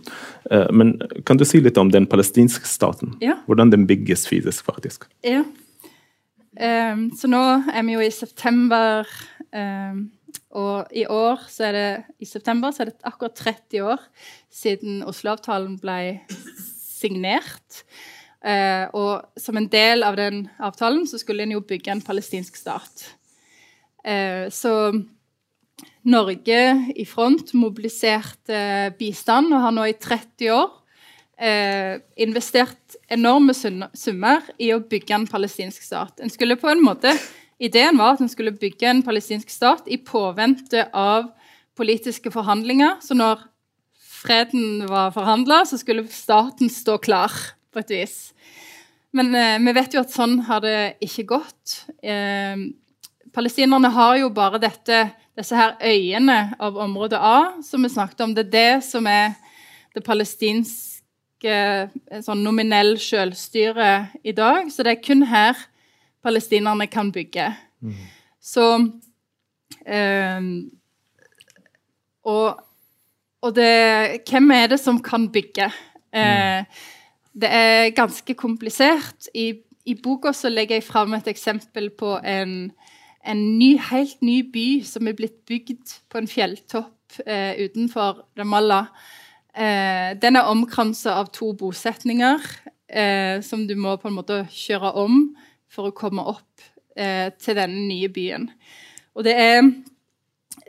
Eh, 0.50 0.70
Men 0.70 0.94
kan 1.26 1.36
du 1.40 1.44
si 1.44 1.58
litt 1.60 1.78
om 1.78 1.90
den 1.90 2.06
palestinske 2.06 2.70
staten? 2.70 3.16
Ja. 3.20 3.40
Hvordan 3.46 3.74
den 3.74 3.88
bygges 3.90 4.28
fysisk, 4.30 4.64
faktisk? 4.64 5.10
Ja. 5.26 5.42
Um, 6.60 7.10
så 7.16 7.28
nå 7.30 7.42
er 7.72 7.82
vi 7.86 7.94
jo 7.94 8.00
i 8.04 8.10
september, 8.14 9.06
Um, 9.50 10.10
og 10.54 10.90
i 10.94 11.04
år 11.10 11.42
så 11.50 11.68
er 11.68 11.74
det 11.74 11.88
i 12.22 12.26
september 12.28 12.70
så 12.74 12.84
er 12.84 12.90
det 12.90 13.06
akkurat 13.06 13.34
30 13.38 13.82
år 13.82 14.04
siden 14.50 15.02
Oslo-avtalen 15.06 15.76
ble 15.82 16.20
signert. 17.00 17.82
Eh, 18.40 18.86
og 18.96 19.40
som 19.40 19.58
en 19.60 19.68
del 19.68 20.04
av 20.06 20.16
den 20.16 20.46
avtalen 20.62 21.04
så 21.08 21.20
skulle 21.20 21.44
en 21.44 21.56
jo 21.56 21.60
bygge 21.60 21.92
en 21.92 22.04
palestinsk 22.04 22.56
stat. 22.56 23.10
Eh, 24.04 24.48
så 24.48 24.92
Norge 26.08 26.60
i 26.96 27.04
front 27.04 27.52
mobiliserte 27.56 28.94
bistand 28.98 29.52
og 29.52 29.64
har 29.66 29.74
nå 29.76 29.84
i 29.90 29.96
30 30.00 30.52
år 30.54 30.70
eh, 31.36 32.00
investert 32.24 32.96
enorme 33.12 33.52
summer 33.54 34.48
i 34.56 34.70
å 34.72 34.80
bygge 34.80 35.18
en 35.18 35.28
palestinsk 35.28 35.84
stat. 35.84 36.20
En 36.20 36.32
skulle 36.32 36.58
på 36.60 36.70
en 36.72 36.82
måte, 36.84 37.12
Ideen 37.60 37.98
var 38.00 38.14
at 38.14 38.22
en 38.24 38.30
skulle 38.32 38.56
bygge 38.56 38.88
en 38.88 39.02
palestinsk 39.04 39.50
stat 39.52 39.88
i 39.92 39.98
påvente 40.00 40.86
av 40.96 41.26
politiske 41.76 42.32
forhandlinger. 42.32 43.02
Så 43.04 43.12
når 43.12 43.42
freden 44.00 44.86
var 44.88 45.12
forhandla, 45.12 45.66
så 45.68 45.76
skulle 45.80 46.06
staten 46.08 46.72
stå 46.72 46.96
klar, 47.04 47.34
på 47.72 47.82
et 47.82 47.94
vis. 47.94 48.18
Men 49.16 49.34
eh, 49.34 49.58
vi 49.62 49.74
vet 49.74 49.94
jo 49.94 50.02
at 50.04 50.12
sånn 50.14 50.38
har 50.46 50.62
det 50.64 50.76
ikke 51.02 51.26
gått. 51.32 51.80
Eh, 52.02 52.56
palestinerne 53.34 53.90
har 53.94 54.16
jo 54.20 54.30
bare 54.34 54.60
dette, 54.62 55.02
disse 55.38 55.56
her 55.56 55.76
øyene 55.82 56.54
av 56.62 56.78
område 56.78 57.18
A, 57.18 57.60
som 57.66 57.82
vi 57.82 57.90
snakket 57.90 58.22
om. 58.26 58.34
Det 58.34 58.46
er 58.48 58.54
det 58.54 58.84
som 58.86 59.06
er 59.10 59.34
det 59.94 60.04
palestinske 60.06 61.50
eh, 61.50 62.22
sånn 62.22 62.44
nominell 62.46 62.96
selvstyre 63.02 63.90
i 64.22 64.34
dag. 64.36 64.70
Så 64.70 64.86
det 64.86 64.96
er 64.96 65.04
kun 65.04 65.26
her 65.30 65.58
palestinerne 66.22 66.86
kan 66.90 67.10
bygge. 67.14 67.48
Så 68.40 68.66
eh, 69.86 70.40
Og, 72.30 72.60
og 73.40 73.54
det, 73.56 74.20
hvem 74.28 74.50
er 74.52 74.66
det 74.68 74.78
som 74.80 74.98
kan 75.02 75.30
bygge? 75.32 75.70
Eh, 76.12 76.64
det 77.32 77.50
er 77.50 77.90
ganske 77.96 78.34
komplisert. 78.34 79.28
I, 79.34 79.52
I 79.86 79.94
boka 80.02 80.32
så 80.36 80.50
legger 80.50 80.80
jeg 80.80 80.88
fram 80.88 81.14
et 81.14 81.28
eksempel 81.30 81.90
på 81.90 82.16
en, 82.26 82.70
en 83.26 83.44
ny, 83.58 83.76
helt 83.90 84.22
ny 84.24 84.40
by 84.52 84.68
som 84.86 85.08
er 85.08 85.18
blitt 85.18 85.38
bygd 85.48 85.96
på 86.10 86.20
en 86.20 86.30
fjelltopp 86.30 87.20
eh, 87.26 87.66
utenfor 87.66 88.24
Ramallah. 88.38 88.90
Eh, 89.54 90.16
den 90.22 90.38
er 90.38 90.50
omkransa 90.50 91.16
av 91.20 91.30
to 91.34 91.52
bosetninger 91.58 92.42
eh, 92.90 93.40
som 93.42 93.66
du 93.66 93.74
må 93.78 93.96
på 93.98 94.10
en 94.10 94.18
måte 94.18 94.42
kjøre 94.54 94.94
om 95.00 95.24
for 95.70 95.90
å 95.90 95.96
komme 95.96 96.22
opp 96.26 96.66
eh, 96.98 97.30
til 97.38 97.58
denne 97.58 97.86
nye 97.88 98.10
byen. 98.12 98.50
Og 99.14 99.26
det 99.26 99.34
er 99.38 99.62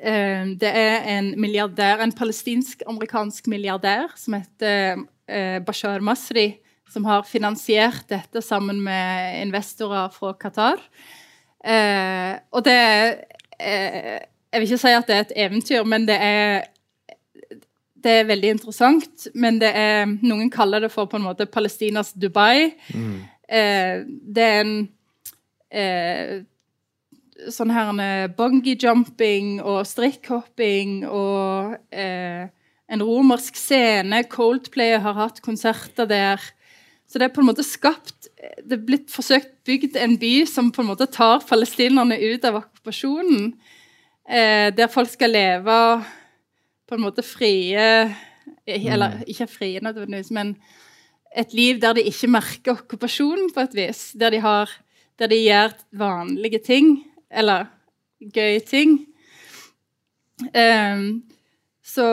Eh, 0.01 0.45
Det 0.57 0.71
er 0.71 1.07
en 1.17 1.33
milliardær, 1.39 2.01
en 2.01 2.11
palestinsk-amerikansk 2.11 3.47
milliardær 3.47 4.09
som 4.17 4.33
heter 4.33 5.03
eh, 5.27 5.59
Bashar 5.65 6.01
Masri, 6.01 6.57
som 6.91 7.05
har 7.05 7.23
finansiert 7.23 8.09
dette 8.09 8.41
sammen 8.41 8.81
med 8.83 9.41
investorer 9.45 10.09
fra 10.11 10.33
Qatar. 10.33 10.81
Eh, 11.63 12.39
og 12.51 12.65
det 12.65 12.73
er 12.73 14.27
Jeg 14.51 14.59
vil 14.59 14.67
ikke 14.71 14.77
si 14.81 14.91
at 14.91 15.07
det 15.07 15.15
er 15.15 15.21
et 15.21 15.37
eventyr, 15.45 15.83
men 15.87 16.05
det 16.07 16.17
er 16.19 16.63
det 18.03 18.11
er 18.11 18.23
veldig 18.25 18.49
interessant, 18.49 19.27
men 19.35 19.59
det 19.61 19.69
er, 19.77 20.05
noen 20.25 20.49
kaller 20.49 20.81
det 20.81 20.89
for 20.91 21.05
på 21.05 21.19
en 21.19 21.23
måte 21.27 21.45
Palestinas 21.45 22.09
Dubai. 22.17 22.73
Eh, 23.47 24.01
det 24.35 24.43
er 24.43 24.61
en 24.63 24.89
eh, 25.71 26.41
sånn 27.49 27.71
her 27.73 27.91
en 27.91 28.33
bungee-jumping 28.37 29.59
og 29.63 29.83
strikkhopping 29.89 31.01
og 31.09 31.77
eh, 31.89 32.49
en 32.91 33.03
romersk 33.05 33.57
scene. 33.57 34.23
Coldplay 34.29 34.97
har 35.01 35.17
hatt 35.17 35.41
konserter 35.43 36.09
der. 36.09 36.43
Så 37.07 37.19
det 37.19 37.27
er 37.27 37.35
på 37.35 37.41
en 37.43 37.49
måte 37.49 37.65
skapt 37.67 38.29
Det 38.63 38.77
er 38.77 38.83
blitt 38.87 39.09
forsøkt 39.11 39.51
bygd 39.67 39.97
en 39.99 40.15
by 40.17 40.45
som 40.49 40.69
på 40.71 40.81
en 40.81 40.89
måte 40.93 41.09
tar 41.11 41.43
palestinerne 41.43 42.15
ut 42.17 42.45
av 42.47 42.61
okkupasjonen. 42.61 43.51
Eh, 44.25 44.69
der 44.73 44.91
folk 44.91 45.11
skal 45.11 45.33
leve 45.35 45.77
på 46.87 46.95
en 46.95 47.03
måte 47.03 47.25
frie 47.25 47.83
Eller 48.65 49.21
ikke 49.27 49.49
frie 49.49 49.81
nødvendigvis, 49.83 50.31
men 50.31 50.55
et 51.31 51.53
liv 51.55 51.79
der 51.81 51.95
de 51.95 52.03
ikke 52.07 52.27
merker 52.31 52.79
okkupasjonen 52.79 53.51
på 53.55 53.63
et 53.63 53.75
vis. 53.75 54.01
Der 54.19 54.33
de, 54.33 54.41
har, 54.43 54.71
der 55.19 55.31
de 55.31 55.37
gjør 55.39 55.75
vanlige 55.95 56.59
ting, 56.63 56.89
eller 57.31 57.69
gøye 58.33 58.59
ting. 58.65 58.99
Um, 60.55 61.23
så, 61.91 62.05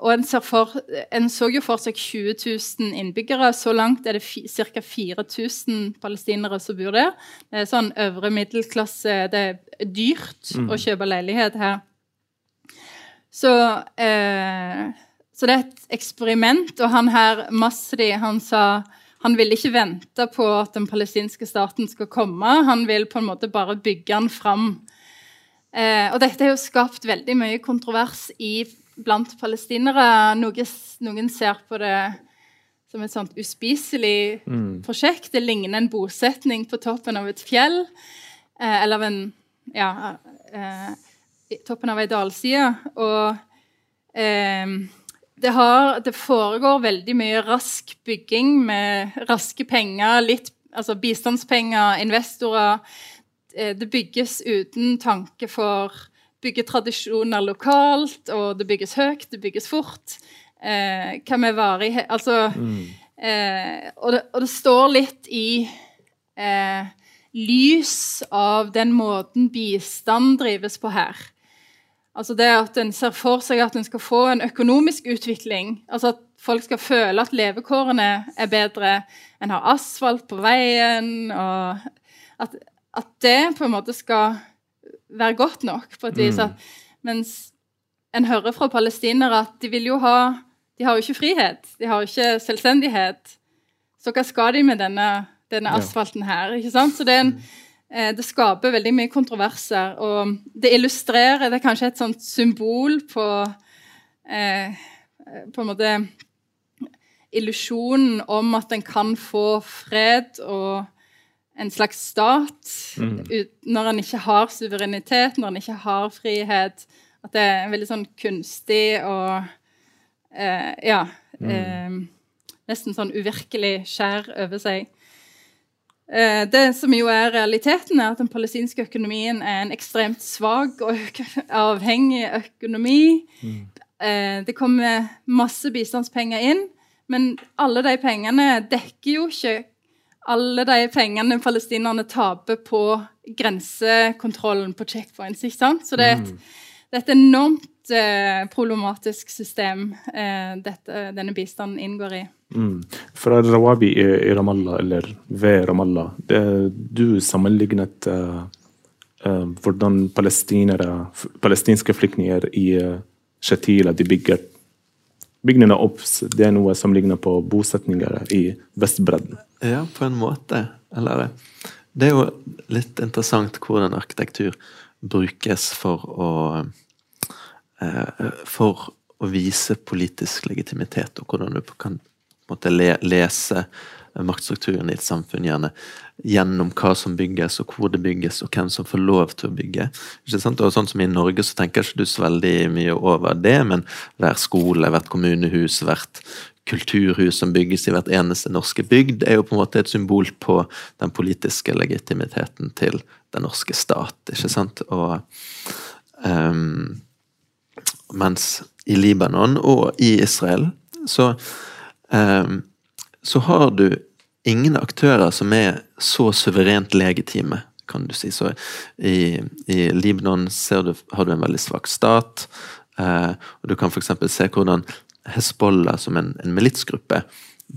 og 0.00 0.12
en, 0.14 0.24
for, 0.24 0.72
en 1.12 1.26
så 1.28 1.50
jo 1.52 1.60
for 1.60 1.80
seg 1.82 1.98
20 1.98 2.36
000 2.46 2.94
innbyggere. 2.96 3.50
Så 3.52 3.74
langt 3.76 4.06
er 4.06 4.16
det 4.16 4.22
ca. 4.24 4.80
4000 4.80 5.98
palestinere 6.00 6.60
som 6.62 6.78
bor 6.78 6.96
der. 6.96 7.12
Det 7.50 7.62
er 7.62 7.68
sånn 7.68 7.90
øvre 8.06 8.30
middelklasse 8.32 9.18
Det 9.32 9.42
er 9.50 9.58
dyrt 9.84 10.54
å 10.64 10.78
kjøpe 10.80 11.08
leilighet 11.10 11.58
her. 11.60 11.82
Så, 13.28 13.52
eh, 14.00 14.86
så 15.36 15.46
det 15.46 15.54
er 15.54 15.66
et 15.66 15.98
eksperiment, 15.98 16.72
og 16.80 16.90
han 16.90 17.10
her, 17.12 17.44
Masri, 17.52 18.08
han 18.16 18.40
sa 18.40 18.82
han 19.24 19.34
vil 19.38 19.54
ikke 19.54 19.72
vente 19.74 20.26
på 20.34 20.46
at 20.60 20.76
den 20.76 20.86
palestinske 20.86 21.46
staten 21.48 21.88
skal 21.90 22.06
komme, 22.06 22.52
han 22.68 22.84
vil 22.86 23.08
på 23.10 23.18
en 23.18 23.26
måte 23.30 23.50
bare 23.50 23.74
bygge 23.82 24.12
den 24.12 24.28
fram. 24.30 24.68
Eh, 25.74 26.08
og 26.12 26.20
dette 26.22 26.44
har 26.44 26.54
jo 26.54 26.60
skapt 26.60 27.04
veldig 27.08 27.34
mye 27.36 27.58
kontrovers 27.64 28.28
i, 28.38 28.62
blant 28.98 29.34
palestinere. 29.40 30.34
Noe, 30.38 30.64
noen 31.06 31.28
ser 31.30 31.58
på 31.68 31.78
det 31.82 31.96
som 32.88 33.02
et 33.04 33.12
sånt 33.12 33.34
uspiselig 33.38 34.40
prosjekt. 34.86 35.30
Det 35.34 35.42
ligner 35.44 35.76
en 35.78 35.90
bosetning 35.92 36.64
på 36.70 36.80
toppen 36.80 37.18
av 37.20 37.28
et 37.28 37.42
fjell. 37.42 37.84
eh, 38.60 38.82
eller 38.82 39.02
en 39.02 39.20
Ja, 39.74 40.16
eh, 40.52 40.94
toppen 41.66 41.90
av 41.90 41.98
ei 41.98 42.06
dalside. 42.06 42.70
Og 42.96 43.36
eh, 44.14 44.66
det, 45.42 45.52
har, 45.54 46.00
det 46.04 46.14
foregår 46.16 46.82
veldig 46.84 47.14
mye 47.16 47.42
rask 47.46 47.94
bygging 48.06 48.56
med 48.66 49.16
raske 49.28 49.64
penger, 49.68 50.20
litt 50.24 50.52
altså 50.74 50.96
bistandspenger, 51.00 51.98
investorer. 52.02 52.78
Eh, 53.54 53.74
det 53.76 53.90
bygges 53.90 54.40
uten 54.46 54.98
tanke 55.02 55.48
for 55.50 55.94
byggetradisjoner 56.42 57.42
lokalt, 57.42 58.30
og 58.30 58.58
det 58.58 58.68
bygges 58.68 58.94
høyt, 58.98 59.26
det 59.32 59.40
bygges 59.42 59.68
fort. 59.70 60.18
Eh, 60.58 61.18
hva 61.22 61.36
med 61.38 61.54
varighet 61.54 62.08
Altså 62.10 62.48
mm. 62.50 62.78
eh, 63.22 63.90
og, 63.94 64.10
det, 64.16 64.22
og, 64.34 64.40
det, 64.42 64.48
står 64.50 64.88
litt 64.90 65.28
i 65.30 65.68
eh, 66.34 66.88
lys 67.38 68.24
av 68.34 68.72
den 68.74 68.90
måten 68.96 69.46
bistand 69.54 70.40
drives 70.40 70.78
på 70.82 70.90
her. 70.90 71.14
Altså 72.18 72.34
det 72.34 72.48
at 72.50 72.78
En 72.80 72.92
ser 72.92 73.14
for 73.14 73.42
seg 73.44 73.62
at 73.62 73.76
en 73.78 73.86
skal 73.86 74.02
få 74.02 74.24
en 74.32 74.42
økonomisk 74.42 75.06
utvikling. 75.06 75.84
altså 75.88 76.08
At 76.08 76.24
folk 76.38 76.64
skal 76.66 76.78
føle 76.78 77.22
at 77.22 77.32
levekårene 77.32 78.24
er 78.36 78.50
bedre. 78.50 79.02
En 79.42 79.50
har 79.54 79.70
asfalt 79.74 80.26
på 80.28 80.40
veien. 80.42 81.30
og 81.30 81.78
At, 82.40 82.58
at 82.96 83.06
det 83.22 83.54
på 83.58 83.64
en 83.64 83.70
måte 83.70 83.92
skal 83.92 84.36
være 85.08 85.34
godt 85.34 85.64
nok. 85.64 86.00
på 86.00 86.06
et 86.06 86.16
vis. 86.16 86.36
Mm. 86.36 86.52
Mens 87.02 87.52
en 88.14 88.24
hører 88.24 88.52
fra 88.52 88.66
palestinere 88.66 89.38
at 89.46 89.62
de 89.62 89.70
vil 89.70 89.86
jo 89.86 89.98
ha 89.98 90.34
De 90.78 90.84
har 90.84 90.92
jo 90.94 91.02
ikke 91.02 91.14
frihet. 91.14 91.64
De 91.78 91.86
har 91.86 91.96
jo 91.96 92.06
ikke 92.06 92.40
selvstendighet. 92.40 93.38
Så 93.98 94.12
hva 94.14 94.22
skal 94.22 94.54
de 94.54 94.62
med 94.62 94.78
denne 94.78 95.26
denne 95.50 95.72
asfalten 95.72 96.22
her. 96.22 96.52
ikke 96.58 96.72
sant? 96.72 96.96
Så 96.96 97.04
det, 97.04 97.14
er 97.14 97.24
en, 97.26 97.34
eh, 97.36 97.56
det, 97.88 98.24
skaper 98.24 98.74
veldig 98.74 98.92
mye 98.92 99.10
kontroverser. 99.12 99.96
Og 99.96 100.34
det 100.52 100.74
illustrerer 100.76 101.48
Det 101.48 101.56
er 101.58 101.64
kanskje 101.64 101.88
et 101.92 102.00
sånt 102.00 102.22
symbol 102.22 103.00
på 103.08 103.26
eh, 104.28 104.76
På 105.54 105.64
en 105.64 105.70
måte 105.70 105.92
illusjonen 107.28 108.22
om 108.28 108.54
at 108.56 108.72
en 108.72 108.82
kan 108.84 109.10
få 109.16 109.60
fred 109.60 110.38
og 110.40 110.86
en 111.58 111.70
slags 111.70 111.98
stat 112.14 112.70
mm. 112.96 113.18
ut, 113.28 113.50
når 113.66 113.90
en 113.90 114.00
ikke 114.00 114.20
har 114.24 114.46
suverenitet, 114.54 115.38
når 115.38 115.50
en 115.50 115.60
ikke 115.60 115.76
har 115.82 116.08
frihet. 116.14 116.86
At 117.24 117.34
det 117.34 117.42
er 117.42 117.72
veldig 117.72 117.88
sånn 117.90 118.06
kunstig 118.20 119.00
og 119.02 119.42
eh, 120.32 120.72
Ja. 120.86 121.02
Mm. 121.38 121.50
Eh, 121.54 121.98
nesten 122.68 122.96
sånn 122.96 123.12
uvirkelig 123.14 123.86
skjær 123.88 124.26
over 124.44 124.60
seg. 124.62 124.88
Eh, 126.12 126.44
det 126.48 126.72
som 126.76 126.92
jo 126.94 127.10
er 127.12 127.34
realiteten, 127.34 128.00
er 128.00 128.14
at 128.14 128.20
den 128.20 128.30
palestinske 128.32 128.86
økonomien 128.88 129.42
er 129.42 129.62
en 129.62 129.72
ekstremt 129.74 130.22
svak 130.24 130.80
og 130.80 131.20
avhengig 131.48 132.24
økonomi. 132.40 133.26
Mm. 133.42 133.66
Eh, 134.00 134.38
det 134.46 134.56
kommer 134.56 135.08
masse 135.26 135.70
bistandspenger 135.74 136.44
inn, 136.52 136.62
men 137.08 137.34
alle 137.58 137.82
de 137.84 137.96
pengene 138.00 138.48
dekker 138.70 139.12
jo 139.12 139.26
ikke 139.28 139.58
alle 140.28 140.64
de 140.68 140.88
pengene 140.92 141.38
palestinerne 141.40 142.04
taper 142.08 142.58
på 142.64 142.82
grensekontrollen 143.36 144.74
på 144.76 144.84
checkpoints. 144.84 145.44
ikke 145.44 145.56
sant? 145.56 145.86
Så 145.88 145.96
det 145.96 146.04
er 146.04 146.16
et, 146.18 146.32
mm. 146.32 146.38
det 146.90 146.98
er 146.98 147.04
et 147.04 147.14
enormt 147.14 147.68
eh, 147.90 148.46
problematisk 148.52 149.30
system 149.30 149.94
eh, 150.14 150.58
dette, 150.64 151.10
denne 151.16 151.32
bistanden 151.36 151.78
inngår 151.78 152.14
i. 152.14 152.26
Mm. 152.54 152.82
Fra 153.14 153.42
Rawabi 153.42 153.86
i, 153.86 154.02
i, 154.02 154.34
Ramallah, 154.34 154.78
eller 154.80 155.16
ved 155.26 155.66
Ramallah, 155.68 156.10
det, 156.16 156.70
du 156.70 157.20
sammenlignet 157.20 158.06
uh, 158.08 158.44
uh, 159.26 159.46
hvordan 159.62 160.08
palestinske 161.40 161.94
flyktninger 161.94 162.48
i 162.56 162.70
uh, 162.80 162.96
Shatila 163.40 163.92
de 163.92 164.04
bygger 164.08 164.40
bygningene 165.42 165.76
opp. 165.76 166.00
Det 166.34 166.48
er 166.48 166.54
noe 166.56 166.74
som 166.74 166.94
ligner 166.96 167.20
på 167.20 167.38
bosetninger 167.42 168.32
i 168.34 168.42
Vestbredden. 168.80 169.38
Ja, 169.60 169.84
på 169.94 170.08
en 170.08 170.16
måte. 170.18 170.66
Eller 170.96 171.28
Det 171.92 172.08
er 172.08 172.16
jo 172.16 172.26
litt 172.72 173.00
interessant 173.00 173.60
hvordan 173.60 173.96
arkitektur 173.96 174.56
brukes 175.00 175.70
for 175.78 176.04
å 176.08 176.28
For 178.48 178.88
å 179.18 179.28
vise 179.30 179.76
politisk 179.86 180.48
legitimitet, 180.50 181.18
og 181.18 181.30
hvordan 181.30 181.58
du 181.58 181.74
kan 181.78 181.98
måte, 182.48 182.70
le, 182.72 182.96
lese 183.02 183.66
maktstrukturen 184.18 184.90
i 184.90 184.96
et 184.96 185.04
samfunn 185.04 185.46
gjerne 185.46 185.70
gjennom 186.26 186.70
hva 186.74 186.94
som 186.98 187.14
bygges, 187.18 187.60
og 187.62 187.74
hvor 187.74 187.92
det 187.92 188.00
bygges, 188.02 188.40
og 188.42 188.50
hvem 188.54 188.70
som 188.72 188.86
får 188.88 189.02
lov 189.04 189.34
til 189.38 189.50
å 189.50 189.56
bygge. 189.58 189.88
Ikke 190.26 190.40
sant? 190.42 190.62
Og 190.64 190.72
sånn 190.74 190.88
som 190.90 191.02
I 191.02 191.10
Norge 191.10 191.44
så 191.46 191.58
tenker 191.58 191.86
ikke 191.86 192.02
du 192.02 192.08
så 192.08 192.24
veldig 192.26 192.54
mye 192.74 192.96
over 192.96 193.38
det, 193.38 193.58
men 193.68 193.84
hver 194.18 194.38
skole, 194.40 194.90
hvert 194.90 195.10
kommunehus, 195.12 195.82
hvert 195.86 196.22
kulturhus 196.68 197.38
som 197.40 197.54
bygges 197.54 197.86
i 197.88 197.94
hvert 197.94 198.10
eneste 198.12 198.50
norske 198.52 198.84
bygd, 198.84 199.22
er 199.24 199.38
jo 199.38 199.46
på 199.46 199.54
en 199.54 199.62
måte 199.62 199.80
et 199.80 199.90
symbol 199.92 200.28
på 200.42 200.60
den 201.00 201.14
politiske 201.14 201.72
legitimiteten 201.76 202.74
til 202.76 203.00
den 203.34 203.46
norske 203.46 203.76
stat. 203.76 204.18
ikke 204.34 204.50
sant? 204.52 204.82
Og 204.92 205.20
um, 206.26 206.98
mens 208.14 208.62
i 208.88 208.96
Libanon 208.96 209.58
og 209.60 209.98
i 210.00 210.14
Israel 210.22 210.70
så 211.08 211.34
eh, 212.12 212.58
så 213.22 213.38
har 213.38 213.70
du 213.70 213.96
ingen 214.44 214.76
aktører 214.76 215.30
som 215.30 215.52
er 215.52 215.82
så 215.98 216.30
suverent 216.32 216.94
legitime, 216.94 217.60
kan 217.88 218.06
du 218.08 218.14
si. 218.14 218.30
Så 218.32 218.52
i, 218.96 219.40
i 219.66 219.90
Libanon 219.92 220.46
du, 220.48 220.94
har 221.12 221.24
du 221.24 221.32
en 221.32 221.44
veldig 221.44 221.60
svak 221.60 221.90
stat, 221.90 222.46
eh, 222.98 223.34
og 223.36 223.68
du 223.68 223.76
kan 223.76 223.92
f.eks. 223.92 224.12
se 224.32 224.48
hvordan 224.48 224.86
Hezbollah 225.28 225.98
som 226.00 226.16
en, 226.16 226.32
en 226.44 226.54
militsgruppe 226.56 227.20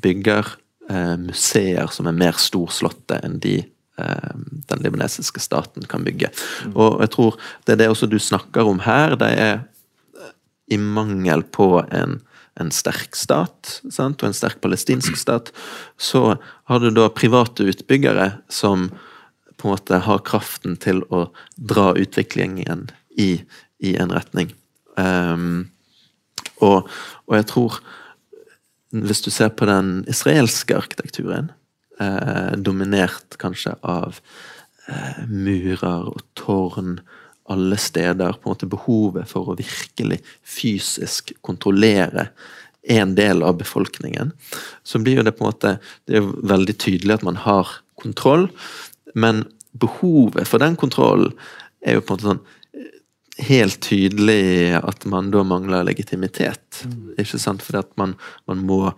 bygger 0.02 0.54
eh, 0.90 1.18
museer 1.20 1.92
som 1.92 2.08
er 2.08 2.16
mer 2.16 2.40
storslåtte 2.40 3.20
enn 3.26 3.42
de 3.44 3.58
eh, 3.60 4.32
den 4.72 4.86
libanesiske 4.86 5.44
staten 5.44 5.84
kan 5.92 6.06
bygge. 6.08 6.32
Mm. 6.64 6.78
Og 6.78 7.02
jeg 7.04 7.16
tror 7.18 7.42
det 7.66 7.76
er 7.76 7.84
det 7.84 7.92
også 7.92 8.08
du 8.08 8.20
snakker 8.20 8.72
om 8.72 8.80
her. 8.88 9.18
Det 9.20 9.34
er 9.36 9.66
i 10.72 10.78
mangel 10.82 11.44
på 11.44 11.74
en 11.92 12.22
en 12.60 12.72
sterk 12.74 13.16
stat 13.16 13.78
sant? 13.92 14.22
og 14.22 14.30
en 14.30 14.36
sterk 14.36 14.62
palestinsk 14.64 15.18
stat, 15.20 15.52
så 15.98 16.36
har 16.70 16.84
du 16.84 16.90
da 16.94 17.08
private 17.14 17.68
utbyggere 17.72 18.32
som 18.52 18.90
på 19.58 19.68
en 19.68 19.76
måte 19.76 20.02
har 20.06 20.24
kraften 20.28 20.78
til 20.82 21.04
å 21.14 21.28
dra 21.56 21.92
utviklingen 22.00 22.90
i, 23.20 23.44
i 23.80 23.96
en 24.02 24.14
retning. 24.14 24.52
Um, 24.98 25.72
og, 26.62 26.90
og, 27.28 27.36
jeg 27.38 27.48
tror 27.50 27.80
Hvis 28.92 29.22
du 29.24 29.30
ser 29.32 29.54
på 29.56 29.64
den 29.70 30.02
israelske 30.12 30.76
arkitekturen, 30.76 31.46
eh, 31.96 32.58
dominert 32.60 33.38
kanskje 33.40 33.72
av 33.88 34.18
eh, 34.92 35.22
murer 35.32 36.10
og 36.12 36.20
tårn 36.36 36.98
alle 37.52 37.78
steder 37.82 38.38
på 38.40 38.50
en 38.50 38.56
måte 38.56 38.70
behovet 38.72 39.30
for 39.30 39.52
å 39.52 39.58
virkelig 39.60 40.22
fysisk 40.48 41.34
kontrollere 41.46 42.30
en 42.90 43.14
del 43.16 43.44
av 43.46 43.60
befolkningen, 43.60 44.32
så 44.84 45.00
blir 45.00 45.20
jo 45.20 45.26
det 45.28 45.36
på 45.38 45.46
en 45.46 45.52
måte 45.52 45.76
Det 46.10 46.18
er 46.18 46.32
veldig 46.50 46.78
tydelig 46.82 47.20
at 47.20 47.26
man 47.28 47.38
har 47.44 47.70
kontroll, 48.02 48.48
men 49.14 49.46
behovet 49.78 50.50
for 50.50 50.64
den 50.64 50.76
kontrollen 50.76 51.36
er 51.86 52.00
jo 52.00 52.06
på 52.06 52.16
en 52.16 52.18
måte 52.18 52.32
sånn 52.32 52.44
helt 53.42 53.80
tydelig 53.82 54.76
at 54.78 55.06
man 55.10 55.32
da 55.34 55.44
mangler 55.48 55.86
legitimitet. 55.88 56.84
Mm. 56.86 57.14
Ikke 57.22 57.40
sant? 57.42 57.64
Fordi 57.66 57.82
at 57.82 57.92
man, 57.98 58.16
man, 58.50 58.66
må 58.68 58.92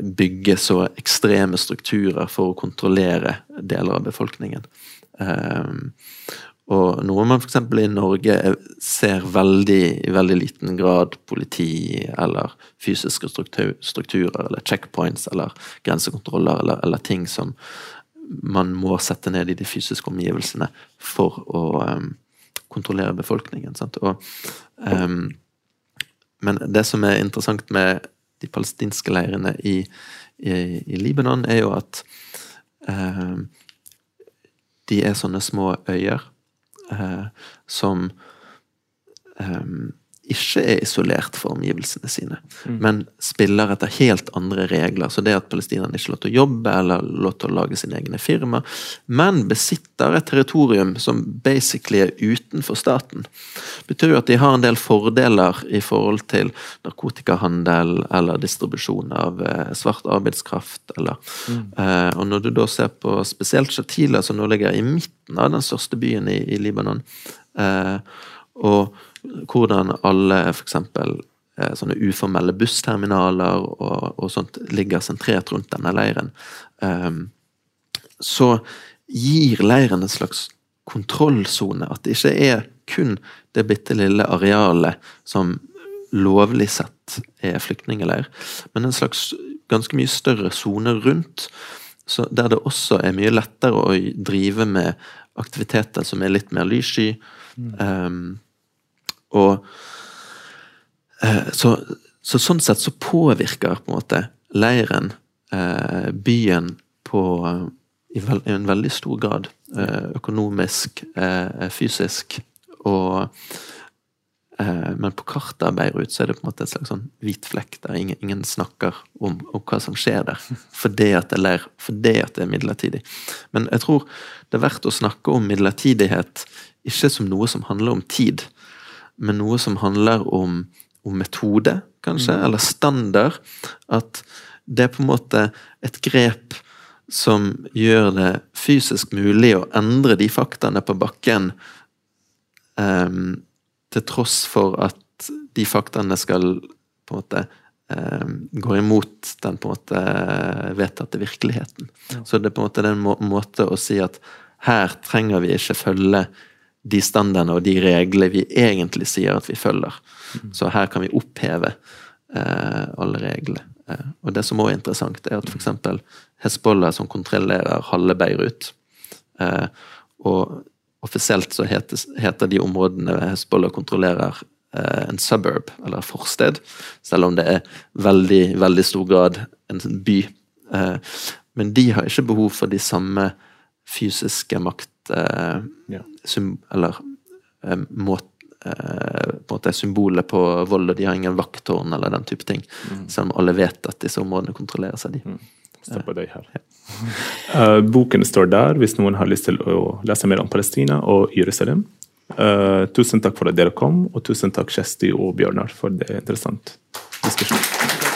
bygge 0.00 0.56
så 0.60 0.82
ekstreme 0.98 1.58
strukturer 1.60 2.28
for 2.30 2.52
å 2.52 2.58
kontrollere 2.58 3.40
deler 3.60 3.98
av 3.98 4.06
befolkningen. 4.06 4.66
Um, 5.20 5.92
og 6.70 7.00
noe 7.02 7.24
man 7.26 7.40
f.eks. 7.42 7.56
i 7.58 7.86
Norge 7.90 8.36
ser 8.82 9.24
veldig, 9.34 9.84
i 10.06 10.12
veldig 10.14 10.36
liten 10.38 10.76
grad 10.78 11.16
politi 11.26 12.04
eller 12.14 12.54
fysiske 12.78 13.30
struktur, 13.32 13.72
strukturer 13.82 14.44
eller 14.44 14.62
checkpoints 14.62 15.26
eller 15.32 15.50
grensekontroller 15.86 16.62
eller, 16.62 16.84
eller, 16.86 17.02
ting 17.02 17.26
som 17.26 17.56
man 18.54 18.70
må 18.78 19.00
sette 19.02 19.34
ned 19.34 19.50
i 19.50 19.58
de 19.58 19.66
fysiske 19.66 20.06
omgivelsene 20.12 20.70
for 21.02 21.42
å 21.50 21.64
um, 21.82 22.12
kontrollere 22.70 23.18
befolkningen. 23.18 23.74
Og, 24.06 24.22
um, 24.86 25.24
men 26.46 26.64
det 26.70 26.86
som 26.86 27.02
er 27.02 27.18
interessant 27.18 27.66
med 27.74 28.06
de 28.40 28.46
palestinske 28.46 29.10
leirene 29.10 29.56
i, 29.66 29.80
i, 30.38 30.52
i 30.86 31.02
Libanon, 31.02 31.42
er 31.50 31.64
jo 31.64 31.74
at 31.74 32.04
um, 32.86 33.48
de 34.86 35.02
er 35.02 35.18
sånne 35.18 35.42
små 35.42 35.74
øyer 35.90 36.30
som 37.66 38.10
eh, 39.36 39.62
ikke 40.30 40.62
er 40.62 40.82
isolert 40.84 41.36
fra 41.38 41.52
omgivelsene 41.54 42.10
sine, 42.10 42.38
men 42.82 43.02
spiller 43.22 43.72
etter 43.74 43.90
helt 43.98 44.30
andre 44.38 44.66
regler. 44.70 45.10
Så 45.12 45.24
det 45.26 45.34
at 45.36 45.48
palestinerne 45.52 45.98
ikke 45.98 46.14
lov 46.14 46.20
til 46.22 46.30
å 46.30 46.38
jobbe 46.40 46.74
eller 46.82 47.04
lov 47.04 47.36
til 47.40 47.50
å 47.50 47.58
lage 47.60 47.78
sine 47.80 47.98
egne 47.98 48.20
firma, 48.22 48.62
men 49.06 49.42
besitter 49.50 50.16
et 50.16 50.28
territorium 50.30 50.94
som 51.02 51.22
basically 51.44 52.04
er 52.04 52.14
utenfor 52.20 52.78
staten, 52.78 53.26
betyr 53.90 54.14
jo 54.14 54.20
at 54.20 54.30
de 54.30 54.38
har 54.40 54.56
en 54.56 54.64
del 54.64 54.78
fordeler 54.80 55.60
i 55.68 55.82
forhold 55.84 56.26
til 56.30 56.52
narkotikahandel 56.86 57.96
eller 58.10 58.40
distribusjon 58.40 59.12
av 59.16 59.42
eh, 59.44 59.72
svart 59.78 60.06
arbeidskraft. 60.06 60.94
Eller, 60.96 61.18
eh, 61.50 62.10
og 62.16 62.26
når 62.30 62.46
du 62.46 62.50
da 62.60 62.66
ser 62.70 62.92
på 63.02 63.20
spesielt 63.28 63.74
Shatila, 63.74 64.22
som 64.22 64.38
nå 64.38 64.48
ligger 64.50 64.76
i 64.76 64.84
midten 64.84 65.38
av 65.38 65.52
den 65.54 65.64
største 65.64 65.98
byen 66.00 66.28
i, 66.30 66.40
i 66.54 66.60
Libanon, 66.62 67.02
eh, 67.58 67.96
og 68.60 68.96
hvordan 69.22 69.94
alle 70.06 70.40
f.eks. 70.52 70.76
Eh, 71.60 71.74
sånne 71.76 71.98
uformelle 72.00 72.54
bussterminaler 72.56 73.64
og, 73.66 74.14
og, 74.16 74.28
sånt 74.32 74.60
ligger 74.72 75.02
sentrert 75.04 75.52
rundt 75.52 75.70
denne 75.74 75.92
leiren, 75.96 76.30
eh, 76.84 77.10
så 78.20 78.52
gir 79.10 79.62
leiren 79.64 80.04
en 80.04 80.12
slags 80.12 80.48
kontrollsone. 80.90 81.88
At 81.90 82.04
det 82.04 82.16
ikke 82.16 82.34
er 82.36 82.64
kun 82.90 83.18
det 83.54 83.66
bitte 83.68 83.96
lille 83.98 84.26
arealet 84.26 84.98
som 85.28 85.58
lovlig 86.10 86.66
sett 86.72 87.20
er 87.46 87.60
flyktningeleir, 87.62 88.26
men 88.74 88.86
en 88.86 88.94
slags 88.94 89.30
ganske 89.70 89.94
mye 89.98 90.10
større 90.10 90.50
sone 90.54 90.96
rundt. 91.04 91.48
Så 92.10 92.26
der 92.34 92.50
det 92.50 92.58
også 92.66 92.98
er 93.06 93.14
mye 93.14 93.30
lettere 93.30 93.78
å 93.78 93.94
drive 94.18 94.66
med 94.66 94.98
aktiviteter 95.38 96.06
som 96.06 96.22
er 96.22 96.32
litt 96.34 96.50
mer 96.54 96.66
lyssky. 96.66 97.12
Mm. 97.54 97.74
Um, 97.78 98.24
og 99.36 99.66
uh, 101.24 101.50
så, 101.52 101.74
så, 102.22 102.40
sånn 102.42 102.62
sett 102.64 102.82
så 102.82 102.92
påvirker 102.98 103.82
på 103.82 103.92
en 103.92 103.98
måte 103.98 104.22
leiren 104.56 105.12
uh, 105.54 106.10
byen 106.12 106.74
på 107.06 107.24
uh, 107.46 107.66
i, 108.10 108.22
veld, 108.24 108.46
i, 108.46 108.54
en 108.56 108.70
veldig 108.70 108.90
stor 108.90 109.18
grad. 109.22 109.50
økonomisk, 110.18 111.04
fysisk. 111.70 112.40
Og 112.90 113.28
Eh, 114.60 114.96
men 114.96 115.12
på 115.12 115.24
kartet 115.24 115.62
av 115.62 115.76
Beirut 115.78 116.12
så 116.12 116.24
er 116.24 116.30
det 116.30 116.36
på 116.36 116.44
en 116.44 116.50
måte 116.50 116.66
et 116.66 116.72
slags 116.72 116.90
sånn 116.90 117.06
hvit 117.24 117.46
flekk 117.48 117.78
der 117.86 117.96
ingen, 117.96 118.18
ingen 118.20 118.42
snakker 118.44 118.96
om, 119.22 119.38
om, 119.54 119.62
hva 119.64 119.78
som 119.80 119.96
skjer 119.96 120.26
der. 120.28 120.40
Fordi 120.82 121.12
at 121.16 121.32
det 121.32 122.16
at 122.20 122.34
det 122.36 122.44
er 122.44 122.50
midlertidig. 122.50 123.00
Men 123.56 123.70
jeg 123.70 123.84
tror 123.86 124.04
det 124.50 124.58
er 124.58 124.66
verdt 124.66 124.88
å 124.88 124.92
snakke 124.94 125.32
om 125.32 125.48
midlertidighet 125.48 126.44
ikke 126.88 127.10
som 127.12 127.28
noe 127.30 127.48
som 127.48 127.64
handler 127.68 127.98
om 127.98 128.04
tid, 128.08 128.44
men 129.20 129.40
noe 129.40 129.58
som 129.60 129.78
handler 129.82 130.24
om, 130.34 130.64
om 131.06 131.20
metode, 131.20 131.80
kanskje, 132.06 132.34
mm. 132.36 132.44
eller 132.46 132.64
standard. 132.64 133.38
At 133.92 134.22
det 134.64 134.86
er 134.86 134.92
på 134.94 135.04
en 135.04 135.10
måte 135.12 135.44
et 135.84 136.00
grep 136.04 136.56
som 137.10 137.52
gjør 137.74 138.12
det 138.14 138.30
fysisk 138.56 139.14
mulig 139.16 139.52
å 139.58 139.66
endre 139.76 140.16
de 140.18 140.28
faktaene 140.30 140.82
på 140.86 140.94
bakken 140.98 141.50
um, 142.78 143.40
til 143.90 144.04
tross 144.06 144.44
for 144.48 144.78
at 144.80 145.30
de 145.56 145.66
faktaene 145.66 146.16
skal 146.18 146.60
på 147.10 147.16
en 147.16 147.18
måte 147.18 147.40
eh, 147.90 148.28
går 148.62 148.76
imot 148.78 149.32
den 149.42 149.58
på 149.60 149.68
en 149.68 149.74
måte 149.74 150.02
vedtatte 150.78 151.18
virkeligheten. 151.20 151.90
Ja. 152.14 152.22
Så 152.24 152.38
det 152.38 152.52
er 152.52 152.54
på 152.54 152.62
en 152.62 152.70
måte 152.70 152.84
den 152.86 153.02
må 153.02 153.16
måte 153.20 153.66
å 153.66 153.76
si 153.80 153.98
at 154.00 154.20
her 154.68 154.94
trenger 155.04 155.42
vi 155.42 155.52
ikke 155.56 155.76
følge 155.76 156.22
de 156.82 157.00
standardene 157.04 157.58
og 157.58 157.64
de 157.66 157.76
reglene 157.82 158.30
vi 158.32 158.44
egentlig 158.56 159.08
sier 159.10 159.36
at 159.36 159.48
vi 159.50 159.58
følger. 159.58 159.96
Mm. 160.40 160.52
Så 160.56 160.70
her 160.72 160.88
kan 160.92 161.04
vi 161.04 161.12
oppheve 161.16 161.74
eh, 161.74 162.86
alle 162.96 163.20
reglene. 163.20 163.66
Eh, 163.90 164.08
og 164.24 164.34
det 164.36 164.46
som 164.46 164.62
også 164.62 164.72
er 164.72 164.78
interessant, 164.78 165.20
er 165.28 165.42
at 165.42 165.50
f.eks. 165.50 165.68
Hezbollah, 166.44 166.94
som 166.96 167.10
kontrollerer 167.10 167.84
halve 167.90 168.16
Beirut, 168.16 168.72
eh, 169.40 169.66
og 170.24 170.60
Offisielt 171.00 171.52
så 171.52 171.64
heter, 171.64 171.96
heter 172.20 172.48
de 172.50 172.58
områdene 172.60 173.14
Hezbollah 173.30 173.72
kontrollerer 173.72 174.36
eh, 174.76 175.06
en 175.08 175.18
suburb, 175.18 175.70
eller 175.86 176.04
forsted, 176.04 176.60
selv 177.02 177.30
om 177.30 177.38
det 177.38 177.46
er 177.48 177.62
veldig, 177.96 178.42
veldig 178.60 178.84
stor 178.84 179.06
grad 179.08 179.38
en 179.72 179.80
by. 180.04 180.18
Eh, 180.76 181.22
men 181.56 181.72
de 181.76 181.86
har 181.96 182.08
ikke 182.08 182.26
behov 182.28 182.52
for 182.58 182.70
de 182.70 182.78
samme 182.78 183.30
fysiske 183.88 184.60
makt... 184.60 184.92
Eh, 185.10 185.62
ja. 185.86 186.02
eller 186.70 186.96
eh, 187.64 187.78
måte 187.90 188.26
eh, 188.64 189.30
på 189.46 189.54
en 189.54 189.56
måte 189.56 189.72
symbolet 189.72 190.28
på 190.28 190.64
vold, 190.64 190.90
og 190.90 190.96
de 190.96 191.04
har 191.04 191.14
ingen 191.14 191.36
vakttårn 191.36 191.92
eller 191.92 192.10
den 192.10 192.24
type 192.24 192.44
ting. 192.44 192.62
Mm. 192.90 193.08
Selv 193.08 193.30
om 193.30 193.38
alle 193.38 193.52
vet 193.56 193.86
at 193.86 194.00
disse 194.00 194.20
områdene 194.20 194.56
kontrolleres 194.56 195.06
av 195.06 195.16
de. 195.16 195.22
Mm. 195.24 195.40
Stopper 195.80 196.18
deg 196.18 196.28
her. 196.34 196.44
Ja. 196.52 196.60
Uh, 197.54 197.80
boken 197.94 198.24
står 198.26 198.50
der 198.52 198.76
hvis 198.80 198.98
noen 198.98 199.16
har 199.16 199.30
lyst 199.30 199.48
til 199.48 199.56
å 199.64 200.00
lese 200.04 200.28
mer 200.28 200.42
om 200.42 200.50
Palestina 200.52 201.00
og 201.00 201.32
Jerusalem. 201.36 201.86
Uh, 202.36 202.84
tusen 202.94 203.22
takk 203.24 203.38
for 203.40 203.50
at 203.50 203.56
dere 203.58 203.72
kom, 203.74 204.04
og 204.12 204.22
tusen 204.28 204.52
takk 204.54 204.70
Kjersti 204.74 205.10
og 205.16 205.34
Bjørnar 205.40 205.72
for 205.74 205.96
det 205.96 206.12
interessant 206.20 206.76
diskusjon. 207.24 208.09